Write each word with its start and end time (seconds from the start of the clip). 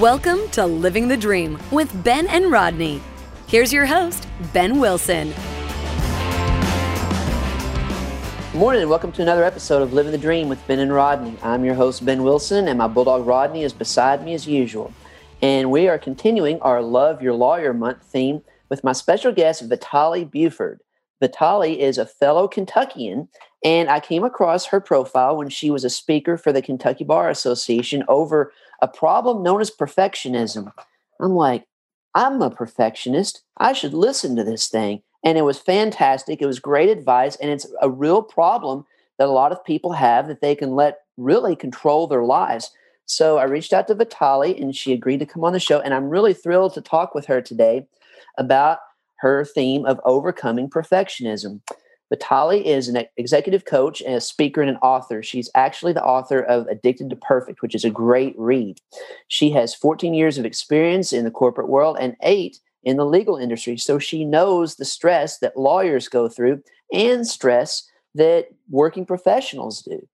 Welcome 0.00 0.48
to 0.52 0.64
Living 0.64 1.08
the 1.08 1.16
Dream 1.18 1.58
with 1.70 2.02
Ben 2.02 2.26
and 2.28 2.50
Rodney. 2.50 3.02
Here's 3.48 3.70
your 3.70 3.84
host, 3.84 4.26
Ben 4.54 4.80
Wilson. 4.80 5.34
Good 8.50 8.58
morning 8.58 8.80
and 8.80 8.88
welcome 8.88 9.12
to 9.12 9.20
another 9.20 9.44
episode 9.44 9.82
of 9.82 9.92
Living 9.92 10.10
the 10.10 10.16
Dream 10.16 10.48
with 10.48 10.66
Ben 10.66 10.78
and 10.78 10.90
Rodney. 10.90 11.36
I'm 11.42 11.66
your 11.66 11.74
host, 11.74 12.02
Ben 12.02 12.22
Wilson, 12.22 12.66
and 12.68 12.78
my 12.78 12.88
bulldog 12.88 13.26
Rodney 13.26 13.62
is 13.62 13.74
beside 13.74 14.24
me 14.24 14.32
as 14.32 14.46
usual. 14.46 14.90
And 15.42 15.70
we 15.70 15.86
are 15.86 15.98
continuing 15.98 16.58
our 16.62 16.80
Love 16.80 17.20
Your 17.20 17.34
Lawyer 17.34 17.74
Month 17.74 18.02
theme 18.04 18.40
with 18.70 18.82
my 18.82 18.92
special 18.92 19.32
guest, 19.32 19.68
Vitale 19.68 20.24
Buford. 20.24 20.80
Vitale 21.20 21.78
is 21.78 21.98
a 21.98 22.06
fellow 22.06 22.48
Kentuckian, 22.48 23.28
and 23.62 23.90
I 23.90 24.00
came 24.00 24.24
across 24.24 24.64
her 24.64 24.80
profile 24.80 25.36
when 25.36 25.50
she 25.50 25.70
was 25.70 25.84
a 25.84 25.90
speaker 25.90 26.38
for 26.38 26.50
the 26.50 26.62
Kentucky 26.62 27.04
Bar 27.04 27.28
Association 27.28 28.02
over 28.08 28.50
a 28.82 28.88
problem 28.88 29.42
known 29.42 29.60
as 29.60 29.70
perfectionism. 29.70 30.72
I'm 31.20 31.34
like, 31.34 31.64
I'm 32.14 32.42
a 32.42 32.50
perfectionist. 32.50 33.42
I 33.58 33.72
should 33.72 33.94
listen 33.94 34.36
to 34.36 34.44
this 34.44 34.68
thing. 34.68 35.02
And 35.24 35.36
it 35.36 35.42
was 35.42 35.58
fantastic. 35.58 36.40
It 36.40 36.46
was 36.46 36.58
great 36.58 36.88
advice. 36.88 37.36
And 37.36 37.50
it's 37.50 37.66
a 37.80 37.90
real 37.90 38.22
problem 38.22 38.86
that 39.18 39.28
a 39.28 39.32
lot 39.32 39.52
of 39.52 39.64
people 39.64 39.92
have 39.92 40.28
that 40.28 40.40
they 40.40 40.54
can 40.54 40.74
let 40.74 41.00
really 41.16 41.54
control 41.54 42.06
their 42.06 42.24
lives. 42.24 42.70
So 43.04 43.38
I 43.38 43.44
reached 43.44 43.72
out 43.72 43.86
to 43.88 43.94
Vitale 43.94 44.56
and 44.58 44.74
she 44.74 44.92
agreed 44.92 45.18
to 45.18 45.26
come 45.26 45.44
on 45.44 45.52
the 45.52 45.60
show. 45.60 45.80
And 45.80 45.92
I'm 45.92 46.08
really 46.08 46.32
thrilled 46.32 46.74
to 46.74 46.80
talk 46.80 47.14
with 47.14 47.26
her 47.26 47.42
today 47.42 47.86
about 48.38 48.78
her 49.16 49.44
theme 49.44 49.84
of 49.84 50.00
overcoming 50.04 50.70
perfectionism. 50.70 51.60
Vitale 52.10 52.66
is 52.66 52.88
an 52.88 53.04
executive 53.16 53.64
coach 53.64 54.00
and 54.00 54.14
a 54.14 54.20
speaker 54.20 54.60
and 54.60 54.70
an 54.70 54.76
author. 54.78 55.22
She's 55.22 55.48
actually 55.54 55.92
the 55.92 56.04
author 56.04 56.40
of 56.40 56.66
Addicted 56.66 57.08
to 57.10 57.16
Perfect, 57.16 57.62
which 57.62 57.74
is 57.74 57.84
a 57.84 57.90
great 57.90 58.34
read. 58.36 58.78
She 59.28 59.50
has 59.52 59.74
14 59.74 60.12
years 60.12 60.36
of 60.36 60.44
experience 60.44 61.12
in 61.12 61.24
the 61.24 61.30
corporate 61.30 61.68
world 61.68 61.96
and 62.00 62.16
eight 62.22 62.58
in 62.82 62.96
the 62.96 63.06
legal 63.06 63.36
industry. 63.36 63.76
So 63.76 63.98
she 63.98 64.24
knows 64.24 64.76
the 64.76 64.84
stress 64.84 65.38
that 65.38 65.56
lawyers 65.56 66.08
go 66.08 66.28
through 66.28 66.62
and 66.92 67.26
stress 67.26 67.88
that 68.16 68.48
working 68.68 69.06
professionals 69.06 69.82
do. 69.82 70.06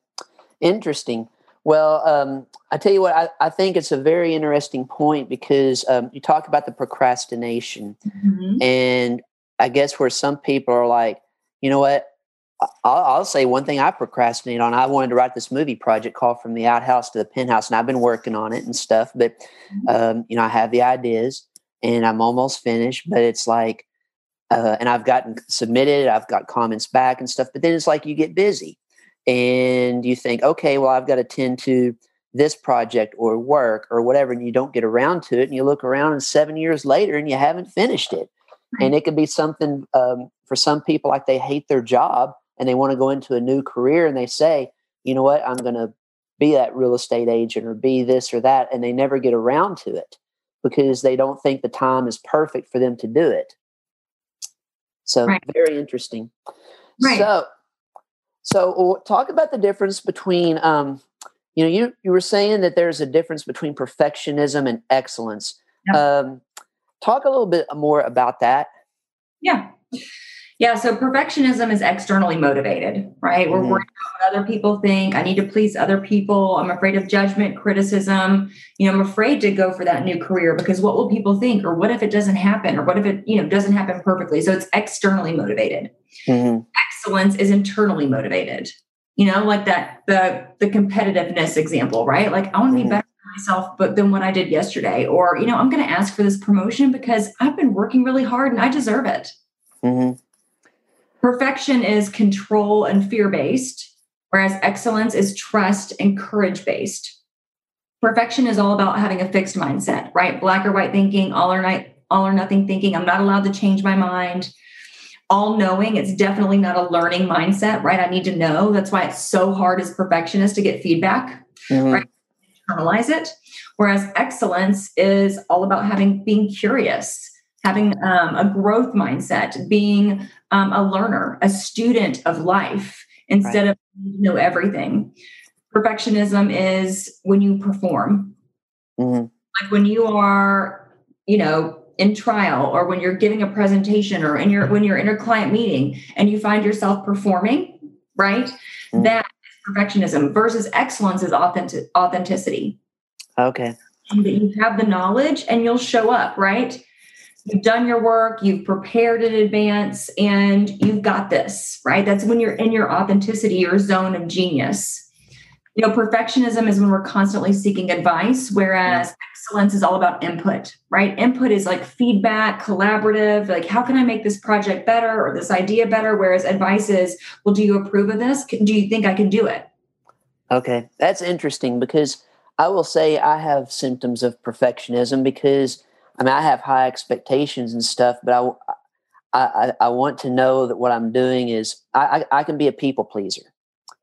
interesting 0.59 1.27
well 1.63 2.05
um, 2.07 2.45
i 2.71 2.77
tell 2.77 2.91
you 2.91 3.01
what 3.01 3.15
I, 3.15 3.29
I, 3.39 3.49
think 3.49 3.77
it's 3.77 3.91
a 3.91 4.01
very 4.01 4.33
interesting 4.33 4.85
point 4.85 5.29
because 5.29 5.85
um, 5.87 6.09
you 6.13 6.21
talk 6.21 6.47
about 6.47 6.65
the 6.65 6.71
procrastination 6.71 7.95
mm-hmm. 8.05 8.61
and 8.61 9.21
i 9.59 9.69
guess 9.69 9.99
where 9.99 10.09
some 10.09 10.37
people 10.37 10.73
are 10.73 10.87
like 10.87 11.21
you 11.61 11.69
know 11.69 11.79
what 11.79 12.07
I'll, 12.83 13.03
I'll, 13.03 13.25
say 13.25 13.45
one 13.45 13.65
thing 13.65 13.79
I 13.79 13.91
procrastinate 13.91 14.61
on. 14.61 14.73
I 14.73 14.85
wanted 14.85 15.09
to 15.09 15.15
write 15.15 15.33
this 15.33 15.51
movie 15.51 15.75
project 15.75 16.15
called 16.15 16.41
From 16.41 16.53
the 16.53 16.67
Outhouse 16.67 17.09
to 17.11 17.17
the 17.17 17.25
Penthouse, 17.25 17.69
and 17.69 17.75
I've 17.75 17.87
been 17.87 18.01
working 18.01 18.35
on 18.35 18.53
it 18.53 18.63
and 18.63 18.75
stuff. 18.75 19.11
But 19.15 19.39
mm-hmm. 19.39 19.89
um, 19.89 20.25
you 20.29 20.35
know, 20.35 20.43
I 20.43 20.47
have 20.47 20.71
the 20.71 20.83
ideas, 20.83 21.47
and 21.83 22.05
I'm 22.05 22.21
almost 22.21 22.61
finished, 22.61 23.09
but 23.09 23.21
it's 23.21 23.47
like, 23.47 23.85
uh, 24.49 24.77
and 24.79 24.89
I've 24.89 25.05
gotten 25.05 25.35
submitted, 25.47 26.07
I've 26.07 26.27
got 26.27 26.47
comments 26.47 26.87
back 26.87 27.19
and 27.19 27.29
stuff, 27.29 27.47
but 27.53 27.61
then 27.61 27.73
it's 27.73 27.87
like 27.87 28.05
you 28.05 28.15
get 28.15 28.35
busy 28.35 28.77
and 29.25 30.05
you 30.05 30.15
think, 30.15 30.43
okay, 30.43 30.77
well, 30.77 30.89
I've 30.89 31.07
got 31.07 31.15
to 31.15 31.23
tend 31.23 31.59
to 31.59 31.95
this 32.33 32.55
project 32.55 33.15
or 33.17 33.37
work 33.37 33.87
or 33.89 34.01
whatever, 34.01 34.31
and 34.31 34.45
you 34.45 34.51
don't 34.51 34.73
get 34.73 34.83
around 34.83 35.23
to 35.23 35.39
it, 35.39 35.43
and 35.43 35.55
you 35.55 35.63
look 35.63 35.83
around 35.83 36.13
and 36.13 36.23
seven 36.23 36.57
years 36.57 36.85
later 36.85 37.17
and 37.17 37.29
you 37.29 37.35
haven't 37.35 37.65
finished 37.65 38.13
it. 38.13 38.29
And 38.79 38.95
it 38.95 39.03
could 39.03 39.17
be 39.17 39.25
something 39.25 39.85
um, 39.93 40.29
for 40.45 40.55
some 40.55 40.81
people 40.81 41.09
like 41.09 41.25
they 41.25 41.37
hate 41.37 41.67
their 41.67 41.81
job 41.81 42.31
and 42.57 42.69
they 42.69 42.75
want 42.75 42.91
to 42.91 42.97
go 42.97 43.09
into 43.09 43.35
a 43.35 43.41
new 43.41 43.61
career 43.61 44.07
and 44.07 44.15
they 44.15 44.27
say, 44.27 44.69
you 45.03 45.13
know 45.13 45.23
what, 45.23 45.45
I'm 45.45 45.57
going 45.57 45.75
to 45.75 45.93
be 46.39 46.53
that 46.53 46.73
real 46.73 46.95
estate 46.95 47.27
agent 47.27 47.67
or 47.67 47.73
be 47.73 48.03
this 48.03 48.33
or 48.33 48.39
that, 48.41 48.69
and 48.73 48.81
they 48.81 48.93
never 48.93 49.19
get 49.19 49.33
around 49.33 49.77
to 49.79 49.93
it 49.93 50.17
because 50.63 51.01
they 51.01 51.15
don't 51.15 51.41
think 51.41 51.61
the 51.61 51.69
time 51.69 52.07
is 52.07 52.17
perfect 52.17 52.71
for 52.71 52.79
them 52.79 52.95
to 52.97 53.07
do 53.07 53.29
it. 53.29 53.55
So 55.03 55.25
right. 55.25 55.43
very 55.53 55.77
interesting. 55.77 56.29
Right. 57.01 57.17
So, 57.17 57.45
so 58.43 59.01
talk 59.05 59.29
about 59.29 59.51
the 59.51 59.57
difference 59.57 59.99
between, 60.01 60.59
um, 60.63 61.01
you 61.55 61.63
know, 61.63 61.69
you 61.69 61.93
you 62.03 62.11
were 62.11 62.21
saying 62.21 62.61
that 62.61 62.75
there's 62.75 63.01
a 63.01 63.05
difference 63.05 63.43
between 63.43 63.75
perfectionism 63.75 64.69
and 64.69 64.81
excellence. 64.89 65.59
Yep. 65.87 65.95
Um, 65.95 66.41
talk 67.03 67.25
a 67.25 67.29
little 67.29 67.47
bit 67.47 67.65
more 67.75 68.01
about 68.01 68.39
that. 68.39 68.67
Yeah. 69.41 69.71
Yeah, 70.61 70.75
so 70.75 70.95
perfectionism 70.95 71.71
is 71.71 71.81
externally 71.81 72.37
motivated, 72.37 73.11
right? 73.19 73.49
We're 73.49 73.63
Mhm. 73.63 73.69
worried 73.69 73.87
about 73.89 74.11
what 74.13 74.37
other 74.39 74.45
people 74.47 74.79
think. 74.79 75.15
I 75.15 75.23
need 75.23 75.37
to 75.37 75.43
please 75.43 75.75
other 75.75 75.97
people. 75.99 76.57
I'm 76.57 76.69
afraid 76.69 76.95
of 76.95 77.07
judgment, 77.07 77.57
criticism. 77.57 78.51
You 78.77 78.85
know, 78.85 78.93
I'm 78.93 79.01
afraid 79.01 79.41
to 79.41 79.51
go 79.51 79.71
for 79.71 79.83
that 79.85 80.05
new 80.05 80.19
career 80.19 80.53
because 80.55 80.79
what 80.79 80.95
will 80.95 81.09
people 81.09 81.39
think? 81.39 81.63
Or 81.65 81.73
what 81.73 81.89
if 81.89 82.03
it 82.03 82.11
doesn't 82.11 82.35
happen? 82.35 82.77
Or 82.77 82.83
what 82.83 82.99
if 82.99 83.07
it, 83.07 83.23
you 83.25 83.41
know, 83.41 83.49
doesn't 83.49 83.73
happen 83.73 84.01
perfectly? 84.05 84.39
So 84.39 84.51
it's 84.51 84.67
externally 84.71 85.33
motivated. 85.35 85.89
Mhm. 86.27 86.63
Excellence 86.87 87.35
is 87.37 87.49
internally 87.49 88.05
motivated. 88.05 88.69
You 89.15 89.31
know, 89.31 89.43
like 89.43 89.65
that 89.65 90.01
the 90.05 90.43
the 90.59 90.67
competitiveness 90.69 91.57
example, 91.57 92.05
right? 92.05 92.31
Like 92.31 92.55
I 92.55 92.59
want 92.59 92.73
to 92.73 92.83
be 92.83 92.83
Mhm. 92.83 92.89
better 92.91 93.07
for 93.23 93.29
myself 93.35 93.77
but 93.79 93.95
than 93.95 94.11
what 94.11 94.21
I 94.21 94.29
did 94.29 94.49
yesterday. 94.49 95.07
Or, 95.07 95.37
you 95.39 95.47
know, 95.47 95.55
I'm 95.57 95.71
going 95.71 95.81
to 95.83 95.89
ask 95.89 96.15
for 96.15 96.21
this 96.21 96.37
promotion 96.37 96.91
because 96.91 97.33
I've 97.41 97.57
been 97.57 97.73
working 97.73 98.03
really 98.03 98.23
hard 98.25 98.51
and 98.51 98.61
I 98.61 98.69
deserve 98.69 99.07
it. 99.07 99.27
Perfection 101.21 101.83
is 101.83 102.09
control 102.09 102.85
and 102.85 103.07
fear 103.07 103.29
based, 103.29 103.95
whereas 104.31 104.57
excellence 104.63 105.13
is 105.13 105.35
trust 105.35 105.93
and 105.99 106.17
courage 106.17 106.65
based. 106.65 107.19
Perfection 108.01 108.47
is 108.47 108.57
all 108.57 108.73
about 108.73 108.97
having 108.97 109.21
a 109.21 109.31
fixed 109.31 109.55
mindset, 109.55 110.11
right? 110.15 110.41
Black 110.41 110.65
or 110.65 110.71
white 110.71 110.91
thinking, 110.91 111.31
all 111.31 111.53
or 111.53 111.61
night, 111.61 111.95
all 112.09 112.25
or 112.25 112.33
nothing 112.33 112.65
thinking. 112.65 112.95
I'm 112.95 113.05
not 113.05 113.21
allowed 113.21 113.43
to 113.43 113.51
change 113.53 113.83
my 113.83 113.95
mind. 113.95 114.51
All 115.29 115.57
knowing, 115.57 115.95
it's 115.95 116.15
definitely 116.15 116.57
not 116.57 116.75
a 116.75 116.89
learning 116.91 117.27
mindset, 117.27 117.83
right? 117.83 117.99
I 117.99 118.09
need 118.09 118.23
to 118.25 118.35
know. 118.35 118.71
That's 118.71 118.91
why 118.91 119.03
it's 119.03 119.23
so 119.23 119.53
hard 119.53 119.79
as 119.79 119.93
perfectionists 119.93 120.55
to 120.55 120.61
get 120.63 120.81
feedback, 120.81 121.45
Mhm. 121.69 121.93
Right. 121.93 122.07
internalize 122.69 123.09
it. 123.09 123.29
Whereas 123.77 124.11
excellence 124.15 124.91
is 124.97 125.39
all 125.49 125.63
about 125.63 125.85
having 125.85 126.23
being 126.25 126.49
curious, 126.49 127.29
having 127.63 127.93
um, 128.03 128.35
a 128.35 128.49
growth 128.53 128.93
mindset, 128.93 129.67
being 129.69 130.27
um, 130.51 130.73
a 130.73 130.83
learner, 130.83 131.37
a 131.41 131.49
student 131.49 132.21
of 132.25 132.39
life 132.39 133.05
instead 133.27 133.67
of 133.67 133.77
know 133.95 134.35
everything. 134.35 135.13
Perfectionism 135.73 136.53
is 136.53 137.19
when 137.23 137.41
you 137.41 137.57
perform, 137.57 138.35
Mhm. 138.99 139.29
like 139.61 139.71
when 139.71 139.85
you 139.85 140.05
are, 140.05 140.89
you 141.27 141.37
know, 141.37 141.77
in 141.97 142.15
trial 142.15 142.65
or 142.65 142.87
when 142.87 142.99
you're 142.99 143.15
giving 143.15 143.41
a 143.43 143.47
presentation 143.47 144.23
or 144.23 144.35
in 144.35 144.49
your 144.49 144.65
when 144.67 144.83
you're 144.83 144.97
in 144.97 145.07
a 145.07 145.15
client 145.15 145.53
meeting 145.53 145.99
and 146.15 146.29
you 146.29 146.39
find 146.39 146.65
yourself 146.65 147.05
performing, 147.05 147.79
right? 148.17 148.51
Mhm. 148.91 149.03
That 149.03 149.25
is 149.25 149.73
perfectionism 149.75 150.33
versus 150.33 150.67
excellence 150.73 151.21
is 151.21 151.31
authentic 151.31 151.89
authenticity. 151.95 152.79
Okay. 153.37 153.75
That 154.15 154.31
you 154.31 154.51
have 154.61 154.77
the 154.77 154.85
knowledge 154.85 155.45
and 155.47 155.63
you'll 155.63 155.77
show 155.77 156.09
up, 156.11 156.37
right? 156.37 156.83
You've 157.45 157.63
done 157.63 157.87
your 157.87 158.01
work, 158.03 158.43
you've 158.43 158.65
prepared 158.65 159.23
in 159.23 159.33
advance, 159.33 160.09
and 160.17 160.69
you've 160.81 161.01
got 161.01 161.29
this, 161.29 161.79
right? 161.83 162.05
That's 162.05 162.23
when 162.23 162.39
you're 162.39 162.53
in 162.53 162.71
your 162.71 162.91
authenticity, 162.91 163.55
your 163.55 163.79
zone 163.79 164.15
of 164.15 164.27
genius. 164.27 165.11
You 165.73 165.87
know, 165.87 165.93
perfectionism 165.93 166.67
is 166.67 166.79
when 166.79 166.91
we're 166.91 167.01
constantly 167.01 167.53
seeking 167.53 167.89
advice, 167.89 168.51
whereas 168.51 169.15
excellence 169.31 169.73
is 169.73 169.81
all 169.81 169.95
about 169.95 170.21
input, 170.23 170.75
right? 170.89 171.17
Input 171.17 171.49
is 171.49 171.65
like 171.65 171.83
feedback, 171.83 172.61
collaborative, 172.61 173.47
like 173.47 173.65
how 173.65 173.81
can 173.81 173.95
I 173.95 174.03
make 174.03 174.23
this 174.23 174.37
project 174.37 174.85
better 174.85 175.25
or 175.25 175.33
this 175.33 175.49
idea 175.49 175.87
better? 175.87 176.17
Whereas 176.17 176.43
advice 176.43 176.89
is, 176.89 177.17
well, 177.45 177.55
do 177.55 177.63
you 177.63 177.81
approve 177.81 178.09
of 178.09 178.19
this? 178.19 178.43
Do 178.45 178.75
you 178.75 178.89
think 178.89 179.05
I 179.05 179.13
can 179.13 179.29
do 179.29 179.47
it? 179.47 179.67
Okay, 180.51 180.89
that's 180.99 181.21
interesting 181.21 181.79
because 181.79 182.23
I 182.59 182.67
will 182.67 182.83
say 182.83 183.17
I 183.17 183.39
have 183.39 183.71
symptoms 183.71 184.21
of 184.21 184.39
perfectionism 184.43 185.23
because 185.23 185.83
I 186.19 186.23
mean 186.23 186.33
I 186.33 186.41
have 186.41 186.61
high 186.61 186.87
expectations 186.87 187.73
and 187.73 187.83
stuff, 187.83 188.17
but 188.23 188.33
I 188.33 188.73
I, 189.33 189.73
I, 189.79 189.87
want 189.87 190.17
to 190.19 190.29
know 190.29 190.67
that 190.67 190.75
what 190.75 190.91
I'm 190.91 191.13
doing 191.13 191.47
is 191.47 191.77
I, 191.93 192.25
I, 192.31 192.39
I 192.39 192.43
can 192.43 192.57
be 192.57 192.67
a 192.67 192.73
people 192.73 193.05
pleaser 193.05 193.53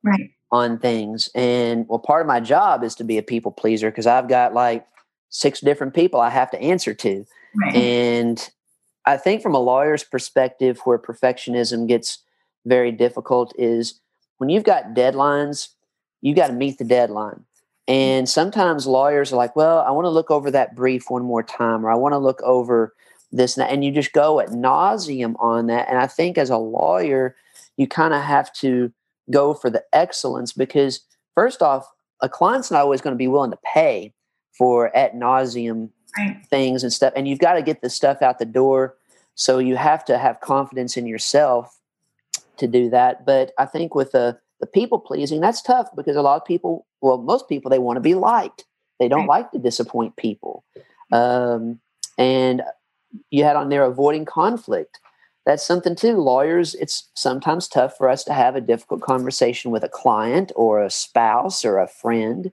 Right. 0.02 0.30
on 0.50 0.78
things, 0.78 1.28
and 1.34 1.86
well, 1.88 1.98
part 1.98 2.22
of 2.22 2.26
my 2.26 2.40
job 2.40 2.82
is 2.82 2.94
to 2.94 3.04
be 3.04 3.18
a 3.18 3.22
people 3.22 3.50
pleaser 3.50 3.90
because 3.90 4.06
I've 4.06 4.28
got 4.28 4.54
like 4.54 4.86
six 5.28 5.60
different 5.60 5.92
people 5.92 6.20
I 6.20 6.30
have 6.30 6.50
to 6.52 6.60
answer 6.60 6.94
to, 6.94 7.26
Right. 7.54 7.74
and 7.74 8.50
I 9.04 9.16
think 9.16 9.42
from 9.42 9.54
a 9.54 9.58
lawyer's 9.58 10.04
perspective, 10.04 10.80
where 10.84 10.98
perfectionism 10.98 11.88
gets 11.88 12.22
very 12.64 12.92
difficult 12.92 13.52
is 13.58 14.00
when 14.38 14.50
you've 14.50 14.64
got 14.64 14.94
deadlines, 14.94 15.68
you 16.20 16.34
got 16.34 16.48
to 16.48 16.52
meet 16.52 16.78
the 16.78 16.84
deadline. 16.84 17.44
And 17.88 18.28
sometimes 18.28 18.86
lawyers 18.86 19.32
are 19.32 19.36
like, 19.36 19.56
well, 19.56 19.78
I 19.80 19.90
want 19.90 20.04
to 20.04 20.10
look 20.10 20.30
over 20.30 20.50
that 20.50 20.76
brief 20.76 21.08
one 21.08 21.24
more 21.24 21.42
time, 21.42 21.84
or 21.84 21.90
I 21.90 21.96
want 21.96 22.12
to 22.12 22.18
look 22.18 22.40
over 22.42 22.94
this 23.32 23.56
and 23.56 23.64
that. 23.64 23.72
And 23.72 23.82
you 23.82 23.90
just 23.90 24.12
go 24.12 24.40
ad 24.40 24.52
nauseam 24.52 25.36
on 25.40 25.66
that. 25.66 25.88
And 25.88 25.98
I 25.98 26.06
think 26.06 26.36
as 26.36 26.50
a 26.50 26.58
lawyer, 26.58 27.34
you 27.78 27.88
kind 27.88 28.12
of 28.12 28.22
have 28.22 28.52
to 28.54 28.92
go 29.30 29.54
for 29.54 29.70
the 29.70 29.82
excellence 29.92 30.52
because, 30.52 31.00
first 31.34 31.62
off, 31.62 31.90
a 32.20 32.28
client's 32.28 32.70
not 32.70 32.82
always 32.82 33.00
going 33.00 33.14
to 33.14 33.18
be 33.18 33.28
willing 33.28 33.50
to 33.50 33.58
pay 33.64 34.12
for 34.58 34.94
ad 34.96 35.14
nauseam 35.14 35.90
right. 36.18 36.44
things 36.50 36.82
and 36.82 36.92
stuff 36.92 37.12
and 37.16 37.28
you've 37.28 37.38
got 37.38 37.54
to 37.54 37.62
get 37.62 37.80
the 37.80 37.88
stuff 37.88 38.20
out 38.22 38.38
the 38.38 38.44
door 38.44 38.96
so 39.34 39.58
you 39.58 39.76
have 39.76 40.04
to 40.04 40.18
have 40.18 40.40
confidence 40.40 40.96
in 40.96 41.06
yourself 41.06 41.78
to 42.56 42.66
do 42.66 42.90
that 42.90 43.24
but 43.24 43.52
i 43.58 43.64
think 43.64 43.94
with 43.94 44.10
the 44.12 44.38
the 44.60 44.66
people 44.66 44.98
pleasing 44.98 45.40
that's 45.40 45.62
tough 45.62 45.88
because 45.94 46.16
a 46.16 46.22
lot 46.22 46.40
of 46.40 46.44
people 46.44 46.86
well 47.00 47.18
most 47.18 47.48
people 47.48 47.70
they 47.70 47.78
want 47.78 47.96
to 47.96 48.00
be 48.00 48.14
liked. 48.14 48.64
They 48.98 49.08
don't 49.08 49.26
like 49.26 49.52
to 49.52 49.58
disappoint 49.60 50.16
people. 50.16 50.64
Um, 51.12 51.78
and 52.16 52.62
you 53.30 53.44
had 53.44 53.54
on 53.54 53.68
there 53.68 53.84
avoiding 53.84 54.24
conflict. 54.24 54.98
That's 55.46 55.64
something 55.64 55.94
too. 55.94 56.16
Lawyers 56.16 56.74
it's 56.74 57.08
sometimes 57.14 57.68
tough 57.68 57.96
for 57.96 58.08
us 58.08 58.24
to 58.24 58.32
have 58.32 58.56
a 58.56 58.60
difficult 58.60 59.00
conversation 59.02 59.70
with 59.70 59.84
a 59.84 59.88
client 59.88 60.52
or 60.56 60.82
a 60.82 60.90
spouse 60.90 61.64
or 61.64 61.78
a 61.78 61.86
friend. 61.86 62.52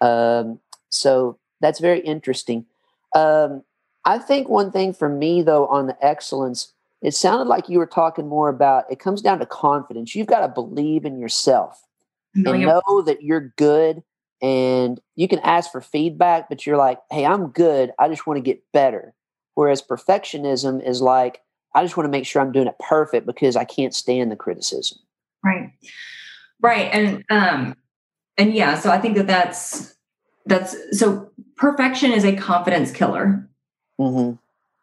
Um, 0.00 0.60
so 0.88 1.38
that's 1.60 1.80
very 1.80 2.00
interesting. 2.00 2.66
Um, 3.14 3.62
I 4.04 4.18
think 4.18 4.48
one 4.48 4.70
thing 4.70 4.92
for 4.92 5.08
me, 5.08 5.42
though, 5.42 5.66
on 5.66 5.86
the 5.86 5.96
excellence, 6.04 6.72
it 7.04 7.14
sounded 7.14 7.46
like 7.46 7.68
you 7.68 7.78
were 7.78 7.86
talking 7.86 8.26
more 8.28 8.48
about 8.48 8.90
it 8.90 8.98
comes 8.98 9.22
down 9.22 9.38
to 9.38 9.46
confidence. 9.46 10.14
You've 10.14 10.26
got 10.26 10.40
to 10.40 10.48
believe 10.48 11.04
in 11.04 11.18
yourself 11.18 11.86
and 12.34 12.62
know 12.62 13.02
that 13.02 13.22
you're 13.22 13.52
good. 13.56 14.02
And 14.42 15.00
you 15.14 15.28
can 15.28 15.38
ask 15.40 15.70
for 15.70 15.80
feedback, 15.80 16.48
but 16.48 16.66
you're 16.66 16.76
like, 16.76 16.98
hey, 17.10 17.24
I'm 17.24 17.48
good. 17.48 17.92
I 17.98 18.08
just 18.08 18.26
want 18.26 18.38
to 18.38 18.42
get 18.42 18.62
better. 18.72 19.14
Whereas 19.54 19.80
perfectionism 19.82 20.84
is 20.84 21.00
like, 21.00 21.40
I 21.74 21.82
just 21.82 21.96
want 21.96 22.06
to 22.06 22.10
make 22.10 22.26
sure 22.26 22.42
I'm 22.42 22.52
doing 22.52 22.66
it 22.66 22.78
perfect 22.78 23.26
because 23.26 23.54
I 23.54 23.64
can't 23.64 23.94
stand 23.94 24.32
the 24.32 24.36
criticism. 24.36 24.98
right 25.44 25.70
right 26.60 26.88
and 26.92 27.24
um 27.30 27.76
and 28.38 28.54
yeah 28.54 28.78
so 28.78 28.90
i 28.90 28.98
think 28.98 29.16
that 29.16 29.26
that's 29.26 29.94
that's 30.46 30.76
so 30.98 31.30
perfection 31.56 32.12
is 32.12 32.24
a 32.24 32.34
confidence 32.34 32.90
killer 32.90 33.46
hmm 33.98 34.32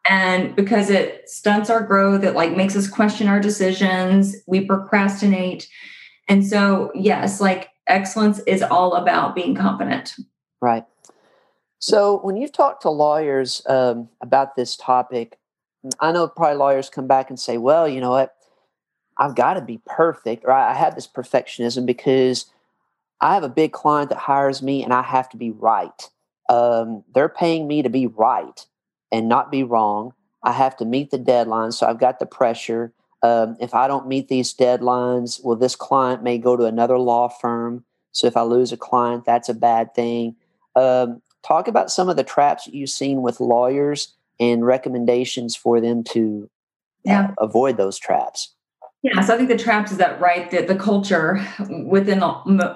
and 0.09 0.55
because 0.55 0.89
it 0.89 1.29
stunts 1.29 1.69
our 1.69 1.81
growth 1.83 2.23
it 2.23 2.33
like 2.35 2.55
makes 2.55 2.75
us 2.75 2.87
question 2.87 3.27
our 3.27 3.39
decisions 3.39 4.35
we 4.47 4.65
procrastinate 4.65 5.67
and 6.27 6.45
so 6.45 6.91
yes 6.95 7.39
like 7.39 7.69
excellence 7.87 8.39
is 8.47 8.61
all 8.61 8.93
about 8.93 9.35
being 9.35 9.55
confident 9.55 10.15
Right. 10.61 10.85
So 11.79 12.19
when 12.21 12.37
you've 12.37 12.51
talked 12.51 12.83
to 12.83 12.89
lawyers 12.89 13.63
um, 13.67 14.09
about 14.21 14.55
this 14.55 14.77
topic, 14.77 15.39
I 15.99 16.11
know 16.11 16.27
probably 16.27 16.57
lawyers 16.57 16.89
come 16.89 17.07
back 17.07 17.29
and 17.29 17.39
say, 17.39 17.57
well, 17.57 17.87
you 17.87 17.99
know 17.99 18.11
what? 18.11 18.35
I've 19.17 19.35
got 19.35 19.55
to 19.55 19.61
be 19.61 19.81
perfect, 19.85 20.45
or 20.45 20.51
I 20.51 20.73
have 20.73 20.95
this 20.95 21.07
perfectionism 21.07 21.85
because 21.85 22.45
I 23.19 23.33
have 23.33 23.43
a 23.43 23.49
big 23.49 23.71
client 23.71 24.09
that 24.09 24.19
hires 24.19 24.61
me 24.61 24.83
and 24.83 24.93
I 24.93 25.01
have 25.01 25.27
to 25.29 25.37
be 25.37 25.51
right. 25.51 26.09
Um, 26.49 27.03
they're 27.13 27.29
paying 27.29 27.67
me 27.67 27.81
to 27.81 27.89
be 27.89 28.07
right 28.07 28.65
and 29.11 29.27
not 29.27 29.51
be 29.51 29.63
wrong. 29.63 30.13
I 30.43 30.53
have 30.53 30.75
to 30.77 30.85
meet 30.85 31.11
the 31.11 31.17
deadline, 31.17 31.71
so 31.71 31.87
I've 31.87 31.99
got 31.99 32.19
the 32.19 32.25
pressure. 32.25 32.93
Um, 33.21 33.55
if 33.59 33.75
I 33.75 33.87
don't 33.87 34.07
meet 34.07 34.27
these 34.27 34.53
deadlines, 34.53 35.39
well, 35.43 35.55
this 35.55 35.75
client 35.75 36.23
may 36.23 36.37
go 36.37 36.57
to 36.57 36.65
another 36.65 36.97
law 36.97 37.27
firm. 37.27 37.85
So 38.11 38.27
if 38.27 38.35
I 38.35 38.41
lose 38.41 38.71
a 38.71 38.77
client, 38.77 39.25
that's 39.25 39.49
a 39.49 39.53
bad 39.53 39.93
thing. 39.93 40.35
Um, 40.75 41.21
talk 41.43 41.67
about 41.67 41.91
some 41.91 42.09
of 42.09 42.17
the 42.17 42.23
traps 42.23 42.65
that 42.65 42.73
you've 42.73 42.89
seen 42.89 43.21
with 43.21 43.39
lawyers 43.39 44.15
and 44.39 44.65
recommendations 44.65 45.55
for 45.55 45.79
them 45.79 46.03
to 46.03 46.49
uh, 47.09 47.27
avoid 47.39 47.77
those 47.77 47.97
traps. 47.97 48.53
yeah 49.01 49.21
so 49.21 49.33
i 49.33 49.37
think 49.37 49.49
the 49.49 49.57
traps 49.57 49.91
is 49.91 49.97
that 49.97 50.19
right 50.21 50.51
that 50.51 50.67
the 50.67 50.75
culture 50.75 51.43
within 51.85 52.19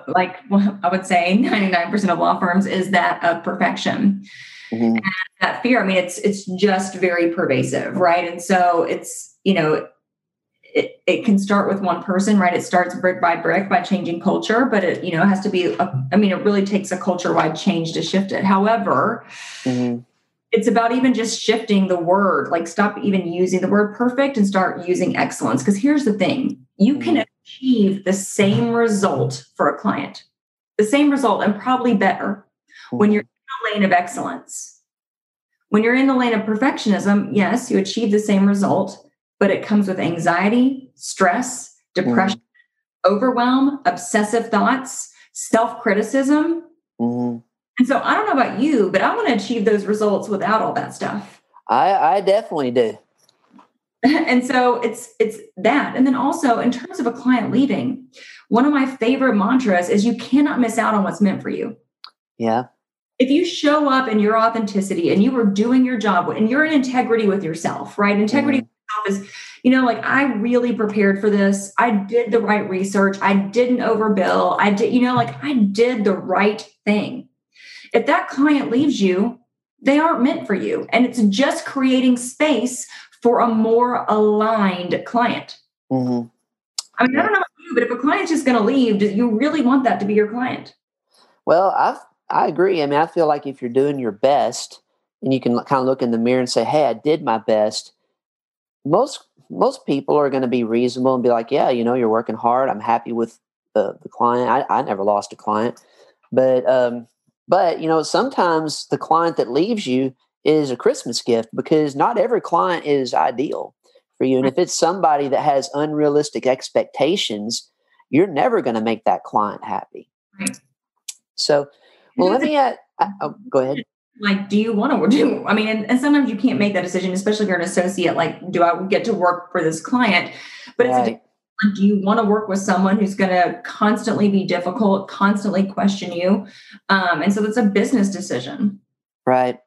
like 0.08 0.38
i 0.52 0.90
would 0.92 1.06
say 1.06 1.38
99% 1.38 2.10
of 2.10 2.18
law 2.18 2.40
firms 2.40 2.66
is 2.66 2.92
that 2.92 3.24
of 3.24 3.44
perfection 3.44 4.24
Mhm. 4.72 5.00
that 5.42 5.62
fear 5.62 5.82
i 5.82 5.86
mean 5.86 5.98
it's 5.98 6.18
it's 6.20 6.46
just 6.46 6.96
very 6.96 7.32
pervasive 7.32 7.98
right 7.98 8.30
and 8.30 8.42
so 8.42 8.84
it's 8.84 9.36
you 9.44 9.54
know 9.54 9.88
it, 10.74 11.02
it 11.08 11.24
can 11.24 11.40
start 11.40 11.70
with 11.70 11.82
one 11.82 12.04
person 12.04 12.38
right 12.40 12.54
it 12.54 12.64
starts 12.64 12.96
brick 12.96 13.22
by 13.22 13.36
brick 13.36 13.70
by 13.70 13.82
changing 13.82 14.20
culture 14.20 14.66
but 14.66 14.84
it 14.84 15.04
you 15.04 15.12
know 15.12 15.24
has 15.24 15.40
to 15.42 15.50
be 15.50 15.66
a, 15.66 16.08
i 16.12 16.16
mean 16.16 16.32
it 16.32 16.44
really 16.44 16.66
takes 16.66 16.92
a 16.92 16.98
culture 16.98 17.34
wide 17.34 17.56
change 17.56 17.94
to 17.94 18.02
shift 18.02 18.32
it 18.32 18.44
however 18.44 19.26
Mhm. 19.64 20.04
it's 20.52 20.68
about 20.68 20.92
even 20.92 21.14
just 21.14 21.42
shifting 21.42 21.88
the 21.88 21.98
word 21.98 22.50
like 22.50 22.68
stop 22.68 22.98
even 23.02 23.32
using 23.32 23.62
the 23.62 23.70
word 23.70 23.96
perfect 23.96 24.36
and 24.38 24.48
start 24.48 24.88
using 24.88 25.16
excellence 25.16 25.62
because 25.62 25.78
here's 25.78 26.06
the 26.06 26.14
thing 26.14 26.58
you 26.78 27.00
can 27.00 27.16
mm-hmm. 27.16 27.24
achieve 27.44 28.04
the 28.04 28.14
same 28.14 28.72
result 28.72 29.46
for 29.56 29.70
a 29.70 29.78
client 29.78 30.24
the 30.78 30.84
same 30.84 31.10
result 31.10 31.44
and 31.44 31.60
probably 31.60 31.94
better 31.94 32.46
when 32.92 33.12
you're 33.12 33.26
lane 33.72 33.84
of 33.84 33.92
excellence 33.92 34.82
when 35.70 35.84
you're 35.84 35.96
in 35.96 36.08
the 36.08 36.16
lane 36.16 36.34
of 36.34 36.42
perfectionism 36.42 37.30
yes 37.32 37.70
you 37.70 37.78
achieve 37.78 38.12
the 38.12 38.20
same 38.20 38.48
result 38.48 39.08
but 39.40 39.52
it 39.52 39.64
comes 39.64 39.88
with 39.88 40.00
anxiety 40.00 40.90
stress 40.96 41.76
depression 41.94 42.40
mm-hmm. 42.40 43.14
overwhelm 43.14 43.80
obsessive 43.86 44.50
thoughts 44.50 45.12
self-criticism 45.34 46.64
mm-hmm 47.00 47.38
and 47.78 47.88
so 47.88 48.00
I 48.02 48.14
don't 48.14 48.26
know 48.26 48.42
about 48.42 48.60
you, 48.60 48.90
but 48.90 49.02
I 49.02 49.14
want 49.16 49.28
to 49.28 49.34
achieve 49.34 49.66
those 49.66 49.86
results 49.86 50.30
without 50.30 50.62
all 50.62 50.74
that 50.74 50.94
stuff. 50.94 51.42
I, 51.68 51.94
I 51.94 52.22
definitely 52.22 52.72
do. 52.72 52.98
and 54.04 54.46
so 54.46 54.80
it's 54.82 55.14
it's 55.20 55.38
that. 55.58 55.96
And 55.96 56.06
then 56.06 56.16
also 56.16 56.60
in 56.60 56.72
terms 56.72 57.00
of 57.00 57.08
a 57.08 57.12
client 57.12 57.52
leaving, 57.52 58.08
one 58.50 58.66
of 58.66 58.72
my 58.72 58.86
favorite 58.86 59.36
mantras 59.36 59.90
is 59.90 60.06
you 60.06 60.16
cannot 60.16 60.60
miss 60.60 60.78
out 60.78 60.94
on 60.94 61.04
what's 61.04 61.20
meant 61.20 61.42
for 61.42 61.50
you. 61.50 61.76
Yeah. 62.38 62.66
If 63.18 63.30
you 63.30 63.46
show 63.46 63.90
up 63.90 64.10
in 64.10 64.20
your 64.20 64.38
authenticity 64.38 65.14
and 65.14 65.24
you 65.24 65.32
were 65.32 65.46
doing 65.46 65.86
your 65.86 65.98
job 65.98 66.30
and 66.30 66.50
you're 66.50 66.66
in 66.66 66.74
integrity 66.74 67.28
with 67.28 67.44
yourself, 67.44 67.98
right? 67.98 68.20
Integrity 68.20 68.62
mm-hmm. 68.62 69.12
is, 69.12 69.30
you 69.64 69.72
know, 69.72 69.86
like 69.86 70.04
I 70.04 70.24
really 70.34 70.74
prepared 70.74 71.22
for 71.22 71.30
this. 71.30 71.72
I 71.78 71.92
did 71.92 72.32
the 72.32 72.42
right 72.42 72.70
research. 72.70 73.18
I 73.22 73.36
didn't 73.36 73.78
overbill. 73.78 74.58
I 74.60 74.72
did, 74.72 74.94
you 74.94 75.02
know, 75.02 75.16
like 75.16 75.42
I 75.44 75.54
did 75.54 76.04
the 76.04 76.16
right 76.16 76.68
thing 76.84 77.30
if 77.96 78.06
that 78.08 78.28
client 78.28 78.70
leaves 78.70 79.02
you, 79.02 79.40
they 79.82 80.00
aren't 80.00 80.22
meant 80.22 80.46
for 80.46 80.54
you. 80.54 80.86
And 80.90 81.06
it's 81.06 81.22
just 81.24 81.66
creating 81.66 82.18
space 82.18 82.86
for 83.22 83.40
a 83.40 83.48
more 83.48 84.06
aligned 84.10 85.02
client. 85.06 85.58
Mm-hmm. 85.92 86.28
I 87.00 87.08
mean, 87.08 87.18
I 87.18 87.22
don't 87.24 87.32
know 87.32 87.38
about 87.38 87.48
you, 87.60 87.74
but 87.74 87.84
if 87.84 87.92
a 87.92 87.96
client's 87.96 88.32
just 88.32 88.46
going 88.46 88.58
to 88.58 88.64
leave, 88.64 89.00
do 89.00 89.08
you 89.08 89.30
really 89.30 89.62
want 89.62 89.86
that 89.86 90.00
to 90.02 90.06
be 90.06 90.14
your 90.14 90.28
client? 90.28 90.76
Well, 91.46 91.70
I 91.70 91.98
I 92.36 92.48
agree. 92.48 92.82
I 92.82 92.86
mean, 92.86 93.00
I 93.00 93.08
feel 93.08 93.28
like 93.28 93.48
if 93.48 93.62
you're 93.62 93.70
doing 93.70 94.00
your 94.00 94.12
best 94.12 94.82
and 95.22 95.34
you 95.34 95.40
can 95.40 95.58
kind 95.64 95.80
of 95.80 95.86
look 95.86 96.02
in 96.02 96.12
the 96.12 96.18
mirror 96.18 96.40
and 96.40 96.50
say, 96.50 96.64
"Hey, 96.64 96.86
I 96.86 96.94
did 96.94 97.24
my 97.24 97.38
best," 97.38 97.94
most 98.84 99.26
most 99.50 99.86
people 99.86 100.16
are 100.18 100.30
going 100.30 100.42
to 100.42 100.48
be 100.48 100.64
reasonable 100.64 101.14
and 101.16 101.24
be 101.24 101.30
like, 101.30 101.52
"Yeah, 101.52 101.70
you 101.70 101.84
know, 101.84 101.94
you're 101.94 102.10
working 102.10 102.36
hard. 102.36 102.70
I'm 102.70 102.80
happy 102.80 103.12
with 103.12 103.40
the 103.74 103.98
the 104.02 104.10
client. 104.10 104.50
I, 104.50 104.80
I 104.80 104.82
never 104.82 105.04
lost 105.04 105.34
a 105.34 105.36
client, 105.36 105.80
but 106.32 106.68
um, 106.70 107.08
but, 107.48 107.80
you 107.80 107.88
know, 107.88 108.02
sometimes 108.04 108.88
the 108.88 108.98
client 108.98 109.38
that 109.38 109.52
leaves 109.52 109.86
you 109.86 110.16
is 110.44 110.72
a 110.72 110.78
Christmas 110.78 111.22
gift 111.22 111.50
because 111.56 111.96
not 111.96 112.18
every 112.18 112.42
client 112.42 112.86
is 112.86 113.14
ideal 113.14 113.76
for 114.18 114.26
you. 114.26 114.38
And 114.38 114.48
if 114.48 114.58
it's 114.58 114.74
somebody 114.74 115.28
that 115.28 115.44
has 115.44 115.70
unrealistic 115.74 116.48
expectations, 116.48 117.70
you're 118.10 118.28
never 118.28 118.62
going 118.62 118.76
to 118.76 118.82
make 118.82 119.04
that 119.04 119.24
client 119.24 119.64
happy. 119.64 120.10
Right. 120.40 120.60
So, 121.36 121.68
well, 122.18 122.30
let 122.30 122.42
me 122.42 122.56
add, 122.56 122.78
oh, 123.22 123.36
go 123.50 123.60
ahead. 123.60 123.84
Like, 124.22 124.48
do 124.48 124.58
you 124.58 124.72
want 124.72 125.12
to 125.12 125.18
do? 125.18 125.46
I 125.46 125.54
mean, 125.54 125.68
and, 125.68 125.90
and, 125.90 126.00
sometimes 126.00 126.30
you 126.30 126.38
can't 126.38 126.58
make 126.58 126.74
that 126.74 126.84
decision, 126.84 127.12
especially 127.12 127.44
if 127.46 127.50
you're 127.50 127.60
an 127.60 127.66
associate. 127.66 128.16
Like, 128.16 128.50
do 128.50 128.64
I 128.64 128.82
get 128.88 129.04
to 129.06 129.14
work 129.14 129.52
for 129.52 129.62
this 129.62 129.82
client? 129.82 130.32
But 130.78 130.88
right. 130.88 131.08
it's 131.08 131.18
a 131.18 131.22
do 131.74 131.86
you 131.86 132.02
want 132.02 132.20
to 132.20 132.26
work 132.26 132.48
with 132.48 132.60
someone 132.60 132.98
who's 132.98 133.16
going 133.16 133.30
to 133.30 133.62
constantly 133.64 134.30
be 134.30 134.44
difficult, 134.44 135.08
constantly 135.08 135.64
question 135.64 136.12
you? 136.12 136.48
Um, 136.90 137.22
and 137.22 137.34
so 137.34 137.42
that's 137.42 137.58
a 137.58 137.64
business 137.64 138.10
decision. 138.10 138.80
Right. 139.26 139.60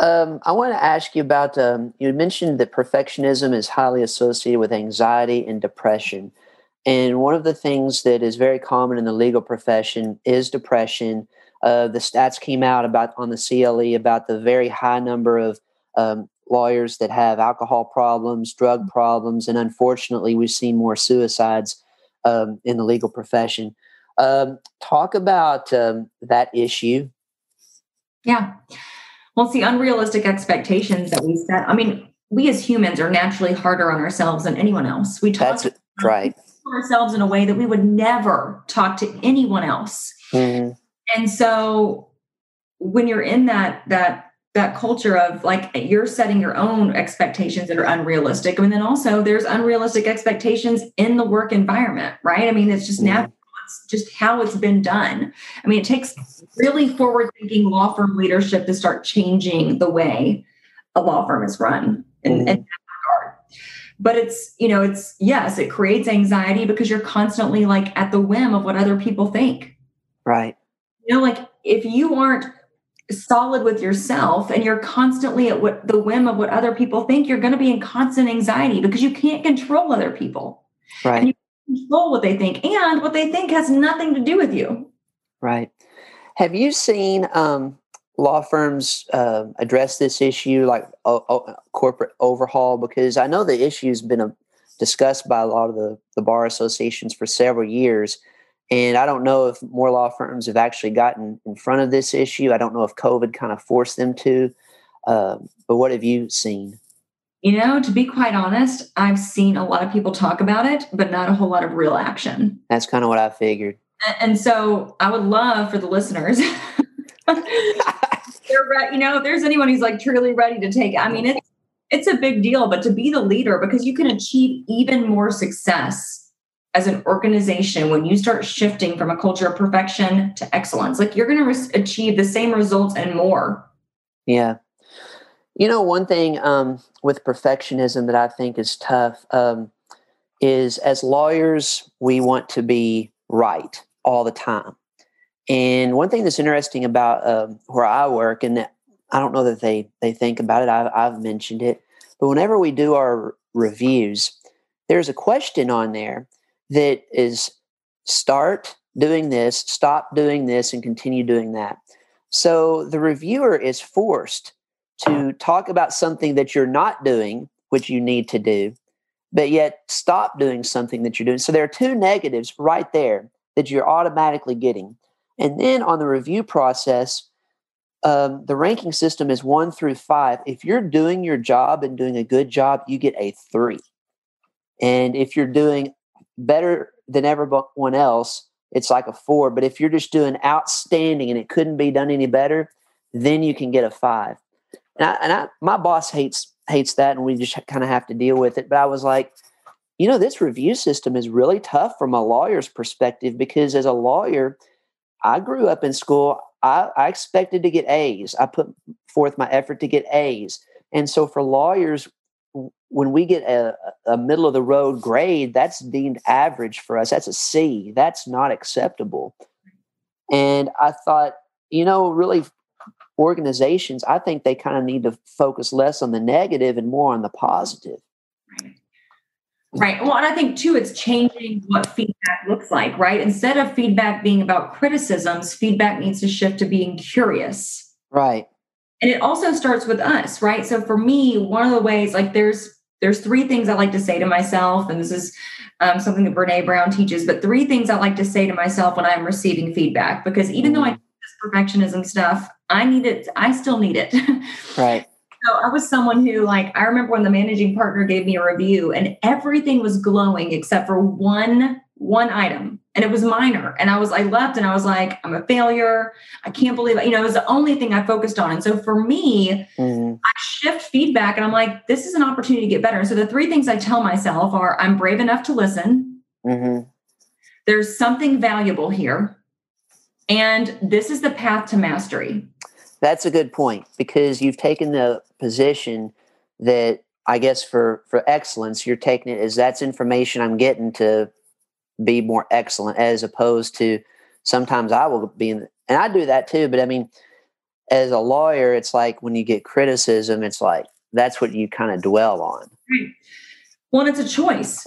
Um, 0.00 0.40
I 0.44 0.52
want 0.52 0.72
to 0.72 0.82
ask 0.82 1.14
you 1.14 1.22
about 1.22 1.58
um, 1.58 1.92
you 1.98 2.12
mentioned 2.12 2.58
that 2.58 2.72
perfectionism 2.72 3.54
is 3.54 3.68
highly 3.68 4.02
associated 4.02 4.58
with 4.58 4.72
anxiety 4.72 5.46
and 5.46 5.60
depression. 5.60 6.32
And 6.86 7.20
one 7.20 7.34
of 7.34 7.44
the 7.44 7.54
things 7.54 8.02
that 8.02 8.22
is 8.22 8.36
very 8.36 8.58
common 8.58 8.98
in 8.98 9.04
the 9.04 9.12
legal 9.12 9.42
profession 9.42 10.18
is 10.24 10.50
depression. 10.50 11.28
Uh, 11.62 11.88
the 11.88 11.98
stats 11.98 12.40
came 12.40 12.62
out 12.62 12.84
about 12.84 13.14
on 13.16 13.30
the 13.30 13.36
CLE 13.36 13.94
about 13.94 14.26
the 14.26 14.38
very 14.38 14.68
high 14.68 14.98
number 14.98 15.38
of 15.38 15.60
um, 15.96 16.28
lawyers 16.50 16.98
that 16.98 17.10
have 17.10 17.38
alcohol 17.38 17.84
problems, 17.84 18.52
drug 18.52 18.88
problems, 18.88 19.48
and 19.48 19.56
unfortunately, 19.56 20.34
we've 20.34 20.50
seen 20.50 20.76
more 20.76 20.96
suicides 20.96 21.82
um, 22.24 22.60
in 22.64 22.76
the 22.76 22.84
legal 22.84 23.08
profession. 23.08 23.74
Um, 24.18 24.58
talk 24.80 25.14
about 25.14 25.72
um, 25.72 26.10
that 26.20 26.50
issue. 26.54 27.08
Yeah. 28.24 28.54
Well, 29.34 29.46
it's 29.46 29.54
the 29.54 29.62
unrealistic 29.62 30.26
expectations 30.26 31.10
that 31.10 31.24
we 31.24 31.36
set. 31.36 31.68
I 31.68 31.74
mean, 31.74 32.08
we 32.30 32.48
as 32.48 32.64
humans 32.64 33.00
are 33.00 33.10
naturally 33.10 33.52
harder 33.52 33.90
on 33.90 34.00
ourselves 34.00 34.44
than 34.44 34.56
anyone 34.56 34.86
else. 34.86 35.22
We 35.22 35.32
talk 35.32 35.62
That's 35.62 35.78
right. 36.02 36.34
ourselves 36.74 37.14
in 37.14 37.20
a 37.20 37.26
way 37.26 37.44
that 37.44 37.56
we 37.56 37.66
would 37.66 37.84
never 37.84 38.62
talk 38.66 38.96
to 38.98 39.18
anyone 39.22 39.64
else. 39.64 40.14
Mm-hmm. 40.32 40.72
And 41.16 41.30
so 41.30 42.08
when 42.78 43.06
you're 43.06 43.22
in 43.22 43.46
that 43.46 43.82
that 43.88 44.32
that 44.54 44.76
culture 44.76 45.16
of 45.16 45.44
like 45.44 45.70
you're 45.74 46.06
setting 46.06 46.40
your 46.40 46.56
own 46.56 46.94
expectations 46.94 47.68
that 47.68 47.78
are 47.78 47.84
unrealistic. 47.84 48.58
I 48.58 48.62
mean, 48.62 48.70
then 48.70 48.82
also 48.82 49.22
there's 49.22 49.44
unrealistic 49.44 50.06
expectations 50.06 50.82
in 50.98 51.16
the 51.16 51.24
work 51.24 51.52
environment, 51.52 52.16
right? 52.22 52.48
I 52.48 52.52
mean, 52.52 52.70
it's 52.70 52.86
just 52.86 52.98
mm-hmm. 52.98 53.14
natural. 53.14 53.32
It's 53.64 53.86
just 53.86 54.14
how 54.14 54.42
it's 54.42 54.56
been 54.56 54.82
done. 54.82 55.32
I 55.64 55.68
mean, 55.68 55.80
it 55.80 55.84
takes 55.84 56.14
really 56.56 56.88
forward 56.88 57.30
thinking 57.40 57.64
law 57.64 57.94
firm 57.94 58.16
leadership 58.16 58.66
to 58.66 58.74
start 58.74 59.04
changing 59.04 59.78
the 59.78 59.88
way 59.88 60.44
a 60.94 61.00
law 61.00 61.26
firm 61.26 61.44
is 61.44 61.58
run 61.58 62.04
in, 62.22 62.32
in 62.32 62.44
that 62.44 62.58
regard. 62.58 63.36
But 63.98 64.16
it's, 64.16 64.54
you 64.58 64.68
know, 64.68 64.82
it's 64.82 65.14
yes, 65.18 65.56
it 65.56 65.70
creates 65.70 66.08
anxiety 66.08 66.66
because 66.66 66.90
you're 66.90 67.00
constantly 67.00 67.64
like 67.64 67.96
at 67.96 68.10
the 68.10 68.20
whim 68.20 68.52
of 68.52 68.64
what 68.64 68.76
other 68.76 69.00
people 69.00 69.28
think. 69.28 69.78
Right. 70.26 70.56
Know, 71.12 71.20
like 71.20 71.46
if 71.62 71.84
you 71.84 72.14
aren't 72.14 72.46
solid 73.10 73.64
with 73.64 73.82
yourself 73.82 74.50
and 74.50 74.64
you're 74.64 74.78
constantly 74.78 75.50
at 75.50 75.60
what 75.60 75.86
the 75.86 75.98
whim 75.98 76.26
of 76.26 76.38
what 76.38 76.48
other 76.48 76.74
people 76.74 77.04
think, 77.04 77.28
you're 77.28 77.38
going 77.38 77.52
to 77.52 77.58
be 77.58 77.70
in 77.70 77.80
constant 77.80 78.30
anxiety 78.30 78.80
because 78.80 79.02
you 79.02 79.10
can't 79.10 79.44
control 79.44 79.92
other 79.92 80.10
people. 80.10 80.62
Right. 81.04 81.18
And 81.18 81.28
you 81.28 81.34
control 81.66 82.12
what 82.12 82.22
they 82.22 82.38
think, 82.38 82.64
and 82.64 83.02
what 83.02 83.12
they 83.12 83.30
think 83.30 83.50
has 83.50 83.68
nothing 83.68 84.14
to 84.14 84.20
do 84.20 84.38
with 84.38 84.54
you. 84.54 84.90
Right. 85.42 85.70
Have 86.36 86.54
you 86.54 86.72
seen 86.72 87.28
um, 87.34 87.76
law 88.16 88.40
firms 88.40 89.04
uh, 89.12 89.44
address 89.58 89.98
this 89.98 90.22
issue, 90.22 90.64
like 90.64 90.88
corporate 91.72 92.12
overhaul? 92.20 92.78
Because 92.78 93.18
I 93.18 93.26
know 93.26 93.44
the 93.44 93.62
issue 93.62 93.88
has 93.88 94.00
been 94.00 94.22
uh, 94.22 94.30
discussed 94.78 95.28
by 95.28 95.40
a 95.40 95.46
lot 95.46 95.68
of 95.68 95.74
the, 95.74 95.98
the 96.16 96.22
bar 96.22 96.46
associations 96.46 97.12
for 97.12 97.26
several 97.26 97.68
years 97.68 98.16
and 98.72 98.96
I 98.96 99.04
don't 99.04 99.22
know 99.22 99.48
if 99.48 99.62
more 99.64 99.90
law 99.90 100.08
firms 100.08 100.46
have 100.46 100.56
actually 100.56 100.92
gotten 100.92 101.38
in 101.44 101.56
front 101.56 101.82
of 101.82 101.90
this 101.90 102.14
issue. 102.14 102.54
I 102.54 102.56
don't 102.56 102.72
know 102.72 102.84
if 102.84 102.94
COVID 102.96 103.34
kind 103.34 103.52
of 103.52 103.62
forced 103.62 103.98
them 103.98 104.14
to. 104.14 104.50
Um, 105.06 105.50
but 105.68 105.76
what 105.76 105.90
have 105.90 106.02
you 106.02 106.30
seen? 106.30 106.80
You 107.42 107.58
know, 107.58 107.82
to 107.82 107.90
be 107.90 108.06
quite 108.06 108.34
honest, 108.34 108.90
I've 108.96 109.18
seen 109.18 109.58
a 109.58 109.68
lot 109.68 109.82
of 109.82 109.92
people 109.92 110.10
talk 110.10 110.40
about 110.40 110.64
it, 110.64 110.84
but 110.90 111.10
not 111.10 111.28
a 111.28 111.34
whole 111.34 111.50
lot 111.50 111.64
of 111.64 111.74
real 111.74 111.96
action. 111.96 112.60
That's 112.70 112.86
kind 112.86 113.04
of 113.04 113.10
what 113.10 113.18
I 113.18 113.28
figured. 113.28 113.76
And 114.20 114.38
so 114.40 114.96
I 115.00 115.10
would 115.10 115.24
love 115.24 115.70
for 115.70 115.76
the 115.76 115.86
listeners. 115.86 116.38
they're 117.26 117.34
re- 117.36 118.88
you 118.90 118.98
know, 118.98 119.18
if 119.18 119.22
there's 119.22 119.42
anyone 119.42 119.68
who's 119.68 119.82
like 119.82 120.00
truly 120.00 120.32
ready 120.32 120.58
to 120.60 120.72
take, 120.72 120.96
I 120.96 121.10
mean, 121.10 121.26
it's 121.26 121.50
it's 121.90 122.06
a 122.06 122.16
big 122.16 122.42
deal, 122.42 122.68
but 122.68 122.82
to 122.84 122.90
be 122.90 123.10
the 123.10 123.20
leader 123.20 123.58
because 123.58 123.84
you 123.84 123.94
can 123.94 124.06
achieve 124.06 124.64
even 124.66 125.06
more 125.06 125.30
success 125.30 126.21
as 126.74 126.86
an 126.86 127.02
organization 127.06 127.90
when 127.90 128.04
you 128.04 128.16
start 128.16 128.44
shifting 128.44 128.96
from 128.96 129.10
a 129.10 129.16
culture 129.16 129.46
of 129.46 129.56
perfection 129.56 130.34
to 130.34 130.54
excellence 130.54 130.98
like 130.98 131.14
you're 131.14 131.26
going 131.26 131.38
to 131.38 131.44
re- 131.44 131.80
achieve 131.80 132.16
the 132.16 132.24
same 132.24 132.52
results 132.52 132.96
and 132.96 133.14
more. 133.14 133.68
Yeah. 134.26 134.56
You 135.54 135.68
know 135.68 135.82
one 135.82 136.06
thing 136.06 136.38
um, 136.38 136.80
with 137.02 137.24
perfectionism 137.24 138.06
that 138.06 138.14
i 138.14 138.28
think 138.28 138.58
is 138.58 138.76
tough 138.76 139.26
um, 139.32 139.70
is 140.40 140.78
as 140.78 141.02
lawyers 141.02 141.90
we 142.00 142.20
want 142.20 142.48
to 142.50 142.62
be 142.62 143.12
right 143.28 143.82
all 144.04 144.24
the 144.24 144.30
time. 144.30 144.74
And 145.48 145.94
one 145.94 146.08
thing 146.08 146.24
that's 146.24 146.38
interesting 146.38 146.84
about 146.84 147.26
um, 147.26 147.58
where 147.66 147.84
i 147.84 148.06
work 148.06 148.42
and 148.42 148.66
i 149.10 149.20
don't 149.20 149.32
know 149.32 149.44
that 149.44 149.60
they 149.60 149.90
they 150.00 150.12
think 150.12 150.40
about 150.40 150.62
it 150.62 150.68
I've, 150.70 150.90
I've 150.94 151.22
mentioned 151.22 151.60
it 151.60 151.82
but 152.18 152.28
whenever 152.28 152.58
we 152.58 152.70
do 152.70 152.94
our 152.94 153.34
reviews 153.52 154.32
there's 154.88 155.10
a 155.10 155.14
question 155.14 155.68
on 155.68 155.92
there 155.92 156.26
that 156.70 157.02
is 157.12 157.50
start 158.04 158.74
doing 158.96 159.30
this, 159.30 159.58
stop 159.58 160.14
doing 160.14 160.46
this, 160.46 160.72
and 160.72 160.82
continue 160.82 161.24
doing 161.24 161.52
that. 161.52 161.78
So 162.30 162.84
the 162.84 163.00
reviewer 163.00 163.56
is 163.56 163.80
forced 163.80 164.52
to 165.04 165.32
talk 165.34 165.68
about 165.68 165.92
something 165.92 166.34
that 166.34 166.54
you're 166.54 166.66
not 166.66 167.04
doing, 167.04 167.48
which 167.70 167.88
you 167.88 168.00
need 168.00 168.28
to 168.30 168.38
do, 168.38 168.74
but 169.32 169.50
yet 169.50 169.80
stop 169.88 170.38
doing 170.38 170.62
something 170.62 171.02
that 171.02 171.18
you're 171.18 171.26
doing. 171.26 171.38
So 171.38 171.52
there 171.52 171.64
are 171.64 171.68
two 171.68 171.94
negatives 171.94 172.54
right 172.58 172.90
there 172.92 173.30
that 173.56 173.70
you're 173.70 173.88
automatically 173.88 174.54
getting. 174.54 174.96
And 175.38 175.58
then 175.58 175.82
on 175.82 175.98
the 175.98 176.06
review 176.06 176.42
process, 176.42 177.28
um, 178.04 178.44
the 178.46 178.56
ranking 178.56 178.92
system 178.92 179.30
is 179.30 179.44
one 179.44 179.70
through 179.70 179.94
five. 179.94 180.40
If 180.46 180.64
you're 180.64 180.80
doing 180.80 181.24
your 181.24 181.36
job 181.36 181.84
and 181.84 181.96
doing 181.96 182.16
a 182.16 182.24
good 182.24 182.50
job, 182.50 182.82
you 182.88 182.98
get 182.98 183.14
a 183.18 183.34
three. 183.50 183.78
And 184.80 185.14
if 185.14 185.36
you're 185.36 185.46
doing 185.46 185.94
better 186.38 186.90
than 187.08 187.24
everyone 187.24 187.94
else, 187.94 188.46
it's 188.72 188.90
like 188.90 189.06
a 189.06 189.12
four. 189.12 189.50
But 189.50 189.64
if 189.64 189.80
you're 189.80 189.90
just 189.90 190.12
doing 190.12 190.38
outstanding 190.44 191.30
and 191.30 191.38
it 191.38 191.48
couldn't 191.48 191.76
be 191.76 191.90
done 191.90 192.10
any 192.10 192.26
better, 192.26 192.70
then 193.12 193.42
you 193.42 193.54
can 193.54 193.70
get 193.70 193.84
a 193.84 193.90
five. 193.90 194.36
And 194.98 195.08
I, 195.08 195.16
and 195.22 195.32
I, 195.32 195.48
my 195.60 195.76
boss 195.76 196.10
hates 196.10 196.52
hates 196.68 196.94
that, 196.94 197.16
and 197.16 197.24
we 197.24 197.34
just 197.34 197.58
kind 197.66 197.82
of 197.82 197.88
have 197.88 198.06
to 198.06 198.14
deal 198.14 198.36
with 198.36 198.56
it. 198.56 198.68
But 198.68 198.78
I 198.78 198.86
was 198.86 199.04
like, 199.04 199.32
you 199.98 200.08
know, 200.08 200.18
this 200.18 200.40
review 200.40 200.74
system 200.74 201.16
is 201.16 201.28
really 201.28 201.60
tough 201.60 201.94
from 201.98 202.14
a 202.14 202.24
lawyer's 202.24 202.68
perspective 202.68 203.36
because 203.36 203.74
as 203.74 203.84
a 203.84 203.92
lawyer, 203.92 204.56
I 205.22 205.40
grew 205.40 205.68
up 205.68 205.84
in 205.84 205.92
school. 205.92 206.40
I, 206.62 206.88
I 206.96 207.08
expected 207.08 207.62
to 207.62 207.70
get 207.70 207.88
A's. 207.88 208.34
I 208.36 208.46
put 208.46 208.74
forth 209.12 209.38
my 209.38 209.48
effort 209.50 209.80
to 209.80 209.88
get 209.88 210.06
A's. 210.12 210.60
And 210.92 211.08
so 211.08 211.26
for 211.26 211.42
lawyers, 211.42 212.08
when 212.88 213.12
we 213.12 213.24
get 213.24 213.42
a, 213.44 213.76
a 214.06 214.16
middle 214.16 214.46
of 214.46 214.52
the 214.52 214.62
road 214.62 215.00
grade, 215.00 215.54
that's 215.54 215.80
deemed 215.80 216.18
average 216.26 216.80
for 216.80 216.98
us. 216.98 217.10
That's 217.10 217.26
a 217.26 217.32
C. 217.32 217.92
That's 217.94 218.28
not 218.28 218.52
acceptable. 218.52 219.34
And 220.30 220.70
I 220.80 220.92
thought, 220.92 221.34
you 221.70 221.84
know, 221.84 222.10
really 222.10 222.44
organizations, 223.18 224.04
I 224.04 224.18
think 224.18 224.44
they 224.44 224.54
kind 224.54 224.76
of 224.76 224.84
need 224.84 225.02
to 225.04 225.18
focus 225.24 225.72
less 225.72 226.02
on 226.02 226.12
the 226.12 226.20
negative 226.20 226.76
and 226.76 226.88
more 226.88 227.14
on 227.14 227.22
the 227.22 227.28
positive. 227.28 228.00
Right. 228.60 228.74
Right. 229.74 230.02
Well, 230.02 230.16
and 230.16 230.26
I 230.26 230.34
think 230.34 230.58
too, 230.58 230.76
it's 230.76 230.92
changing 230.92 231.64
what 231.68 231.86
feedback 231.86 232.44
looks 232.46 232.70
like, 232.70 232.96
right? 232.98 233.20
Instead 233.20 233.56
of 233.56 233.72
feedback 233.72 234.22
being 234.22 234.42
about 234.42 234.74
criticisms, 234.74 235.54
feedback 235.54 235.98
needs 235.98 236.20
to 236.20 236.28
shift 236.28 236.58
to 236.58 236.66
being 236.66 236.98
curious. 236.98 237.94
Right. 238.10 238.48
And 239.02 239.10
it 239.10 239.20
also 239.20 239.52
starts 239.52 239.84
with 239.84 240.00
us, 240.00 240.40
right? 240.40 240.64
So 240.64 240.80
for 240.80 240.96
me, 240.96 241.36
one 241.36 241.64
of 241.64 241.72
the 241.72 241.82
ways, 241.82 242.14
like 242.14 242.32
there's 242.32 242.78
there's 243.00 243.20
three 243.20 243.48
things 243.48 243.68
I 243.68 243.74
like 243.74 243.90
to 243.92 244.00
say 244.00 244.20
to 244.20 244.26
myself, 244.26 244.88
and 244.88 245.00
this 245.00 245.10
is 245.10 245.36
um, 245.80 245.98
something 245.98 246.24
that 246.24 246.34
Brene 246.34 246.64
Brown 246.64 246.90
teaches, 246.92 247.26
but 247.26 247.42
three 247.42 247.64
things 247.64 247.90
I 247.90 247.98
like 247.98 248.14
to 248.16 248.24
say 248.24 248.46
to 248.46 248.54
myself 248.54 248.96
when 248.96 249.04
I'm 249.04 249.26
receiving 249.26 249.74
feedback, 249.74 250.24
because 250.24 250.50
even 250.52 250.72
though 250.72 250.84
I 250.84 250.90
mm-hmm. 250.90 250.96
do 250.96 251.02
this 251.20 251.92
perfectionism 251.92 252.06
stuff, 252.06 252.48
I 252.70 252.84
need 252.84 253.04
it, 253.04 253.26
I 253.34 253.50
still 253.50 253.78
need 253.78 253.96
it. 253.96 254.14
Right. 254.78 255.06
So 255.44 255.54
I 255.54 255.68
was 255.70 255.88
someone 255.88 256.24
who, 256.24 256.42
like, 256.42 256.76
I 256.78 256.84
remember 256.84 257.10
when 257.10 257.24
the 257.24 257.30
managing 257.30 257.74
partner 257.74 258.04
gave 258.04 258.24
me 258.24 258.36
a 258.36 258.46
review 258.46 258.92
and 258.92 259.16
everything 259.24 259.80
was 259.80 260.00
glowing 260.00 260.52
except 260.52 260.86
for 260.86 261.00
one 261.00 261.80
one 261.96 262.30
item 262.30 262.78
and 262.94 263.04
it 263.04 263.10
was 263.10 263.22
minor. 263.24 263.74
And 263.78 263.90
i 263.90 263.98
was 263.98 264.12
i 264.12 264.22
left 264.22 264.56
and 264.56 264.66
i 264.66 264.74
was 264.74 264.84
like 264.84 265.18
i'm 265.24 265.34
a 265.34 265.42
failure. 265.46 266.12
I 266.44 266.50
can't 266.50 266.76
believe 266.76 266.96
it 266.96 267.04
you 267.04 267.10
know 267.10 267.20
it 267.20 267.24
was 267.24 267.34
the 267.34 267.46
only 267.46 267.74
thing 267.74 267.92
i 267.94 268.04
focused 268.04 268.38
on. 268.38 268.52
And 268.52 268.62
so 268.62 268.76
for 268.76 269.02
me 269.02 269.68
mm-hmm. 269.78 270.14
i 270.24 270.30
shift 270.38 270.82
feedback 270.82 271.36
and 271.36 271.44
i'm 271.44 271.52
like 271.52 271.86
this 271.86 272.06
is 272.06 272.14
an 272.14 272.22
opportunity 272.22 272.66
to 272.66 272.70
get 272.70 272.82
better. 272.82 272.98
And 272.98 273.08
so 273.08 273.14
the 273.14 273.26
three 273.26 273.48
things 273.48 273.68
i 273.68 273.76
tell 273.76 274.02
myself 274.02 274.52
are 274.54 274.78
i'm 274.80 274.96
brave 274.96 275.20
enough 275.20 275.42
to 275.44 275.52
listen. 275.52 276.08
Mm-hmm. 276.44 276.88
there's 277.66 277.96
something 277.96 278.40
valuable 278.40 278.90
here. 278.90 279.36
And 280.28 280.76
this 280.82 281.08
is 281.08 281.20
the 281.20 281.30
path 281.30 281.70
to 281.70 281.76
mastery. 281.76 282.44
That's 283.00 283.26
a 283.26 283.30
good 283.30 283.52
point 283.52 283.86
because 283.96 284.40
you've 284.40 284.56
taken 284.56 284.92
the 284.92 285.22
position 285.38 286.12
that 286.58 287.04
I 287.26 287.38
guess 287.38 287.62
for 287.62 288.02
for 288.08 288.28
excellence, 288.28 288.86
you're 288.86 288.96
taking 288.96 289.32
it 289.32 289.40
as 289.40 289.54
that's 289.54 289.82
information 289.82 290.42
I'm 290.42 290.56
getting 290.56 290.92
to 290.94 291.30
be 292.02 292.20
more 292.20 292.46
excellent, 292.50 292.98
as 292.98 293.22
opposed 293.22 293.76
to 293.78 294.00
sometimes 294.44 294.92
I 294.92 295.06
will 295.06 295.28
be 295.28 295.50
in, 295.50 295.68
and 295.88 295.98
I 295.98 296.12
do 296.12 296.26
that 296.26 296.48
too. 296.48 296.68
But 296.68 296.80
I 296.80 296.84
mean, 296.84 297.08
as 297.90 298.10
a 298.10 298.18
lawyer, 298.18 298.74
it's 298.74 298.94
like 298.94 299.22
when 299.22 299.34
you 299.34 299.44
get 299.44 299.64
criticism, 299.64 300.42
it's 300.42 300.60
like 300.60 300.86
that's 301.12 301.40
what 301.40 301.52
you 301.52 301.68
kind 301.68 301.92
of 301.92 302.02
dwell 302.02 302.40
on. 302.40 302.70
Right. 302.90 303.10
Well, 303.90 304.06
it's 304.06 304.18
a 304.18 304.28
choice. 304.28 304.86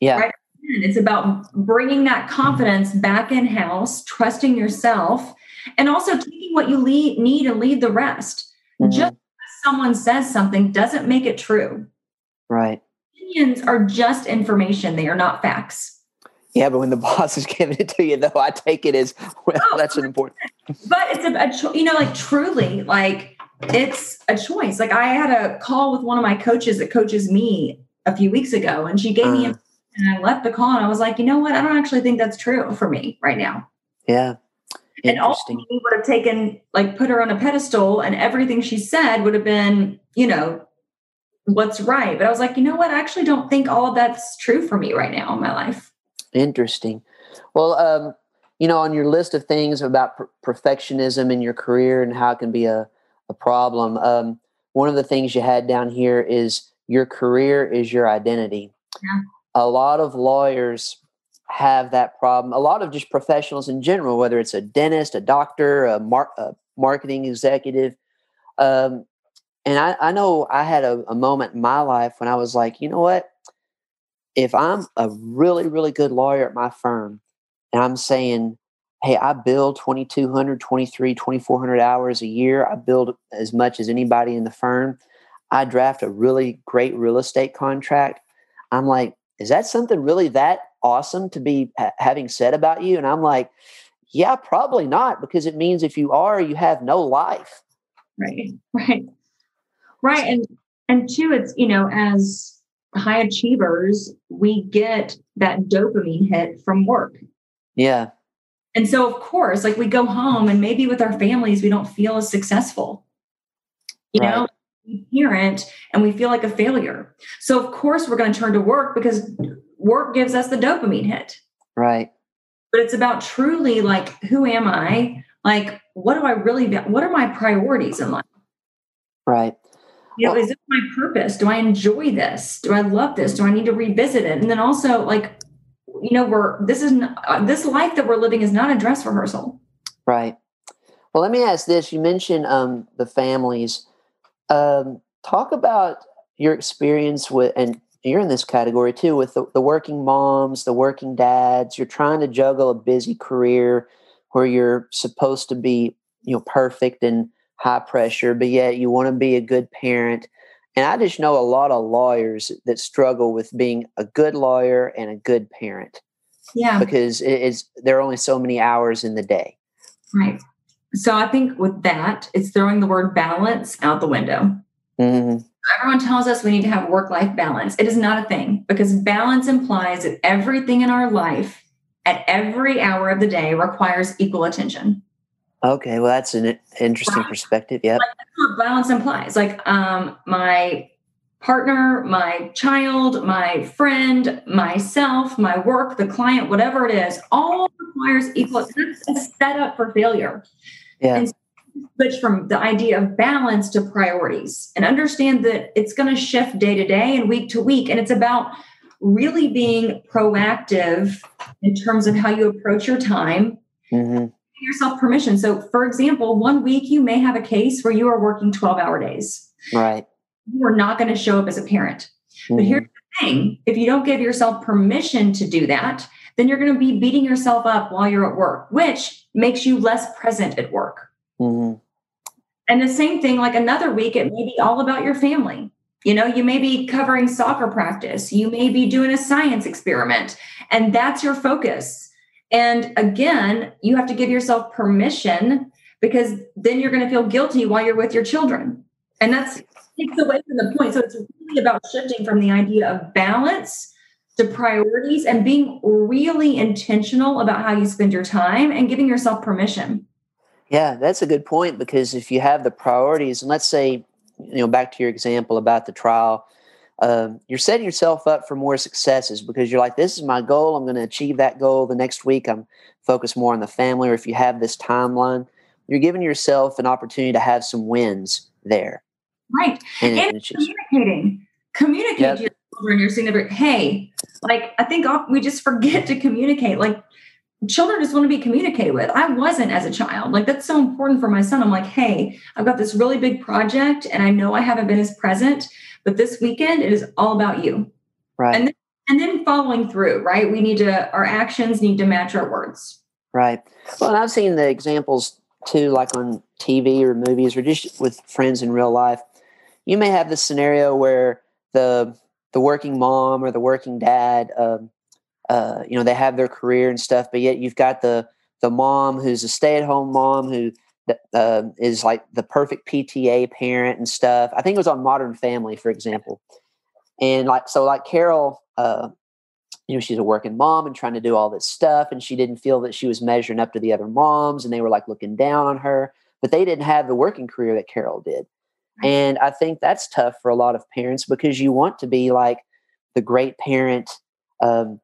Yeah. 0.00 0.20
Right? 0.20 0.34
It's 0.62 0.96
about 0.96 1.52
bringing 1.52 2.04
that 2.04 2.28
confidence 2.28 2.92
back 2.92 3.30
in 3.30 3.46
house, 3.46 4.04
trusting 4.04 4.56
yourself, 4.56 5.34
and 5.78 5.88
also 5.88 6.16
taking 6.16 6.52
what 6.52 6.68
you 6.68 6.78
lead, 6.78 7.18
need 7.18 7.46
and 7.46 7.60
lead 7.60 7.80
the 7.80 7.90
rest. 7.90 8.52
Mm-hmm. 8.80 8.90
Just 8.90 9.14
someone 9.64 9.94
says 9.94 10.32
something 10.32 10.72
doesn't 10.72 11.08
make 11.08 11.24
it 11.24 11.38
true. 11.38 11.86
Right. 12.48 12.82
Opinions 13.14 13.62
are 13.62 13.84
just 13.84 14.26
information, 14.26 14.96
they 14.96 15.08
are 15.08 15.16
not 15.16 15.42
facts. 15.42 15.95
Yeah, 16.56 16.70
but 16.70 16.78
when 16.78 16.88
the 16.88 16.96
boss 16.96 17.36
is 17.36 17.44
giving 17.44 17.76
it 17.78 17.88
to 17.90 18.02
you, 18.02 18.16
though, 18.16 18.32
I 18.34 18.50
take 18.50 18.86
it 18.86 18.94
as 18.94 19.14
well. 19.46 19.58
Oh, 19.72 19.76
that's 19.76 19.98
an 19.98 20.06
important. 20.06 20.38
But 20.88 21.08
it's 21.10 21.24
a, 21.24 21.34
a 21.34 21.52
cho- 21.52 21.74
you 21.74 21.84
know, 21.84 21.92
like 21.92 22.14
truly, 22.14 22.82
like 22.82 23.36
it's 23.64 24.24
a 24.26 24.38
choice. 24.38 24.80
Like 24.80 24.90
I 24.90 25.08
had 25.08 25.30
a 25.30 25.58
call 25.58 25.92
with 25.92 26.00
one 26.00 26.16
of 26.16 26.22
my 26.22 26.34
coaches 26.34 26.78
that 26.78 26.90
coaches 26.90 27.30
me 27.30 27.84
a 28.06 28.16
few 28.16 28.30
weeks 28.30 28.54
ago, 28.54 28.86
and 28.86 28.98
she 28.98 29.12
gave 29.12 29.26
uh, 29.26 29.32
me, 29.32 29.44
a, 29.44 29.58
and 29.96 30.16
I 30.16 30.20
left 30.20 30.44
the 30.44 30.50
call, 30.50 30.74
and 30.74 30.84
I 30.84 30.88
was 30.88 30.98
like, 30.98 31.18
you 31.18 31.26
know 31.26 31.38
what? 31.38 31.52
I 31.52 31.60
don't 31.60 31.76
actually 31.76 32.00
think 32.00 32.18
that's 32.18 32.38
true 32.38 32.74
for 32.74 32.88
me 32.88 33.18
right 33.22 33.36
now. 33.36 33.68
Yeah, 34.08 34.36
and 35.04 35.18
ultimately 35.18 35.80
would 35.82 35.92
have 35.94 36.06
taken 36.06 36.58
like 36.72 36.96
put 36.96 37.10
her 37.10 37.20
on 37.20 37.30
a 37.30 37.38
pedestal 37.38 38.00
and 38.00 38.14
everything 38.14 38.62
she 38.62 38.78
said 38.78 39.18
would 39.18 39.34
have 39.34 39.44
been 39.44 40.00
you 40.14 40.26
know 40.26 40.66
what's 41.44 41.80
right 41.80 42.18
but 42.18 42.26
i 42.26 42.30
was 42.30 42.40
like 42.40 42.56
you 42.56 42.62
know 42.62 42.76
what 42.76 42.90
i 42.90 42.98
actually 42.98 43.24
don't 43.24 43.50
think 43.50 43.68
all 43.68 43.88
of 43.88 43.94
that's 43.94 44.36
true 44.38 44.66
for 44.66 44.78
me 44.78 44.92
right 44.94 45.12
now 45.12 45.34
in 45.34 45.40
my 45.40 45.52
life 45.52 45.92
interesting 46.36 47.02
well 47.54 47.74
um 47.74 48.14
you 48.58 48.68
know 48.68 48.78
on 48.78 48.92
your 48.92 49.06
list 49.06 49.34
of 49.34 49.44
things 49.44 49.82
about 49.82 50.16
per- 50.16 50.30
perfectionism 50.44 51.32
in 51.32 51.40
your 51.40 51.54
career 51.54 52.02
and 52.02 52.14
how 52.14 52.30
it 52.30 52.38
can 52.38 52.52
be 52.52 52.64
a, 52.64 52.88
a 53.28 53.34
problem 53.34 53.96
um 53.98 54.38
one 54.72 54.88
of 54.88 54.94
the 54.94 55.04
things 55.04 55.34
you 55.34 55.40
had 55.40 55.66
down 55.66 55.88
here 55.88 56.20
is 56.20 56.70
your 56.86 57.06
career 57.06 57.64
is 57.64 57.92
your 57.92 58.08
identity 58.08 58.70
yeah. 59.02 59.20
a 59.54 59.68
lot 59.68 60.00
of 60.00 60.14
lawyers 60.14 60.98
have 61.48 61.90
that 61.92 62.18
problem. 62.18 62.52
A 62.52 62.58
lot 62.58 62.82
of 62.82 62.90
just 62.90 63.10
professionals 63.10 63.68
in 63.68 63.82
general, 63.82 64.18
whether 64.18 64.38
it's 64.38 64.54
a 64.54 64.60
dentist, 64.60 65.14
a 65.14 65.20
doctor, 65.20 65.86
a, 65.86 66.00
mar- 66.00 66.32
a 66.36 66.54
marketing 66.76 67.24
executive. 67.24 67.96
Um, 68.58 69.06
and 69.64 69.78
I, 69.78 69.96
I, 70.00 70.12
know 70.12 70.46
I 70.50 70.62
had 70.62 70.84
a, 70.84 71.04
a 71.08 71.14
moment 71.14 71.54
in 71.54 71.60
my 71.60 71.80
life 71.80 72.14
when 72.18 72.28
I 72.28 72.36
was 72.36 72.54
like, 72.54 72.80
you 72.80 72.88
know 72.88 73.00
what? 73.00 73.30
If 74.36 74.54
I'm 74.54 74.86
a 74.96 75.08
really, 75.10 75.66
really 75.66 75.92
good 75.92 76.12
lawyer 76.12 76.46
at 76.46 76.54
my 76.54 76.70
firm 76.70 77.20
and 77.72 77.82
I'm 77.82 77.96
saying, 77.96 78.58
hey, 79.02 79.16
I 79.16 79.32
bill 79.32 79.72
2,200, 79.72 80.60
23, 80.60 81.14
2,400 81.14 81.80
hours 81.80 82.22
a 82.22 82.26
year, 82.26 82.66
I 82.66 82.76
build 82.76 83.16
as 83.32 83.52
much 83.52 83.80
as 83.80 83.88
anybody 83.88 84.36
in 84.36 84.44
the 84.44 84.50
firm, 84.50 84.98
I 85.50 85.64
draft 85.64 86.02
a 86.02 86.08
really 86.08 86.60
great 86.66 86.94
real 86.94 87.18
estate 87.18 87.54
contract. 87.54 88.20
I'm 88.72 88.86
like, 88.86 89.14
is 89.38 89.48
that 89.48 89.66
something 89.66 90.00
really 90.00 90.28
that 90.28 90.60
awesome 90.82 91.30
to 91.30 91.40
be 91.40 91.72
ha- 91.78 91.92
having 91.98 92.28
said 92.28 92.54
about 92.54 92.82
you? 92.82 92.96
And 92.98 93.06
I'm 93.06 93.22
like, 93.22 93.50
yeah, 94.12 94.36
probably 94.36 94.86
not, 94.86 95.20
because 95.20 95.46
it 95.46 95.56
means 95.56 95.82
if 95.82 95.96
you 95.96 96.12
are, 96.12 96.40
you 96.40 96.54
have 96.54 96.82
no 96.82 97.00
life. 97.02 97.62
Right, 98.18 98.52
right, 98.72 99.04
right. 100.02 100.26
And 100.26 100.46
and 100.88 101.08
two, 101.08 101.32
it's 101.32 101.52
you 101.56 101.68
know, 101.68 101.88
as 101.92 102.55
high 102.96 103.18
achievers, 103.18 104.12
we 104.28 104.62
get 104.64 105.16
that 105.36 105.60
dopamine 105.68 106.28
hit 106.28 106.60
from 106.64 106.86
work. 106.86 107.16
Yeah. 107.74 108.10
And 108.74 108.88
so, 108.88 109.06
of 109.06 109.20
course, 109.20 109.64
like 109.64 109.76
we 109.76 109.86
go 109.86 110.04
home 110.04 110.48
and 110.48 110.60
maybe 110.60 110.86
with 110.86 111.00
our 111.00 111.18
families, 111.18 111.62
we 111.62 111.68
don't 111.68 111.88
feel 111.88 112.16
as 112.16 112.28
successful. 112.28 113.06
You 114.12 114.20
right. 114.20 114.34
know, 114.34 114.48
we 114.86 115.06
parent 115.12 115.72
and 115.92 116.02
we 116.02 116.12
feel 116.12 116.28
like 116.28 116.44
a 116.44 116.50
failure. 116.50 117.14
So, 117.40 117.64
of 117.64 117.72
course, 117.72 118.08
we're 118.08 118.16
going 118.16 118.32
to 118.32 118.38
turn 118.38 118.52
to 118.52 118.60
work 118.60 118.94
because 118.94 119.30
work 119.78 120.14
gives 120.14 120.34
us 120.34 120.48
the 120.48 120.56
dopamine 120.56 121.06
hit. 121.06 121.38
Right. 121.76 122.12
But 122.72 122.82
it's 122.82 122.94
about 122.94 123.22
truly 123.22 123.80
like, 123.80 124.22
who 124.24 124.44
am 124.44 124.68
I? 124.68 125.24
Like, 125.44 125.80
what 125.94 126.14
do 126.14 126.26
I 126.26 126.32
really, 126.32 126.74
what 126.76 127.02
are 127.02 127.10
my 127.10 127.28
priorities 127.28 128.00
in 128.00 128.10
life? 128.10 128.24
Right. 129.26 129.56
You 130.18 130.28
know, 130.28 130.34
well, 130.34 130.42
is 130.42 130.48
this 130.48 130.56
my 130.68 130.80
purpose? 130.94 131.36
Do 131.36 131.48
I 131.48 131.56
enjoy 131.56 132.10
this? 132.12 132.60
Do 132.60 132.72
I 132.72 132.80
love 132.80 133.16
this? 133.16 133.34
Do 133.34 133.44
I 133.44 133.50
need 133.50 133.66
to 133.66 133.72
revisit 133.72 134.24
it? 134.24 134.40
And 134.40 134.50
then 134.50 134.58
also, 134.58 135.04
like, 135.04 135.38
you 136.02 136.10
know, 136.12 136.24
we're 136.24 136.64
this 136.64 136.82
is 136.82 137.00
uh, 137.26 137.44
this 137.44 137.64
life 137.64 137.96
that 137.96 138.06
we're 138.06 138.16
living 138.16 138.42
is 138.42 138.52
not 138.52 138.70
a 138.70 138.78
dress 138.78 139.04
rehearsal. 139.04 139.60
Right. 140.06 140.36
Well, 141.12 141.22
let 141.22 141.30
me 141.30 141.42
ask 141.42 141.66
this. 141.66 141.92
You 141.92 142.00
mentioned 142.00 142.46
um, 142.46 142.88
the 142.96 143.06
families. 143.06 143.86
Um, 144.48 145.00
talk 145.24 145.50
about 145.50 145.98
your 146.36 146.54
experience 146.54 147.30
with, 147.30 147.52
and 147.56 147.80
you're 148.04 148.20
in 148.20 148.28
this 148.28 148.44
category 148.44 148.92
too 148.92 149.16
with 149.16 149.34
the, 149.34 149.46
the, 149.52 149.60
working 149.60 150.04
moms, 150.04 150.64
the 150.64 150.72
working 150.72 151.16
dads. 151.16 151.78
You're 151.78 151.86
trying 151.86 152.20
to 152.20 152.28
juggle 152.28 152.70
a 152.70 152.74
busy 152.74 153.14
career 153.14 153.88
where 154.32 154.46
you're 154.46 154.88
supposed 154.92 155.48
to 155.48 155.54
be, 155.54 155.96
you 156.22 156.34
know, 156.34 156.42
perfect 156.46 157.02
and 157.02 157.30
high 157.56 157.80
pressure, 157.80 158.34
but 158.34 158.48
yet 158.48 158.76
you 158.76 158.90
want 158.90 159.06
to 159.06 159.12
be 159.12 159.36
a 159.36 159.40
good 159.40 159.70
parent. 159.70 160.28
And 160.74 160.84
I 160.84 160.96
just 160.98 161.18
know 161.18 161.38
a 161.38 161.40
lot 161.40 161.70
of 161.70 161.84
lawyers 161.84 162.52
that 162.66 162.78
struggle 162.78 163.32
with 163.32 163.56
being 163.56 163.86
a 163.96 164.04
good 164.04 164.34
lawyer 164.34 164.88
and 164.88 165.10
a 165.10 165.16
good 165.16 165.50
parent. 165.50 166.00
Yeah. 166.54 166.78
Because 166.78 167.22
it's 167.22 167.64
there 167.76 167.98
are 167.98 168.02
only 168.02 168.18
so 168.18 168.38
many 168.38 168.60
hours 168.60 169.04
in 169.04 169.14
the 169.14 169.22
day. 169.22 169.56
Right. 170.14 170.40
So 170.94 171.14
I 171.14 171.26
think 171.28 171.58
with 171.58 171.82
that, 171.82 172.30
it's 172.34 172.50
throwing 172.50 172.80
the 172.80 172.86
word 172.86 173.14
balance 173.14 173.76
out 173.82 174.00
the 174.00 174.06
window. 174.06 174.56
Mm-hmm. 175.00 175.38
Everyone 175.78 175.98
tells 175.98 176.26
us 176.26 176.44
we 176.44 176.52
need 176.52 176.62
to 176.62 176.68
have 176.68 176.88
work 176.88 177.10
life 177.10 177.34
balance. 177.34 177.74
It 177.78 177.86
is 177.86 177.96
not 177.96 178.24
a 178.24 178.28
thing 178.28 178.64
because 178.68 178.94
balance 178.94 179.48
implies 179.48 180.04
that 180.04 180.20
everything 180.22 180.82
in 180.82 180.90
our 180.90 181.10
life 181.10 181.64
at 182.04 182.22
every 182.28 182.80
hour 182.80 183.10
of 183.10 183.18
the 183.18 183.26
day 183.26 183.52
requires 183.52 184.14
equal 184.20 184.44
attention. 184.44 185.02
Okay, 185.66 185.98
well, 185.98 186.10
that's 186.10 186.34
an 186.34 186.58
interesting 186.78 187.22
right. 187.22 187.28
perspective. 187.28 187.80
Yeah, 187.82 187.96
like, 187.96 188.08
what 188.36 188.58
balance 188.58 188.88
implies. 188.88 189.34
Like, 189.34 189.66
um, 189.66 190.16
my 190.26 190.90
partner, 191.40 192.04
my 192.04 192.50
child, 192.54 193.24
my 193.24 193.64
friend, 193.64 194.42
myself, 194.46 195.38
my 195.38 195.58
work, 195.58 195.96
the 195.96 196.06
client, 196.06 196.48
whatever 196.50 196.86
it 196.86 196.94
is, 196.94 197.20
all 197.32 197.70
requires 197.78 198.34
equal. 198.36 198.66
That's 198.76 199.08
a 199.08 199.14
setup 199.38 199.76
for 199.76 199.92
failure. 199.92 200.44
Yeah. 201.00 201.16
And 201.16 201.32
switch 201.96 202.20
from 202.20 202.48
the 202.48 202.58
idea 202.58 202.98
of 203.00 203.16
balance 203.16 203.68
to 203.70 203.82
priorities 203.82 204.72
and 204.76 204.84
understand 204.84 205.44
that 205.44 205.72
it's 205.76 205.92
going 205.92 206.14
to 206.14 206.20
shift 206.20 206.58
day 206.58 206.74
to 206.74 206.86
day 206.86 207.16
and 207.16 207.28
week 207.28 207.48
to 207.50 207.60
week. 207.60 207.88
And 207.90 208.00
it's 208.00 208.10
about 208.10 208.52
really 209.00 209.48
being 209.48 210.02
proactive 210.10 211.22
in 211.62 211.74
terms 211.74 212.06
of 212.06 212.14
how 212.14 212.30
you 212.30 212.48
approach 212.48 212.86
your 212.86 212.98
time. 212.98 213.58
Mm-hmm. 213.92 214.26
Yourself 214.60 214.98
permission. 214.98 215.36
So, 215.36 215.60
for 215.60 215.84
example, 215.84 216.38
one 216.38 216.62
week 216.62 216.84
you 216.86 217.02
may 217.02 217.18
have 217.18 217.36
a 217.36 217.42
case 217.42 217.82
where 217.82 217.92
you 217.92 218.08
are 218.08 218.18
working 218.18 218.52
12 218.52 218.78
hour 218.78 218.98
days. 218.98 219.52
Right. 219.72 220.06
You 220.52 220.64
are 220.66 220.74
not 220.74 220.98
going 220.98 221.08
to 221.08 221.16
show 221.16 221.38
up 221.38 221.46
as 221.46 221.58
a 221.58 221.62
parent. 221.62 222.10
Mm-hmm. 222.44 222.56
But 222.56 222.64
here's 222.64 222.84
the 222.84 223.26
thing 223.26 223.58
if 223.66 223.76
you 223.76 223.86
don't 223.86 224.04
give 224.04 224.20
yourself 224.20 224.64
permission 224.64 225.32
to 225.34 225.48
do 225.48 225.66
that, 225.66 226.08
then 226.36 226.48
you're 226.48 226.58
going 226.58 226.72
to 226.72 226.78
be 226.78 226.98
beating 226.98 227.24
yourself 227.24 227.66
up 227.66 227.92
while 227.92 228.08
you're 228.08 228.30
at 228.30 228.36
work, 228.36 228.70
which 228.70 229.26
makes 229.34 229.66
you 229.66 229.78
less 229.78 230.06
present 230.18 230.58
at 230.58 230.72
work. 230.72 231.08
Mm-hmm. 231.40 231.78
And 232.68 232.82
the 232.82 232.88
same 232.88 233.22
thing, 233.22 233.36
like 233.36 233.54
another 233.54 233.92
week, 233.92 234.16
it 234.16 234.32
may 234.32 234.44
be 234.44 234.56
all 234.60 234.80
about 234.80 235.04
your 235.04 235.14
family. 235.14 235.70
You 236.04 236.14
know, 236.14 236.26
you 236.26 236.44
may 236.44 236.58
be 236.58 236.86
covering 236.86 237.26
soccer 237.28 237.68
practice, 237.68 238.32
you 238.32 238.50
may 238.50 238.68
be 238.68 238.88
doing 238.88 239.10
a 239.10 239.16
science 239.16 239.66
experiment, 239.66 240.36
and 240.70 240.94
that's 240.94 241.22
your 241.22 241.34
focus. 241.34 242.10
And 242.50 242.92
again, 242.96 243.72
you 243.82 243.96
have 243.96 244.06
to 244.06 244.14
give 244.14 244.30
yourself 244.30 244.72
permission 244.72 245.72
because 246.00 246.38
then 246.54 246.80
you're 246.80 246.90
going 246.90 247.02
to 247.02 247.10
feel 247.10 247.24
guilty 247.24 247.66
while 247.66 247.84
you're 247.84 247.96
with 247.96 248.14
your 248.14 248.24
children. 248.24 248.84
And 249.20 249.32
that's 249.32 249.62
takes 249.98 250.18
away 250.18 250.42
from 250.46 250.56
the 250.56 250.74
point. 250.76 250.94
So 250.94 251.00
it's 251.00 251.16
really 251.46 251.60
about 251.60 251.82
shifting 251.90 252.24
from 252.24 252.40
the 252.40 252.50
idea 252.50 252.88
of 252.88 253.14
balance 253.14 253.92
to 254.36 254.44
priorities 254.44 255.24
and 255.24 255.44
being 255.44 255.80
really 255.82 256.56
intentional 256.56 257.40
about 257.40 257.62
how 257.62 257.72
you 257.72 257.86
spend 257.86 258.12
your 258.12 258.24
time 258.24 258.70
and 258.70 258.88
giving 258.88 259.08
yourself 259.08 259.42
permission. 259.42 260.06
Yeah, 260.68 260.96
that's 260.96 261.22
a 261.22 261.26
good 261.26 261.46
point 261.46 261.78
because 261.78 262.14
if 262.14 262.30
you 262.30 262.40
have 262.40 262.64
the 262.64 262.70
priorities, 262.70 263.40
and 263.40 263.48
let's 263.48 263.66
say, 263.66 264.04
you 264.38 264.56
know, 264.56 264.66
back 264.66 264.92
to 264.92 265.02
your 265.02 265.08
example 265.08 265.56
about 265.56 265.86
the 265.86 265.92
trial, 265.92 266.46
um, 267.00 267.40
you're 267.48 267.58
setting 267.58 267.84
yourself 267.84 268.26
up 268.26 268.48
for 268.48 268.56
more 268.56 268.76
successes 268.76 269.42
because 269.42 269.70
you're 269.70 269.80
like, 269.80 269.96
this 269.96 270.16
is 270.16 270.22
my 270.22 270.40
goal. 270.40 270.76
I'm 270.76 270.84
going 270.84 270.96
to 270.96 271.02
achieve 271.02 271.36
that 271.36 271.58
goal. 271.58 271.86
The 271.86 271.94
next 271.94 272.24
week, 272.24 272.48
I'm 272.48 272.66
focused 273.02 273.36
more 273.36 273.52
on 273.52 273.60
the 273.60 273.66
family. 273.66 274.08
Or 274.08 274.14
if 274.14 274.26
you 274.26 274.34
have 274.34 274.60
this 274.60 274.76
timeline, 274.76 275.46
you're 275.88 276.00
giving 276.00 276.22
yourself 276.22 276.78
an 276.78 276.86
opportunity 276.86 277.32
to 277.32 277.38
have 277.38 277.64
some 277.64 277.86
wins 277.86 278.48
there. 278.64 279.02
Right. 279.52 279.82
And, 280.00 280.18
and, 280.18 280.44
communicating. 280.44 281.46
Communicate 281.74 282.20
yep. 282.20 282.36
to 282.38 282.42
your 282.44 282.50
children, 282.74 282.98
your 282.98 283.10
significant. 283.10 283.52
Hey, 283.52 284.12
like 284.42 284.74
I 284.78 284.84
think 284.84 285.06
we 285.30 285.40
just 285.40 285.62
forget 285.62 286.06
to 286.06 286.18
communicate. 286.18 286.78
Like 286.78 287.02
children 287.68 288.00
just 288.00 288.14
want 288.14 288.24
to 288.24 288.28
be 288.28 288.38
communicated 288.38 288.94
with. 288.94 289.10
I 289.10 289.28
wasn't 289.28 289.72
as 289.72 289.84
a 289.84 289.90
child. 289.90 290.32
Like 290.32 290.46
that's 290.46 290.66
so 290.66 290.78
important 290.78 291.20
for 291.20 291.28
my 291.28 291.42
son. 291.42 291.62
I'm 291.62 291.70
like, 291.70 291.86
hey, 291.86 292.38
I've 292.56 292.64
got 292.64 292.78
this 292.78 292.94
really 292.94 293.18
big 293.18 293.40
project 293.40 294.06
and 294.10 294.22
I 294.22 294.30
know 294.30 294.54
I 294.54 294.60
haven't 294.60 294.86
been 294.86 294.98
as 294.98 295.14
present, 295.16 295.68
but 296.06 296.16
this 296.16 296.40
weekend 296.40 296.82
it 296.82 296.92
is 296.92 297.04
all 297.18 297.32
about 297.32 297.62
you. 297.62 297.90
Right. 298.38 298.54
And 298.54 298.68
then, 298.68 298.74
and 299.08 299.20
then 299.20 299.44
following 299.44 299.90
through, 299.90 300.22
right? 300.22 300.50
We 300.50 300.62
need 300.62 300.78
to 300.78 301.12
our 301.12 301.24
actions 301.24 301.82
need 301.82 301.98
to 301.98 302.06
match 302.06 302.34
our 302.34 302.50
words. 302.50 303.02
Right. 303.34 303.62
Well, 304.00 304.16
I've 304.16 304.30
seen 304.30 304.56
the 304.56 304.68
examples 304.68 305.38
too, 305.66 305.90
like 305.90 306.16
on 306.16 306.42
TV 306.60 307.02
or 307.02 307.14
movies 307.14 307.56
or 307.56 307.62
just 307.62 308.00
with 308.00 308.20
friends 308.26 308.62
in 308.62 308.72
real 308.72 308.90
life. 308.90 309.20
You 309.84 309.98
may 309.98 310.08
have 310.08 310.30
this 310.30 310.42
scenario 310.42 310.94
where 310.94 311.42
the 311.74 312.16
the 312.52 312.60
working 312.60 312.98
mom 312.98 313.44
or 313.44 313.50
the 313.50 313.60
working 313.60 313.98
dad 313.98 314.50
um, 314.56 314.90
uh, 315.50 315.82
you 315.88 315.98
know 315.98 316.04
they 316.04 316.14
have 316.14 316.36
their 316.36 316.48
career 316.48 316.88
and 316.88 316.98
stuff 316.98 317.26
but 317.30 317.40
yet 317.40 317.58
you've 317.58 317.74
got 317.74 318.00
the 318.00 318.26
the 318.62 318.70
mom 318.70 319.20
who's 319.20 319.44
a 319.44 319.48
stay-at-home 319.48 320.10
mom 320.10 320.48
who 320.48 320.72
uh, 321.34 321.62
is 321.78 322.04
like 322.04 322.24
the 322.32 322.42
perfect 322.42 322.88
pta 322.88 323.50
parent 323.50 323.98
and 323.98 324.08
stuff. 324.08 324.50
I 324.56 324.62
think 324.62 324.74
it 324.74 324.78
was 324.78 324.86
on 324.86 325.02
modern 325.02 325.34
family 325.34 325.76
for 325.76 325.90
example. 325.90 326.40
And 327.20 327.48
like 327.48 327.68
so 327.68 327.84
like 327.84 328.04
carol 328.04 328.62
uh, 328.76 329.08
you 329.86 329.94
know 329.94 330.00
she's 330.00 330.18
a 330.18 330.22
working 330.22 330.56
mom 330.56 330.86
and 330.86 330.94
trying 330.94 331.14
to 331.14 331.20
do 331.20 331.36
all 331.36 331.48
this 331.50 331.66
stuff 331.66 332.08
and 332.10 332.22
she 332.22 332.36
didn't 332.36 332.56
feel 332.56 332.80
that 332.80 332.94
she 332.94 333.06
was 333.06 333.22
measuring 333.22 333.60
up 333.60 333.72
to 333.72 333.80
the 333.80 333.92
other 333.92 334.08
moms 334.08 334.64
and 334.64 334.72
they 334.72 334.80
were 334.80 334.90
like 334.90 335.08
looking 335.08 335.36
down 335.36 335.66
on 335.66 335.78
her 335.78 336.12
but 336.42 336.50
they 336.50 336.64
didn't 336.64 336.84
have 336.84 337.06
the 337.06 337.14
working 337.14 337.46
career 337.46 337.74
that 337.74 337.88
carol 337.88 338.20
did. 338.20 338.46
And 339.02 339.38
i 339.38 339.50
think 339.50 339.80
that's 339.80 340.08
tough 340.08 340.34
for 340.42 340.50
a 340.50 340.56
lot 340.56 340.74
of 340.74 340.88
parents 340.90 341.24
because 341.24 341.60
you 341.60 341.72
want 341.72 341.98
to 342.00 342.06
be 342.06 342.32
like 342.32 342.58
the 343.14 343.20
great 343.22 343.56
parent 343.58 344.10
um, 344.62 345.00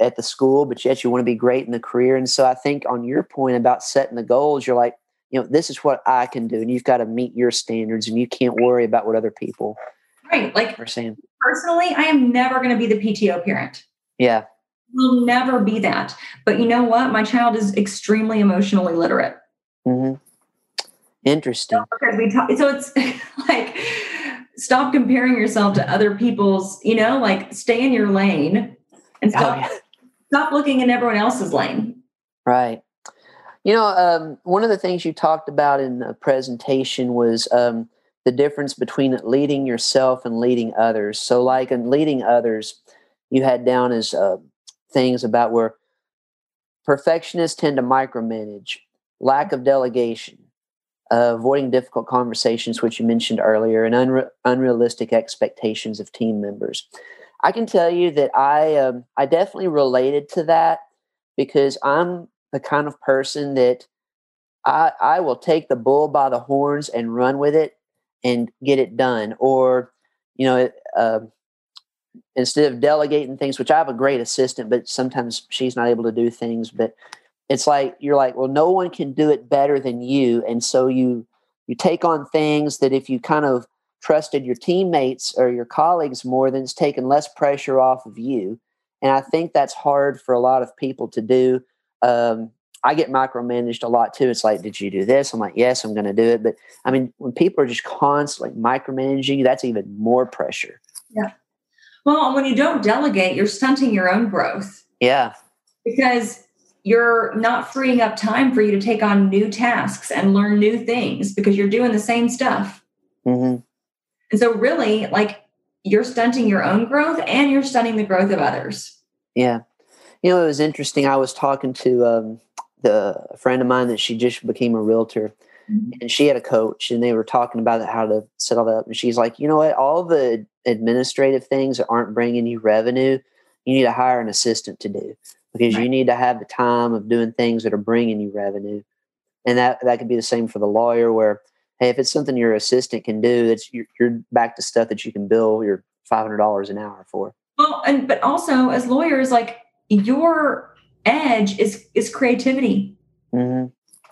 at 0.00 0.16
the 0.16 0.22
school, 0.22 0.66
but 0.66 0.84
yet 0.84 1.02
you 1.02 1.10
want 1.10 1.20
to 1.20 1.24
be 1.24 1.34
great 1.34 1.66
in 1.66 1.72
the 1.72 1.80
career. 1.80 2.16
And 2.16 2.28
so 2.28 2.46
I 2.46 2.54
think 2.54 2.84
on 2.88 3.04
your 3.04 3.22
point 3.22 3.56
about 3.56 3.82
setting 3.82 4.16
the 4.16 4.22
goals, 4.22 4.66
you're 4.66 4.76
like, 4.76 4.94
you 5.30 5.40
know, 5.40 5.46
this 5.48 5.70
is 5.70 5.78
what 5.78 6.02
I 6.06 6.26
can 6.26 6.46
do, 6.46 6.60
and 6.60 6.70
you've 6.70 6.84
got 6.84 6.98
to 6.98 7.06
meet 7.06 7.34
your 7.34 7.50
standards, 7.50 8.08
and 8.08 8.18
you 8.18 8.26
can't 8.26 8.54
worry 8.54 8.84
about 8.84 9.06
what 9.06 9.16
other 9.16 9.30
people 9.30 9.76
right 10.30 10.54
like 10.54 10.78
are 10.78 10.86
saying. 10.86 11.16
Personally, 11.40 11.94
I 11.96 12.04
am 12.04 12.32
never 12.32 12.56
going 12.56 12.70
to 12.70 12.76
be 12.76 12.86
the 12.86 13.00
PTO 13.00 13.44
parent. 13.44 13.84
Yeah, 14.18 14.44
will 14.92 15.24
never 15.24 15.60
be 15.60 15.78
that. 15.80 16.16
But 16.44 16.58
you 16.58 16.66
know 16.66 16.82
what? 16.82 17.10
My 17.12 17.22
child 17.22 17.56
is 17.56 17.74
extremely 17.76 18.40
emotionally 18.40 18.94
literate. 18.94 19.36
Mm-hmm. 19.86 20.14
Interesting. 21.24 21.84
So, 22.00 22.16
we 22.16 22.30
talk, 22.30 22.50
so 22.56 22.68
it's 22.68 22.92
like 23.48 23.76
stop 24.56 24.92
comparing 24.92 25.36
yourself 25.36 25.74
to 25.74 25.90
other 25.90 26.14
people's. 26.14 26.82
You 26.84 26.96
know, 26.96 27.18
like 27.18 27.52
stay 27.52 27.84
in 27.84 27.92
your 27.92 28.10
lane 28.10 28.76
and 29.22 29.34
oh, 29.34 29.38
stop, 29.38 29.56
oh, 29.56 29.60
yeah. 29.60 29.78
stop 30.28 30.52
looking 30.52 30.80
in 30.80 30.90
everyone 30.90 31.16
else's 31.16 31.52
lane. 31.52 32.02
Right. 32.44 32.82
You 33.66 33.72
know, 33.72 33.86
um, 33.86 34.38
one 34.44 34.62
of 34.62 34.70
the 34.70 34.78
things 34.78 35.04
you 35.04 35.12
talked 35.12 35.48
about 35.48 35.80
in 35.80 35.98
the 35.98 36.14
presentation 36.14 37.14
was 37.14 37.50
um, 37.50 37.88
the 38.24 38.30
difference 38.30 38.74
between 38.74 39.18
leading 39.24 39.66
yourself 39.66 40.24
and 40.24 40.38
leading 40.38 40.72
others. 40.78 41.18
So, 41.18 41.42
like 41.42 41.72
in 41.72 41.90
leading 41.90 42.22
others, 42.22 42.80
you 43.28 43.42
had 43.42 43.64
down 43.64 43.90
as 43.90 44.14
uh, 44.14 44.36
things 44.92 45.24
about 45.24 45.50
where 45.50 45.74
perfectionists 46.84 47.60
tend 47.60 47.78
to 47.78 47.82
micromanage, 47.82 48.76
lack 49.18 49.50
of 49.50 49.64
delegation, 49.64 50.38
uh, 51.10 51.34
avoiding 51.34 51.72
difficult 51.72 52.06
conversations, 52.06 52.82
which 52.82 53.00
you 53.00 53.04
mentioned 53.04 53.40
earlier, 53.40 53.84
and 53.84 53.96
unre- 53.96 54.30
unrealistic 54.44 55.12
expectations 55.12 55.98
of 55.98 56.12
team 56.12 56.40
members. 56.40 56.86
I 57.42 57.50
can 57.50 57.66
tell 57.66 57.90
you 57.90 58.12
that 58.12 58.30
I 58.32 58.76
um, 58.76 59.06
I 59.16 59.26
definitely 59.26 59.66
related 59.66 60.28
to 60.34 60.44
that 60.44 60.82
because 61.36 61.76
I'm 61.82 62.28
the 62.52 62.60
kind 62.60 62.86
of 62.86 63.00
person 63.00 63.54
that 63.54 63.86
I 64.64 64.92
I 65.00 65.20
will 65.20 65.36
take 65.36 65.68
the 65.68 65.76
bull 65.76 66.08
by 66.08 66.28
the 66.28 66.40
horns 66.40 66.88
and 66.88 67.14
run 67.14 67.38
with 67.38 67.54
it 67.54 67.76
and 68.24 68.50
get 68.64 68.78
it 68.78 68.96
done. 68.96 69.34
Or 69.38 69.92
you 70.36 70.46
know, 70.46 70.70
uh, 70.96 71.20
instead 72.34 72.72
of 72.72 72.80
delegating 72.80 73.36
things, 73.36 73.58
which 73.58 73.70
I 73.70 73.78
have 73.78 73.88
a 73.88 73.94
great 73.94 74.20
assistant, 74.20 74.70
but 74.70 74.88
sometimes 74.88 75.46
she's 75.48 75.76
not 75.76 75.88
able 75.88 76.04
to 76.04 76.12
do 76.12 76.30
things. 76.30 76.70
But 76.70 76.94
it's 77.48 77.66
like 77.66 77.96
you're 78.00 78.16
like, 78.16 78.36
well, 78.36 78.48
no 78.48 78.70
one 78.70 78.90
can 78.90 79.12
do 79.12 79.30
it 79.30 79.48
better 79.48 79.78
than 79.78 80.02
you, 80.02 80.44
and 80.46 80.62
so 80.62 80.88
you 80.88 81.26
you 81.66 81.74
take 81.74 82.04
on 82.04 82.26
things 82.26 82.78
that 82.78 82.92
if 82.92 83.08
you 83.08 83.20
kind 83.20 83.44
of 83.44 83.66
trusted 84.02 84.44
your 84.44 84.54
teammates 84.54 85.34
or 85.36 85.50
your 85.50 85.64
colleagues 85.64 86.24
more, 86.24 86.50
then 86.50 86.62
it's 86.62 86.72
taken 86.72 87.08
less 87.08 87.28
pressure 87.34 87.80
off 87.80 88.06
of 88.06 88.18
you. 88.18 88.60
And 89.02 89.10
I 89.10 89.20
think 89.20 89.52
that's 89.52 89.74
hard 89.74 90.20
for 90.20 90.32
a 90.32 90.40
lot 90.40 90.62
of 90.62 90.76
people 90.76 91.08
to 91.08 91.20
do. 91.20 91.62
Um, 92.06 92.50
I 92.84 92.94
get 92.94 93.10
micromanaged 93.10 93.82
a 93.82 93.88
lot 93.88 94.14
too. 94.14 94.28
It's 94.28 94.44
like, 94.44 94.62
did 94.62 94.80
you 94.80 94.90
do 94.90 95.04
this? 95.04 95.32
I'm 95.32 95.40
like, 95.40 95.54
yes, 95.56 95.84
I'm 95.84 95.92
going 95.92 96.06
to 96.06 96.12
do 96.12 96.22
it. 96.22 96.42
But 96.42 96.54
I 96.84 96.92
mean, 96.92 97.12
when 97.18 97.32
people 97.32 97.64
are 97.64 97.66
just 97.66 97.82
constantly 97.82 98.56
micromanaging 98.60 99.38
you, 99.38 99.44
that's 99.44 99.64
even 99.64 99.98
more 99.98 100.24
pressure. 100.24 100.80
Yeah. 101.10 101.32
Well, 102.04 102.34
when 102.34 102.44
you 102.44 102.54
don't 102.54 102.84
delegate, 102.84 103.34
you're 103.34 103.48
stunting 103.48 103.92
your 103.92 104.08
own 104.08 104.28
growth. 104.28 104.84
Yeah. 105.00 105.34
Because 105.84 106.44
you're 106.84 107.34
not 107.34 107.72
freeing 107.72 108.00
up 108.00 108.14
time 108.14 108.54
for 108.54 108.62
you 108.62 108.70
to 108.70 108.80
take 108.80 109.02
on 109.02 109.28
new 109.28 109.50
tasks 109.50 110.12
and 110.12 110.32
learn 110.32 110.60
new 110.60 110.84
things 110.84 111.34
because 111.34 111.56
you're 111.56 111.68
doing 111.68 111.90
the 111.90 111.98
same 111.98 112.28
stuff. 112.28 112.84
Mm-hmm. 113.26 113.56
And 114.30 114.40
so, 114.40 114.54
really, 114.54 115.06
like 115.08 115.42
you're 115.82 116.04
stunting 116.04 116.46
your 116.46 116.62
own 116.62 116.86
growth 116.86 117.20
and 117.26 117.50
you're 117.50 117.64
stunting 117.64 117.96
the 117.96 118.04
growth 118.04 118.30
of 118.30 118.38
others. 118.38 118.96
Yeah. 119.34 119.62
You 120.22 120.30
know, 120.30 120.42
it 120.42 120.46
was 120.46 120.60
interesting. 120.60 121.06
I 121.06 121.16
was 121.16 121.32
talking 121.32 121.72
to 121.74 122.06
um, 122.06 122.40
the 122.82 123.26
a 123.30 123.36
friend 123.36 123.62
of 123.62 123.68
mine 123.68 123.88
that 123.88 124.00
she 124.00 124.16
just 124.16 124.46
became 124.46 124.74
a 124.74 124.82
realtor, 124.82 125.34
mm-hmm. 125.70 125.90
and 126.00 126.10
she 126.10 126.26
had 126.26 126.36
a 126.36 126.40
coach, 126.40 126.90
and 126.90 127.02
they 127.02 127.12
were 127.12 127.24
talking 127.24 127.60
about 127.60 127.86
how 127.88 128.06
to 128.06 128.24
set 128.36 128.58
all 128.58 128.64
that 128.64 128.76
up. 128.76 128.86
And 128.86 128.96
she's 128.96 129.16
like, 129.16 129.38
you 129.38 129.48
know 129.48 129.56
what, 129.56 129.74
all 129.74 130.04
the 130.04 130.46
administrative 130.64 131.46
things 131.46 131.78
that 131.78 131.86
aren't 131.88 132.14
bringing 132.14 132.46
you 132.46 132.58
revenue, 132.58 133.18
you 133.64 133.74
need 133.74 133.82
to 133.82 133.92
hire 133.92 134.20
an 134.20 134.28
assistant 134.28 134.80
to 134.80 134.88
do 134.88 135.16
because 135.52 135.74
right. 135.74 135.82
you 135.82 135.88
need 135.88 136.06
to 136.06 136.14
have 136.14 136.38
the 136.38 136.44
time 136.44 136.92
of 136.92 137.08
doing 137.08 137.32
things 137.32 137.62
that 137.62 137.74
are 137.74 137.78
bringing 137.78 138.20
you 138.20 138.30
revenue, 138.34 138.82
and 139.44 139.58
that 139.58 139.78
that 139.82 139.98
could 139.98 140.08
be 140.08 140.16
the 140.16 140.22
same 140.22 140.48
for 140.48 140.58
the 140.58 140.66
lawyer 140.66 141.12
where. 141.12 141.40
Hey, 141.78 141.90
if 141.90 141.98
it's 141.98 142.10
something 142.10 142.38
your 142.38 142.54
assistant 142.54 143.04
can 143.04 143.20
do, 143.20 143.28
it's 143.28 143.70
you're, 143.70 143.84
you're 144.00 144.22
back 144.32 144.56
to 144.56 144.62
stuff 144.62 144.88
that 144.88 145.04
you 145.04 145.12
can 145.12 145.28
bill 145.28 145.62
your 145.62 145.84
five 146.04 146.22
hundred 146.22 146.38
dollars 146.38 146.70
an 146.70 146.78
hour 146.78 147.04
for. 147.06 147.34
Well, 147.58 147.82
and 147.86 148.08
but 148.08 148.22
also 148.22 148.70
as 148.70 148.86
lawyers, 148.86 149.30
like 149.30 149.58
your 149.88 150.74
edge 151.04 151.58
is 151.58 151.86
is 151.94 152.14
creativity 152.14 152.96
mm-hmm. 153.34 153.66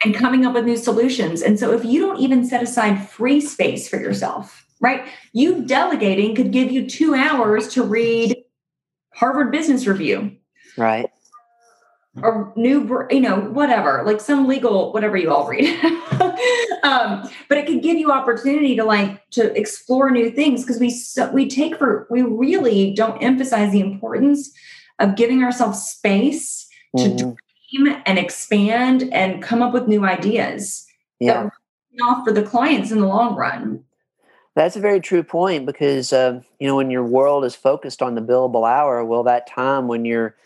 and 0.05 0.15
coming 0.15 0.47
up 0.47 0.55
with 0.55 0.65
new 0.65 0.77
solutions. 0.77 1.43
And 1.43 1.59
so 1.59 1.73
if 1.73 1.85
you 1.85 2.01
don't 2.01 2.21
even 2.21 2.45
set 2.47 2.63
aside 2.63 3.09
free 3.09 3.41
space 3.41 3.89
for 3.89 3.99
yourself, 3.99 4.67
right? 4.81 5.07
You 5.33 5.65
delegating 5.65 6.35
could 6.35 6.53
give 6.53 6.71
you 6.71 6.89
two 6.89 7.15
hours 7.15 7.69
to 7.69 7.83
read 7.83 8.37
Harvard 9.15 9.51
Business 9.51 9.87
Review. 9.87 10.37
Right. 10.77 11.09
Or 12.23 12.53
new, 12.55 13.07
you 13.11 13.21
know, 13.21 13.41
whatever, 13.41 14.05
like 14.07 14.21
some 14.21 14.47
legal, 14.47 14.93
whatever 14.93 15.17
you 15.17 15.33
all 15.33 15.49
read. 15.49 15.67
um, 16.85 17.29
but 17.49 17.59
it 17.59 17.67
could 17.67 17.83
give 17.83 17.97
you 17.97 18.13
opportunity 18.13 18.77
to 18.77 18.85
like 18.85 19.29
to 19.31 19.57
explore 19.59 20.11
new 20.13 20.31
things 20.31 20.63
because 20.63 20.79
we 20.79 20.91
so, 20.91 21.31
we 21.33 21.49
take 21.49 21.77
for 21.77 22.07
we 22.11 22.23
really 22.23 22.95
don't 22.95 23.21
emphasize 23.21 23.73
the 23.73 23.81
importance 23.81 24.53
of 24.99 25.17
giving 25.17 25.43
ourselves 25.43 25.83
space 25.83 26.67
mm-hmm. 26.97 27.17
to 27.17 27.37
dream 27.73 28.03
and 28.07 28.19
expand 28.19 29.13
and 29.13 29.43
come 29.43 29.63
up 29.63 29.73
with 29.73 29.89
new 29.89 30.05
ideas 30.05 30.87
yeah. 31.21 31.45
that 31.45 31.53
off 32.03 32.25
for 32.25 32.33
the 32.33 32.43
clients 32.43 32.91
in 32.91 33.01
the 33.01 33.07
long 33.07 33.37
run. 33.37 33.85
That's 34.57 34.77
a 34.77 34.81
very 34.81 35.01
true 35.01 35.23
point 35.23 35.67
because 35.67 36.13
uh, 36.13 36.41
you 36.61 36.67
know 36.67 36.77
when 36.77 36.91
your 36.91 37.05
world 37.05 37.45
is 37.45 37.57
focused 37.57 38.03
on 38.03 38.15
the 38.15 38.21
billable 38.21 38.69
hour, 38.69 39.05
well, 39.05 39.25
that 39.25 39.49
time 39.49 39.89
when 39.89 40.05
you're 40.05 40.37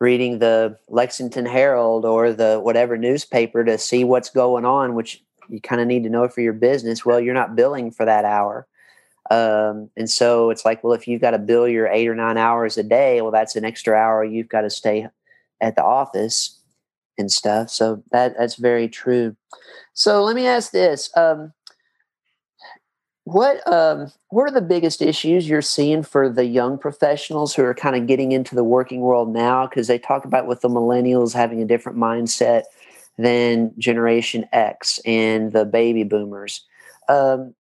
reading 0.00 0.38
the 0.38 0.78
Lexington 0.88 1.46
Herald 1.46 2.04
or 2.04 2.32
the 2.32 2.60
whatever 2.62 2.98
newspaper 2.98 3.64
to 3.64 3.78
see 3.78 4.04
what's 4.04 4.28
going 4.28 4.66
on, 4.66 4.94
which 4.94 5.22
you 5.48 5.60
kind 5.60 5.80
of 5.80 5.86
need 5.86 6.04
to 6.04 6.10
know 6.10 6.28
for 6.28 6.42
your 6.42 6.52
business. 6.52 7.06
Well, 7.06 7.20
you're 7.20 7.32
not 7.34 7.56
billing 7.56 7.90
for 7.90 8.04
that 8.04 8.24
hour. 8.24 8.66
Um, 9.30 9.90
and 9.96 10.10
so 10.10 10.50
it's 10.50 10.64
like, 10.64 10.84
well, 10.84 10.92
if 10.92 11.08
you've 11.08 11.20
got 11.20 11.30
to 11.30 11.38
bill 11.38 11.66
your 11.66 11.88
eight 11.88 12.08
or 12.08 12.14
nine 12.14 12.36
hours 12.36 12.76
a 12.76 12.82
day, 12.82 13.20
well, 13.22 13.30
that's 13.30 13.56
an 13.56 13.64
extra 13.64 13.94
hour 13.96 14.24
you've 14.24 14.48
got 14.48 14.62
to 14.62 14.70
stay 14.70 15.08
at 15.60 15.76
the 15.76 15.84
office 15.84 16.60
and 17.16 17.30
stuff. 17.30 17.70
So 17.70 18.02
that 18.12 18.36
that's 18.38 18.56
very 18.56 18.88
true. 18.88 19.36
So 19.94 20.22
let 20.22 20.36
me 20.36 20.46
ask 20.46 20.72
this: 20.72 21.10
um, 21.16 21.52
what 23.24 23.66
um, 23.70 24.12
what 24.28 24.44
are 24.44 24.52
the 24.52 24.60
biggest 24.60 25.00
issues 25.00 25.48
you're 25.48 25.62
seeing 25.62 26.02
for 26.02 26.28
the 26.28 26.44
young 26.44 26.76
professionals 26.76 27.54
who 27.54 27.64
are 27.64 27.74
kind 27.74 27.96
of 27.96 28.06
getting 28.06 28.32
into 28.32 28.54
the 28.54 28.64
working 28.64 29.00
world 29.00 29.32
now? 29.32 29.66
Because 29.66 29.86
they 29.86 29.98
talk 29.98 30.24
about 30.24 30.46
with 30.46 30.60
the 30.60 30.68
millennials 30.68 31.32
having 31.32 31.62
a 31.62 31.66
different 31.66 31.98
mindset 31.98 32.64
than 33.16 33.72
Generation 33.78 34.44
X 34.52 35.00
and 35.06 35.52
the 35.52 35.64
baby 35.64 36.02
boomers. 36.02 36.64
Um, 37.08 37.54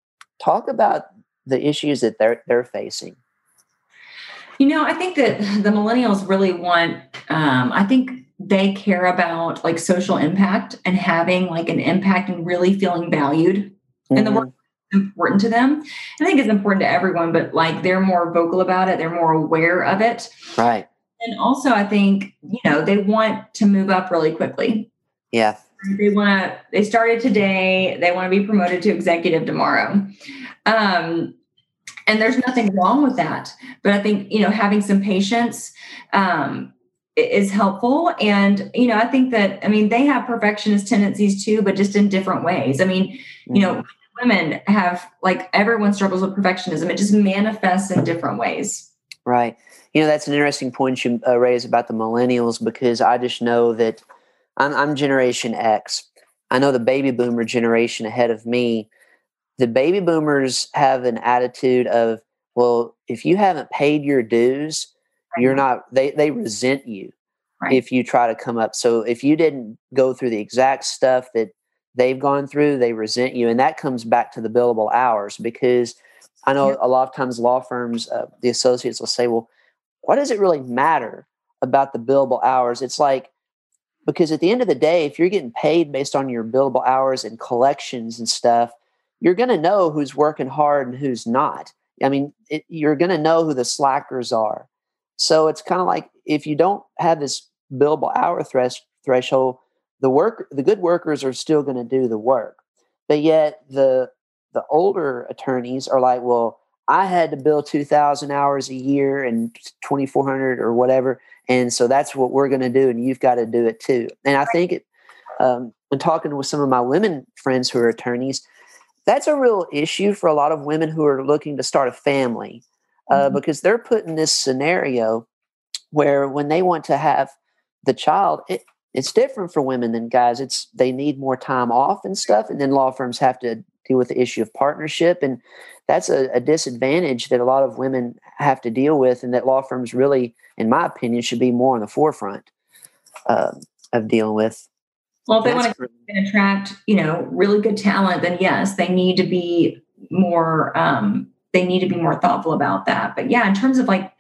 talk 0.41 0.67
about 0.67 1.10
the 1.45 1.65
issues 1.65 2.01
that 2.01 2.17
they're 2.19 2.43
they're 2.47 2.63
facing? 2.63 3.15
You 4.59 4.67
know, 4.67 4.83
I 4.83 4.93
think 4.93 5.15
that 5.15 5.39
the 5.63 5.69
millennials 5.69 6.27
really 6.27 6.53
want. 6.53 6.97
Um, 7.29 7.71
I 7.71 7.83
think 7.83 8.11
they 8.39 8.73
care 8.73 9.05
about 9.05 9.63
like 9.63 9.79
social 9.79 10.17
impact 10.17 10.77
and 10.85 10.95
having 10.95 11.47
like 11.47 11.69
an 11.69 11.79
impact 11.79 12.29
and 12.29 12.45
really 12.45 12.77
feeling 12.77 13.11
valued 13.11 13.57
mm-hmm. 13.57 14.17
in 14.17 14.25
the 14.25 14.31
work 14.31 14.49
important 14.93 15.41
to 15.41 15.49
them. 15.49 15.81
I 16.19 16.25
think 16.25 16.39
it's 16.39 16.49
important 16.49 16.81
to 16.81 16.89
everyone, 16.89 17.31
but 17.31 17.53
like 17.53 17.81
they're 17.83 18.01
more 18.01 18.31
vocal 18.33 18.61
about 18.61 18.89
it, 18.89 18.97
they're 18.97 19.13
more 19.13 19.31
aware 19.31 19.83
of 19.83 20.01
it. 20.01 20.29
Right. 20.57 20.87
And 21.21 21.39
also 21.39 21.71
I 21.71 21.85
think, 21.85 22.35
you 22.41 22.59
know, 22.65 22.83
they 22.83 22.97
want 22.97 23.53
to 23.55 23.65
move 23.65 23.89
up 23.89 24.11
really 24.11 24.33
quickly. 24.33 24.91
Yeah. 25.31 25.57
They 25.97 26.09
want 26.09 26.29
to 26.29 26.59
they 26.71 26.83
started 26.83 27.21
today, 27.21 27.97
they 27.99 28.11
want 28.11 28.31
to 28.31 28.39
be 28.39 28.45
promoted 28.45 28.81
to 28.83 28.89
executive 28.89 29.45
tomorrow. 29.45 30.07
Um, 30.65 31.35
and 32.07 32.21
there's 32.21 32.37
nothing 32.45 32.75
wrong 32.75 33.03
with 33.03 33.15
that. 33.15 33.53
But 33.83 33.93
I 33.93 34.01
think, 34.01 34.31
you 34.31 34.39
know, 34.39 34.49
having 34.49 34.81
some 34.81 35.01
patience 35.01 35.71
um, 36.13 36.73
is 37.15 37.51
helpful. 37.51 38.13
And, 38.19 38.69
you 38.73 38.87
know, 38.87 38.95
I 38.95 39.05
think 39.05 39.31
that, 39.31 39.63
I 39.63 39.69
mean, 39.69 39.89
they 39.89 40.05
have 40.05 40.27
perfectionist 40.27 40.87
tendencies 40.87 41.45
too, 41.45 41.61
but 41.61 41.75
just 41.75 41.95
in 41.95 42.09
different 42.09 42.43
ways. 42.43 42.81
I 42.81 42.85
mean, 42.85 43.19
you 43.47 43.61
know, 43.61 43.75
mm-hmm. 43.75 44.27
women 44.27 44.61
have 44.67 45.09
like 45.21 45.49
everyone 45.53 45.93
struggles 45.93 46.21
with 46.21 46.35
perfectionism, 46.35 46.89
it 46.89 46.97
just 46.97 47.13
manifests 47.13 47.91
in 47.91 48.03
different 48.03 48.39
ways. 48.39 48.91
Right. 49.25 49.55
You 49.93 50.01
know, 50.01 50.07
that's 50.07 50.27
an 50.27 50.33
interesting 50.33 50.71
point 50.71 51.03
you 51.03 51.19
uh, 51.27 51.37
raise 51.37 51.65
about 51.65 51.87
the 51.87 51.93
millennials 51.93 52.63
because 52.63 53.01
I 53.01 53.17
just 53.17 53.41
know 53.41 53.73
that 53.73 54.01
I'm, 54.61 54.73
I'm 54.73 54.95
Generation 54.95 55.53
X. 55.53 56.03
I 56.49 56.59
know 56.59 56.71
the 56.71 56.79
baby 56.79 57.11
boomer 57.11 57.43
generation 57.43 58.05
ahead 58.05 58.31
of 58.31 58.45
me 58.45 58.89
the 59.61 59.67
baby 59.67 59.99
boomers 59.99 60.69
have 60.73 61.03
an 61.03 61.19
attitude 61.19 61.85
of, 61.85 62.19
well, 62.55 62.95
if 63.07 63.25
you 63.25 63.37
haven't 63.37 63.69
paid 63.69 64.03
your 64.03 64.23
dues, 64.23 64.87
right. 65.37 65.43
you're 65.43 65.55
not, 65.55 65.83
they, 65.93 66.09
they 66.11 66.31
resent 66.31 66.87
you 66.87 67.11
right. 67.61 67.73
if 67.73 67.91
you 67.91 68.03
try 68.03 68.25
to 68.25 68.33
come 68.33 68.57
up. 68.57 68.73
So 68.73 69.01
if 69.01 69.23
you 69.23 69.35
didn't 69.35 69.77
go 69.93 70.15
through 70.15 70.31
the 70.31 70.39
exact 70.39 70.85
stuff 70.85 71.27
that 71.35 71.51
they've 71.93 72.19
gone 72.19 72.47
through, 72.47 72.79
they 72.79 72.93
resent 72.93 73.35
you. 73.35 73.47
And 73.47 73.59
that 73.59 73.77
comes 73.77 74.03
back 74.03 74.31
to 74.31 74.41
the 74.41 74.49
billable 74.49 74.91
hours 74.91 75.37
because 75.37 75.93
I 76.45 76.53
know 76.53 76.69
yeah. 76.69 76.77
a 76.81 76.87
lot 76.87 77.07
of 77.07 77.13
times 77.13 77.39
law 77.39 77.59
firms, 77.59 78.09
uh, 78.09 78.25
the 78.41 78.49
associates 78.49 78.99
will 78.99 79.07
say, 79.07 79.27
well, 79.27 79.47
what 80.01 80.15
does 80.15 80.31
it 80.31 80.39
really 80.39 80.61
matter 80.61 81.27
about 81.61 81.93
the 81.93 81.99
billable 81.99 82.43
hours? 82.43 82.81
It's 82.81 82.97
like, 82.97 83.30
because 84.05 84.31
at 84.31 84.39
the 84.39 84.51
end 84.51 84.61
of 84.61 84.67
the 84.67 84.75
day, 84.75 85.05
if 85.05 85.19
you're 85.19 85.29
getting 85.29 85.51
paid 85.51 85.91
based 85.91 86.15
on 86.15 86.29
your 86.29 86.43
billable 86.43 86.85
hours 86.85 87.23
and 87.23 87.39
collections 87.39 88.19
and 88.19 88.27
stuff, 88.27 88.71
you're 89.19 89.35
going 89.35 89.49
to 89.49 89.57
know 89.57 89.91
who's 89.91 90.15
working 90.15 90.47
hard 90.47 90.87
and 90.87 90.97
who's 90.97 91.27
not. 91.27 91.71
I 92.03 92.09
mean, 92.09 92.33
it, 92.49 92.65
you're 92.67 92.95
going 92.95 93.11
to 93.11 93.17
know 93.17 93.45
who 93.45 93.53
the 93.53 93.65
slackers 93.65 94.31
are. 94.31 94.67
So 95.17 95.47
it's 95.47 95.61
kind 95.61 95.81
of 95.81 95.87
like 95.87 96.09
if 96.25 96.47
you 96.47 96.55
don't 96.55 96.83
have 96.97 97.19
this 97.19 97.47
billable 97.71 98.11
hour 98.15 98.43
thresh, 98.43 98.81
threshold, 99.05 99.57
the 99.99 100.09
work, 100.09 100.47
the 100.51 100.63
good 100.63 100.79
workers 100.79 101.23
are 101.23 101.33
still 101.33 101.61
going 101.61 101.77
to 101.77 101.83
do 101.83 102.07
the 102.07 102.17
work, 102.17 102.57
but 103.07 103.21
yet 103.21 103.61
the 103.69 104.09
the 104.53 104.63
older 104.69 105.27
attorneys 105.29 105.87
are 105.87 106.01
like, 106.01 106.21
well, 106.21 106.59
I 106.87 107.05
had 107.05 107.31
to 107.31 107.37
bill 107.37 107.63
two 107.63 107.85
thousand 107.85 108.31
hours 108.31 108.69
a 108.69 108.75
year 108.75 109.23
and 109.23 109.55
twenty 109.83 110.05
four 110.05 110.27
hundred 110.27 110.59
or 110.59 110.73
whatever, 110.73 111.21
and 111.47 111.71
so 111.71 111.87
that's 111.87 112.15
what 112.15 112.31
we're 112.31 112.49
going 112.49 112.61
to 112.61 112.69
do, 112.69 112.89
and 112.89 113.03
you've 113.03 113.19
got 113.19 113.35
to 113.35 113.45
do 113.45 113.65
it 113.65 113.79
too. 113.79 114.09
And 114.25 114.37
I 114.37 114.45
think 114.45 114.71
it. 114.71 114.85
Um, 115.39 115.73
when 115.89 115.99
talking 115.99 116.35
with 116.37 116.45
some 116.45 116.61
of 116.61 116.69
my 116.69 116.79
women 116.79 117.25
friends 117.35 117.69
who 117.69 117.79
are 117.79 117.89
attorneys, 117.89 118.45
that's 119.05 119.27
a 119.27 119.35
real 119.35 119.65
issue 119.73 120.13
for 120.13 120.27
a 120.27 120.33
lot 120.33 120.51
of 120.51 120.61
women 120.61 120.89
who 120.89 121.05
are 121.05 121.25
looking 121.25 121.57
to 121.57 121.63
start 121.63 121.87
a 121.87 121.91
family 121.91 122.63
uh, 123.09 123.25
mm-hmm. 123.25 123.35
because 123.35 123.61
they're 123.61 123.77
put 123.77 124.05
in 124.05 124.15
this 124.15 124.33
scenario 124.33 125.27
where 125.91 126.27
when 126.27 126.47
they 126.47 126.61
want 126.61 126.83
to 126.85 126.97
have 126.97 127.29
the 127.85 127.93
child 127.93 128.41
it, 128.47 128.63
it's 128.93 129.11
different 129.11 129.51
for 129.51 129.61
women 129.61 129.91
than 129.91 130.07
guys 130.07 130.39
it's 130.39 130.67
they 130.73 130.91
need 130.91 131.19
more 131.19 131.37
time 131.37 131.71
off 131.71 132.05
and 132.05 132.17
stuff 132.17 132.49
and 132.49 132.61
then 132.61 132.71
law 132.71 132.91
firms 132.91 133.19
have 133.19 133.39
to 133.39 133.55
deal 133.87 133.97
with 133.97 134.07
the 134.07 134.21
issue 134.21 134.41
of 134.41 134.53
partnership 134.53 135.19
and 135.21 135.41
that's 135.91 136.09
a, 136.09 136.29
a 136.33 136.39
disadvantage 136.39 137.27
that 137.27 137.41
a 137.41 137.43
lot 137.43 137.63
of 137.63 137.77
women 137.77 138.17
have 138.37 138.61
to 138.61 138.69
deal 138.69 138.97
with 138.97 139.23
and 139.23 139.33
that 139.33 139.45
law 139.45 139.61
firms 139.61 139.93
really 139.93 140.33
in 140.57 140.69
my 140.69 140.85
opinion 140.85 141.21
should 141.21 141.39
be 141.39 141.51
more 141.51 141.75
on 141.75 141.81
the 141.81 141.87
forefront 141.87 142.49
uh, 143.25 143.51
of 143.91 144.07
dealing 144.07 144.33
with 144.33 144.67
well, 145.27 145.39
if 145.39 145.45
they 145.45 145.53
want 145.53 145.75
to 145.77 146.27
attract, 146.27 146.73
you 146.87 146.95
know, 146.95 147.27
really 147.31 147.61
good 147.61 147.77
talent, 147.77 148.23
then 148.23 148.39
yes, 148.41 148.75
they 148.75 148.89
need 148.89 149.17
to 149.17 149.23
be 149.23 149.77
more. 150.09 150.75
Um, 150.75 151.27
they 151.53 151.63
need 151.63 151.81
to 151.81 151.87
be 151.87 151.95
more 151.95 152.19
thoughtful 152.19 152.53
about 152.53 152.85
that. 152.87 153.15
But 153.15 153.29
yeah, 153.29 153.47
in 153.47 153.53
terms 153.53 153.77
of 153.77 153.85
like 153.85 154.11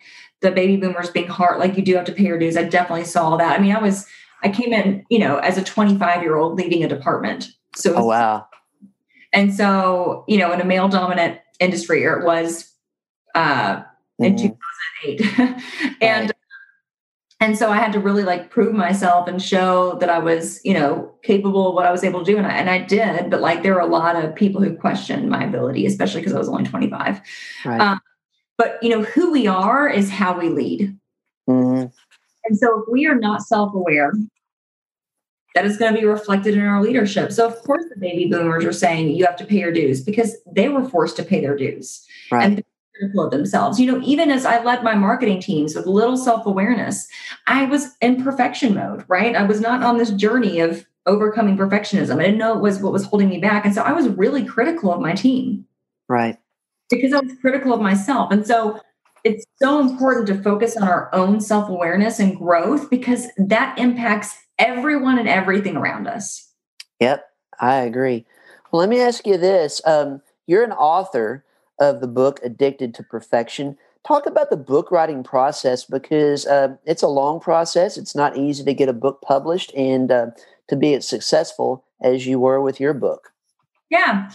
the 0.41 0.51
baby 0.51 0.77
boomers 0.77 1.09
being 1.09 1.27
hard, 1.27 1.59
like 1.59 1.75
you 1.75 1.83
do 1.83 1.95
have 1.95 2.05
to 2.05 2.11
pay 2.11 2.25
your 2.25 2.37
dues. 2.37 2.55
I 2.55 2.63
definitely 2.63 3.05
saw 3.05 3.35
that. 3.37 3.59
I 3.59 3.61
mean, 3.61 3.75
I 3.75 3.81
was, 3.81 4.05
I 4.43 4.49
came 4.49 4.73
in, 4.73 5.03
you 5.09 5.17
know, 5.17 5.37
as 5.37 5.57
a 5.57 5.63
25 5.63 6.21
year 6.21 6.35
old 6.35 6.55
leading 6.55 6.83
a 6.83 6.87
department. 6.87 7.47
So, 7.75 7.95
oh 7.95 8.05
wow. 8.05 8.47
And 9.33 9.53
so, 9.53 10.25
you 10.27 10.37
know, 10.37 10.51
in 10.51 10.61
a 10.61 10.65
male 10.65 10.87
dominant 10.87 11.39
industry, 11.61 12.05
or 12.05 12.19
it 12.19 12.25
was 12.25 12.73
uh, 13.33 13.83
in 14.19 14.35
mm-hmm. 14.35 14.47
2008, 15.05 15.61
and 16.01 16.25
right 16.27 16.35
and 17.41 17.57
so 17.57 17.71
I 17.71 17.77
had 17.77 17.91
to 17.93 17.99
really 17.99 18.23
like 18.23 18.51
prove 18.51 18.71
myself 18.71 19.27
and 19.27 19.41
show 19.41 19.97
that 19.99 20.11
I 20.11 20.19
was, 20.19 20.63
you 20.63 20.75
know, 20.75 21.11
capable 21.23 21.69
of 21.69 21.73
what 21.73 21.87
I 21.87 21.91
was 21.91 22.03
able 22.03 22.23
to 22.23 22.31
do. 22.31 22.37
And 22.37 22.45
I, 22.45 22.51
and 22.51 22.69
I 22.69 22.77
did, 22.77 23.31
but 23.31 23.41
like 23.41 23.63
there 23.63 23.73
were 23.73 23.79
a 23.79 23.87
lot 23.87 24.15
of 24.15 24.35
people 24.35 24.61
who 24.61 24.75
questioned 24.75 25.27
my 25.27 25.43
ability, 25.43 25.87
especially 25.87 26.21
because 26.21 26.35
I 26.35 26.37
was 26.37 26.47
only 26.47 26.65
25. 26.65 27.19
Right. 27.65 27.81
Um, 27.81 27.99
but, 28.59 28.77
you 28.83 28.89
know, 28.89 29.01
who 29.01 29.31
we 29.31 29.47
are 29.47 29.89
is 29.89 30.11
how 30.11 30.37
we 30.37 30.49
lead. 30.49 30.95
Mm-hmm. 31.49 31.87
And 32.45 32.57
so 32.57 32.81
if 32.81 32.85
we 32.91 33.07
are 33.07 33.15
not 33.15 33.41
self 33.41 33.73
aware 33.73 34.13
that 35.55 35.65
is 35.65 35.77
going 35.77 35.93
to 35.93 35.99
be 35.99 36.05
reflected 36.05 36.55
in 36.55 36.61
our 36.61 36.81
leadership. 36.81 37.31
So, 37.31 37.47
of 37.47 37.55
course, 37.63 37.83
the 37.89 37.99
baby 37.99 38.25
boomers 38.25 38.63
are 38.65 38.73
saying 38.73 39.09
you 39.09 39.25
have 39.25 39.35
to 39.37 39.45
pay 39.45 39.59
your 39.59 39.71
dues 39.71 40.01
because 40.01 40.37
they 40.51 40.69
were 40.69 40.87
forced 40.87 41.17
to 41.17 41.23
pay 41.23 41.41
their 41.41 41.55
dues. 41.55 42.05
Right. 42.31 42.43
And 42.43 42.63
critical 43.01 43.25
of 43.25 43.31
themselves. 43.31 43.79
You 43.79 43.91
know, 43.91 44.01
even 44.03 44.31
as 44.31 44.45
I 44.45 44.63
led 44.63 44.83
my 44.83 44.95
marketing 44.95 45.41
teams 45.41 45.75
with 45.75 45.85
little 45.87 46.17
self 46.17 46.45
awareness, 46.45 47.07
I 47.47 47.65
was 47.65 47.95
in 48.01 48.23
perfection 48.23 48.75
mode, 48.75 49.03
right? 49.07 49.35
I 49.35 49.43
was 49.43 49.59
not 49.59 49.83
on 49.83 49.97
this 49.97 50.11
journey 50.11 50.59
of 50.59 50.85
overcoming 51.05 51.57
perfectionism. 51.57 52.19
I 52.19 52.25
didn't 52.25 52.37
know 52.37 52.55
it 52.55 52.61
was 52.61 52.79
what 52.79 52.93
was 52.93 53.05
holding 53.05 53.29
me 53.29 53.39
back. 53.39 53.65
And 53.65 53.73
so 53.73 53.81
I 53.81 53.91
was 53.91 54.07
really 54.09 54.45
critical 54.45 54.93
of 54.93 55.01
my 55.01 55.13
team. 55.13 55.65
Right. 56.07 56.37
Because 56.89 57.13
I 57.13 57.21
was 57.21 57.33
critical 57.41 57.73
of 57.73 57.81
myself. 57.81 58.31
And 58.31 58.45
so 58.45 58.79
it's 59.23 59.45
so 59.61 59.79
important 59.79 60.27
to 60.27 60.41
focus 60.41 60.75
on 60.77 60.83
our 60.83 61.13
own 61.13 61.39
self 61.41 61.69
awareness 61.69 62.19
and 62.19 62.37
growth 62.37 62.89
because 62.89 63.27
that 63.37 63.77
impacts 63.77 64.35
everyone 64.61 65.17
and 65.17 65.27
everything 65.27 65.75
around 65.75 66.07
us. 66.07 66.49
Yep, 66.99 67.25
I 67.59 67.77
agree. 67.77 68.25
Well, 68.71 68.79
let 68.79 68.89
me 68.89 69.01
ask 69.01 69.25
you 69.25 69.37
this. 69.37 69.81
Um, 69.85 70.21
you're 70.47 70.63
an 70.63 70.71
author 70.71 71.43
of 71.79 71.99
the 71.99 72.07
book 72.07 72.39
Addicted 72.43 72.93
to 72.95 73.03
Perfection. 73.03 73.77
Talk 74.07 74.25
about 74.25 74.49
the 74.49 74.57
book 74.57 74.91
writing 74.91 75.23
process 75.23 75.83
because 75.83 76.45
uh, 76.45 76.75
it's 76.85 77.03
a 77.03 77.07
long 77.07 77.39
process. 77.39 77.97
It's 77.97 78.15
not 78.15 78.37
easy 78.37 78.63
to 78.63 78.73
get 78.73 78.89
a 78.89 78.93
book 78.93 79.21
published 79.21 79.73
and 79.75 80.11
uh, 80.11 80.27
to 80.69 80.75
be 80.75 80.93
as 80.93 81.07
successful 81.07 81.83
as 82.01 82.25
you 82.25 82.39
were 82.39 82.61
with 82.61 82.79
your 82.79 82.93
book. 82.93 83.33
Yeah. 83.89 84.31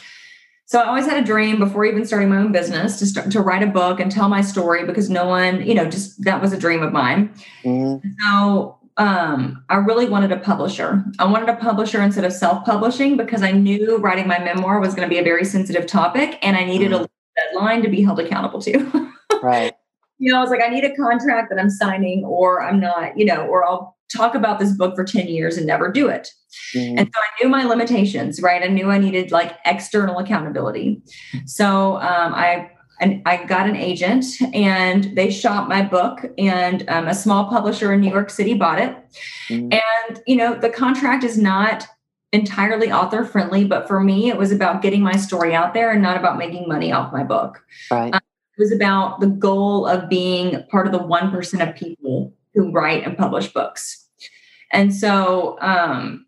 So 0.66 0.80
I 0.80 0.86
always 0.86 1.06
had 1.06 1.22
a 1.22 1.24
dream 1.24 1.60
before 1.60 1.84
even 1.84 2.04
starting 2.04 2.28
my 2.28 2.38
own 2.38 2.50
business 2.50 2.98
to 2.98 3.06
start 3.06 3.30
to 3.30 3.40
write 3.40 3.62
a 3.62 3.68
book 3.68 4.00
and 4.00 4.10
tell 4.10 4.28
my 4.28 4.40
story 4.40 4.84
because 4.84 5.08
no 5.08 5.26
one, 5.26 5.64
you 5.64 5.74
know, 5.74 5.88
just 5.88 6.24
that 6.24 6.42
was 6.42 6.52
a 6.52 6.58
dream 6.58 6.82
of 6.82 6.92
mine. 6.92 7.32
Mm-hmm. 7.64 8.08
So 8.20 8.76
um, 8.98 9.62
I 9.68 9.76
really 9.76 10.08
wanted 10.08 10.32
a 10.32 10.38
publisher. 10.38 11.04
I 11.18 11.26
wanted 11.26 11.48
a 11.48 11.56
publisher 11.56 12.02
instead 12.02 12.24
of 12.24 12.32
self-publishing 12.32 13.16
because 13.16 13.42
I 13.42 13.52
knew 13.52 13.98
writing 13.98 14.26
my 14.26 14.38
memoir 14.38 14.80
was 14.80 14.94
going 14.94 15.06
to 15.06 15.12
be 15.12 15.18
a 15.18 15.24
very 15.24 15.44
sensitive 15.44 15.86
topic 15.86 16.38
and 16.42 16.56
I 16.56 16.64
needed 16.64 16.92
mm-hmm. 16.92 17.04
a 17.04 17.08
deadline 17.36 17.82
to 17.82 17.88
be 17.88 18.02
held 18.02 18.20
accountable 18.20 18.60
to. 18.62 19.12
right. 19.42 19.74
You 20.18 20.32
know, 20.32 20.38
I 20.38 20.40
was 20.40 20.50
like, 20.50 20.62
I 20.62 20.68
need 20.68 20.84
a 20.84 20.94
contract 20.96 21.50
that 21.50 21.58
I'm 21.58 21.68
signing 21.68 22.24
or 22.24 22.62
I'm 22.62 22.80
not, 22.80 23.18
you 23.18 23.26
know, 23.26 23.46
or 23.46 23.64
I'll 23.64 23.96
talk 24.14 24.34
about 24.34 24.58
this 24.58 24.72
book 24.72 24.94
for 24.94 25.04
10 25.04 25.28
years 25.28 25.58
and 25.58 25.66
never 25.66 25.90
do 25.90 26.08
it. 26.08 26.30
Mm-hmm. 26.74 26.98
And 26.98 27.10
so 27.12 27.20
I 27.20 27.42
knew 27.42 27.50
my 27.50 27.64
limitations, 27.64 28.40
right? 28.40 28.62
I 28.62 28.68
knew 28.68 28.90
I 28.90 28.96
needed 28.96 29.30
like 29.30 29.58
external 29.66 30.18
accountability. 30.18 31.02
So 31.44 31.96
um, 31.96 32.34
I 32.34 32.70
and 33.00 33.22
I 33.26 33.44
got 33.44 33.68
an 33.68 33.76
agent 33.76 34.24
and 34.54 35.04
they 35.16 35.30
shot 35.30 35.68
my 35.68 35.82
book 35.82 36.24
and 36.38 36.88
um, 36.88 37.08
a 37.08 37.14
small 37.14 37.48
publisher 37.48 37.92
in 37.92 38.00
New 38.00 38.10
York 38.10 38.30
City 38.30 38.54
bought 38.54 38.80
it. 38.80 38.96
Mm-hmm. 39.48 39.72
And, 39.72 40.22
you 40.26 40.36
know, 40.36 40.54
the 40.54 40.70
contract 40.70 41.24
is 41.24 41.36
not 41.36 41.86
entirely 42.32 42.90
author 42.90 43.24
friendly, 43.24 43.64
but 43.64 43.86
for 43.86 44.00
me, 44.00 44.28
it 44.28 44.36
was 44.36 44.52
about 44.52 44.82
getting 44.82 45.02
my 45.02 45.16
story 45.16 45.54
out 45.54 45.74
there 45.74 45.90
and 45.90 46.02
not 46.02 46.16
about 46.16 46.38
making 46.38 46.68
money 46.68 46.92
off 46.92 47.12
my 47.12 47.22
book. 47.22 47.64
Right. 47.90 48.14
Um, 48.14 48.20
it 48.56 48.60
was 48.60 48.72
about 48.72 49.20
the 49.20 49.26
goal 49.26 49.86
of 49.86 50.08
being 50.08 50.62
part 50.70 50.86
of 50.86 50.92
the 50.92 50.98
1% 50.98 51.68
of 51.68 51.74
people 51.74 52.32
who 52.54 52.70
write 52.70 53.04
and 53.04 53.16
publish 53.16 53.52
books. 53.52 54.06
And 54.72 54.94
so, 54.94 55.58
um, 55.60 56.25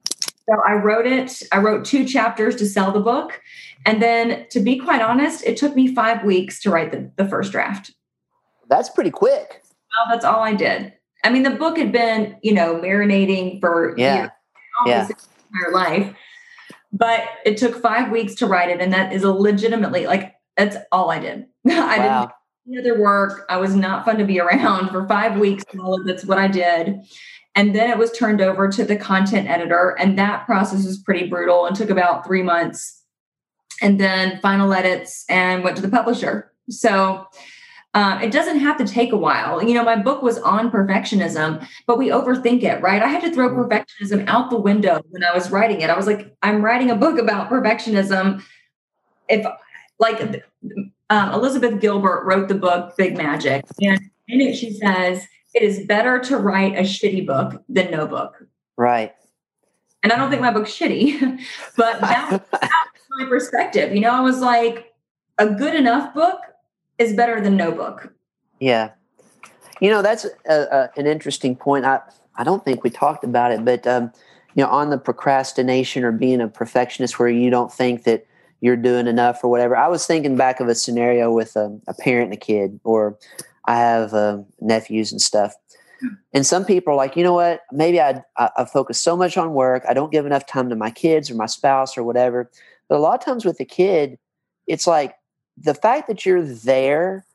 so 0.49 0.61
I 0.67 0.75
wrote 0.75 1.07
it, 1.07 1.43
I 1.53 1.59
wrote 1.59 1.85
two 1.85 2.05
chapters 2.05 2.57
to 2.57 2.67
sell 2.67 2.91
the 2.91 3.01
book. 3.01 3.41
And 3.85 4.03
then 4.03 4.47
to 4.51 4.61
be 4.61 4.79
quite 4.79 5.03
honest, 5.03 5.45
it 5.45 5.57
took 5.57 5.75
me 5.77 5.95
five 5.95 6.25
weeks 6.25 6.61
to 6.63 6.71
write 6.71 6.91
the, 6.91 7.11
the 7.17 7.29
first 7.29 7.53
draft. 7.53 7.93
That's 8.69 8.89
pretty 8.89 9.11
quick. 9.11 9.63
Well, 9.63 10.15
that's 10.15 10.25
all 10.25 10.41
I 10.41 10.55
did. 10.55 10.93
I 11.25 11.31
mean, 11.31 11.43
the 11.43 11.51
book 11.51 11.79
had 11.79 11.93
been, 11.93 12.37
you 12.43 12.55
know, 12.55 12.77
marinating 12.77 13.61
for 13.61 13.95
yeah. 13.99 14.17
years, 14.17 14.31
yeah 14.87 15.09
entire 15.53 15.73
life. 15.73 16.15
But 16.93 17.25
it 17.45 17.57
took 17.57 17.81
five 17.83 18.11
weeks 18.11 18.35
to 18.37 18.47
write 18.47 18.71
it. 18.71 18.81
And 18.81 18.93
that 18.93 19.13
is 19.13 19.23
a 19.23 19.33
legitimately 19.33 20.07
like, 20.07 20.35
that's 20.57 20.77
all 20.91 21.11
I 21.11 21.19
did. 21.19 21.47
I 21.69 21.99
wow. 21.99 22.21
didn't 22.21 22.29
do 22.29 22.73
any 22.73 22.79
other 22.79 23.03
work. 23.03 23.47
I 23.49 23.59
was 23.59 23.75
not 23.75 24.05
fun 24.05 24.19
to 24.19 24.25
be 24.25 24.41
around 24.41 24.91
for 24.91 25.07
five 25.07 25.39
weeks. 25.39 25.65
That's 26.07 26.25
what 26.25 26.39
I 26.39 26.49
did. 26.49 27.01
And 27.59 27.75
then 27.75 27.91
it 27.91 27.99
was 27.99 28.13
turned 28.13 28.41
over 28.41 28.69
to 28.69 28.85
the 28.85 28.95
content 28.95 29.49
editor. 29.49 29.97
And 29.99 30.17
that 30.17 30.47
process 30.47 30.87
was 30.87 30.97
pretty 30.97 31.27
brutal 31.27 31.67
and 31.67 31.75
took 31.75 31.91
about 31.91 32.25
three 32.25 32.45
months. 32.45 33.03
And 33.83 33.99
then 33.99 34.39
final 34.41 34.73
edits 34.73 35.25
and 35.29 35.65
went 35.65 35.75
to 35.75 35.83
the 35.83 35.89
publisher. 35.89 36.53
So 36.71 37.27
uh, 37.95 38.21
it 38.23 38.31
doesn't 38.31 38.61
have 38.61 38.77
to 38.77 38.87
take 38.87 39.11
a 39.11 39.17
while. 39.17 39.61
You 39.61 39.75
know, 39.75 39.83
my 39.83 39.97
book 39.97 40.23
was 40.23 40.39
on 40.39 40.71
perfectionism, 40.71 41.67
but 41.89 41.99
we 41.99 42.11
overthink 42.11 42.63
it, 42.63 42.81
right? 42.81 43.03
I 43.03 43.09
had 43.09 43.23
to 43.23 43.33
throw 43.33 43.51
perfectionism 43.51 44.29
out 44.29 44.51
the 44.51 44.61
window 44.61 45.03
when 45.11 45.25
I 45.25 45.35
was 45.35 45.51
writing 45.51 45.81
it. 45.81 45.91
I 45.91 45.97
was 45.97 46.07
like, 46.07 46.37
I'm 46.43 46.65
writing 46.65 46.93
a 46.93 46.95
book 46.95 47.19
about 47.19 47.51
perfectionism. 47.51 48.41
If, 49.29 49.45
like, 49.99 50.45
um, 51.11 51.33
Elizabeth 51.33 51.81
Gilbert 51.81 52.25
wrote 52.25 52.47
the 52.47 52.55
book 52.55 52.97
Big 52.97 53.17
Magic, 53.17 53.65
and 53.81 53.99
in 54.29 54.41
it 54.43 54.55
she 54.55 54.75
says, 54.75 55.27
it 55.59 55.65
is 55.65 55.85
better 55.87 56.21
to 56.21 56.37
write 56.37 56.77
a 56.77 56.83
shitty 56.83 57.27
book 57.27 57.63
than 57.69 57.91
no 57.91 58.07
book. 58.07 58.47
Right. 58.77 59.13
And 60.05 60.13
I 60.13 60.17
don't 60.17 60.31
think 60.31 60.41
my 60.41 60.53
book's 60.53 60.71
shitty, 60.71 61.21
but 61.77 62.01
that, 62.01 62.31
that 62.53 62.61
was 62.63 63.03
my 63.19 63.27
perspective. 63.27 63.93
You 63.93 64.01
know, 64.01 64.11
I 64.11 64.21
was 64.21 64.41
like, 64.41 64.95
a 65.39 65.49
good 65.49 65.75
enough 65.75 66.15
book 66.15 66.41
is 66.99 67.13
better 67.13 67.41
than 67.41 67.57
no 67.57 67.73
book. 67.73 68.13
Yeah. 68.61 68.91
You 69.81 69.91
know, 69.91 70.03
that's 70.03 70.27
a, 70.49 70.53
a, 70.53 70.91
an 70.97 71.07
interesting 71.07 71.57
point. 71.57 71.85
I, 71.85 72.01
I 72.37 72.45
don't 72.45 72.65
think 72.65 72.85
we 72.85 72.91
talked 72.91 73.25
about 73.25 73.53
it, 73.53 73.65
but, 73.65 73.87
um, 73.87 74.13
you 74.55 74.65
know, 74.65 74.71
on 74.71 74.91
the 74.91 74.99
procrastination 74.99 76.05
or 76.05 76.13
being 76.13 76.41
a 76.41 76.49
perfectionist 76.49 77.19
where 77.19 77.29
you 77.29 77.51
don't 77.51 77.73
think 77.73 78.05
that 78.05 78.27
you're 78.61 78.77
doing 78.77 79.07
enough 79.07 79.43
or 79.43 79.51
whatever. 79.51 79.77
I 79.77 79.89
was 79.89 80.07
thinking 80.07 80.37
back 80.37 80.61
of 80.61 80.69
a 80.69 80.75
scenario 80.75 81.33
with 81.33 81.55
a, 81.57 81.79
a 81.87 81.95
parent 81.95 82.33
and 82.33 82.35
a 82.35 82.37
kid, 82.37 82.81
or 82.83 83.17
I 83.69 83.77
have 83.77 84.15
uh, 84.15 84.39
nephews 84.61 85.13
and 85.13 85.21
stuff. 85.21 85.55
And 86.33 86.47
some 86.47 86.65
people 86.65 86.95
are 86.95 86.97
like, 86.97 87.17
you 87.17 87.23
know 87.23 87.35
what? 87.35 87.63
Maybe 87.71 88.01
I, 88.01 88.23
I, 88.37 88.51
I 88.57 88.65
focus 88.65 88.99
so 88.99 89.17
much 89.17 89.37
on 89.37 89.53
work, 89.53 89.85
I 89.89 89.95
don't 89.95 90.11
give 90.11 90.25
enough 90.25 90.47
time 90.47 90.71
to 90.71 90.77
my 90.77 90.91
kids 90.91 91.31
or 91.31 91.35
my 91.35 91.47
spouse 91.47 91.99
or 91.99 92.03
whatever. 92.03 92.51
But 92.89 92.97
a 92.97 93.01
lot 93.01 93.15
of 93.15 93.25
times 93.25 93.45
with 93.45 93.61
a 93.61 93.65
kid, 93.67 94.19
it's 94.67 94.87
like 94.87 95.17
the 95.57 95.75
fact 95.75 96.09
that 96.09 96.25
you're 96.25 96.43
there, 96.43 97.27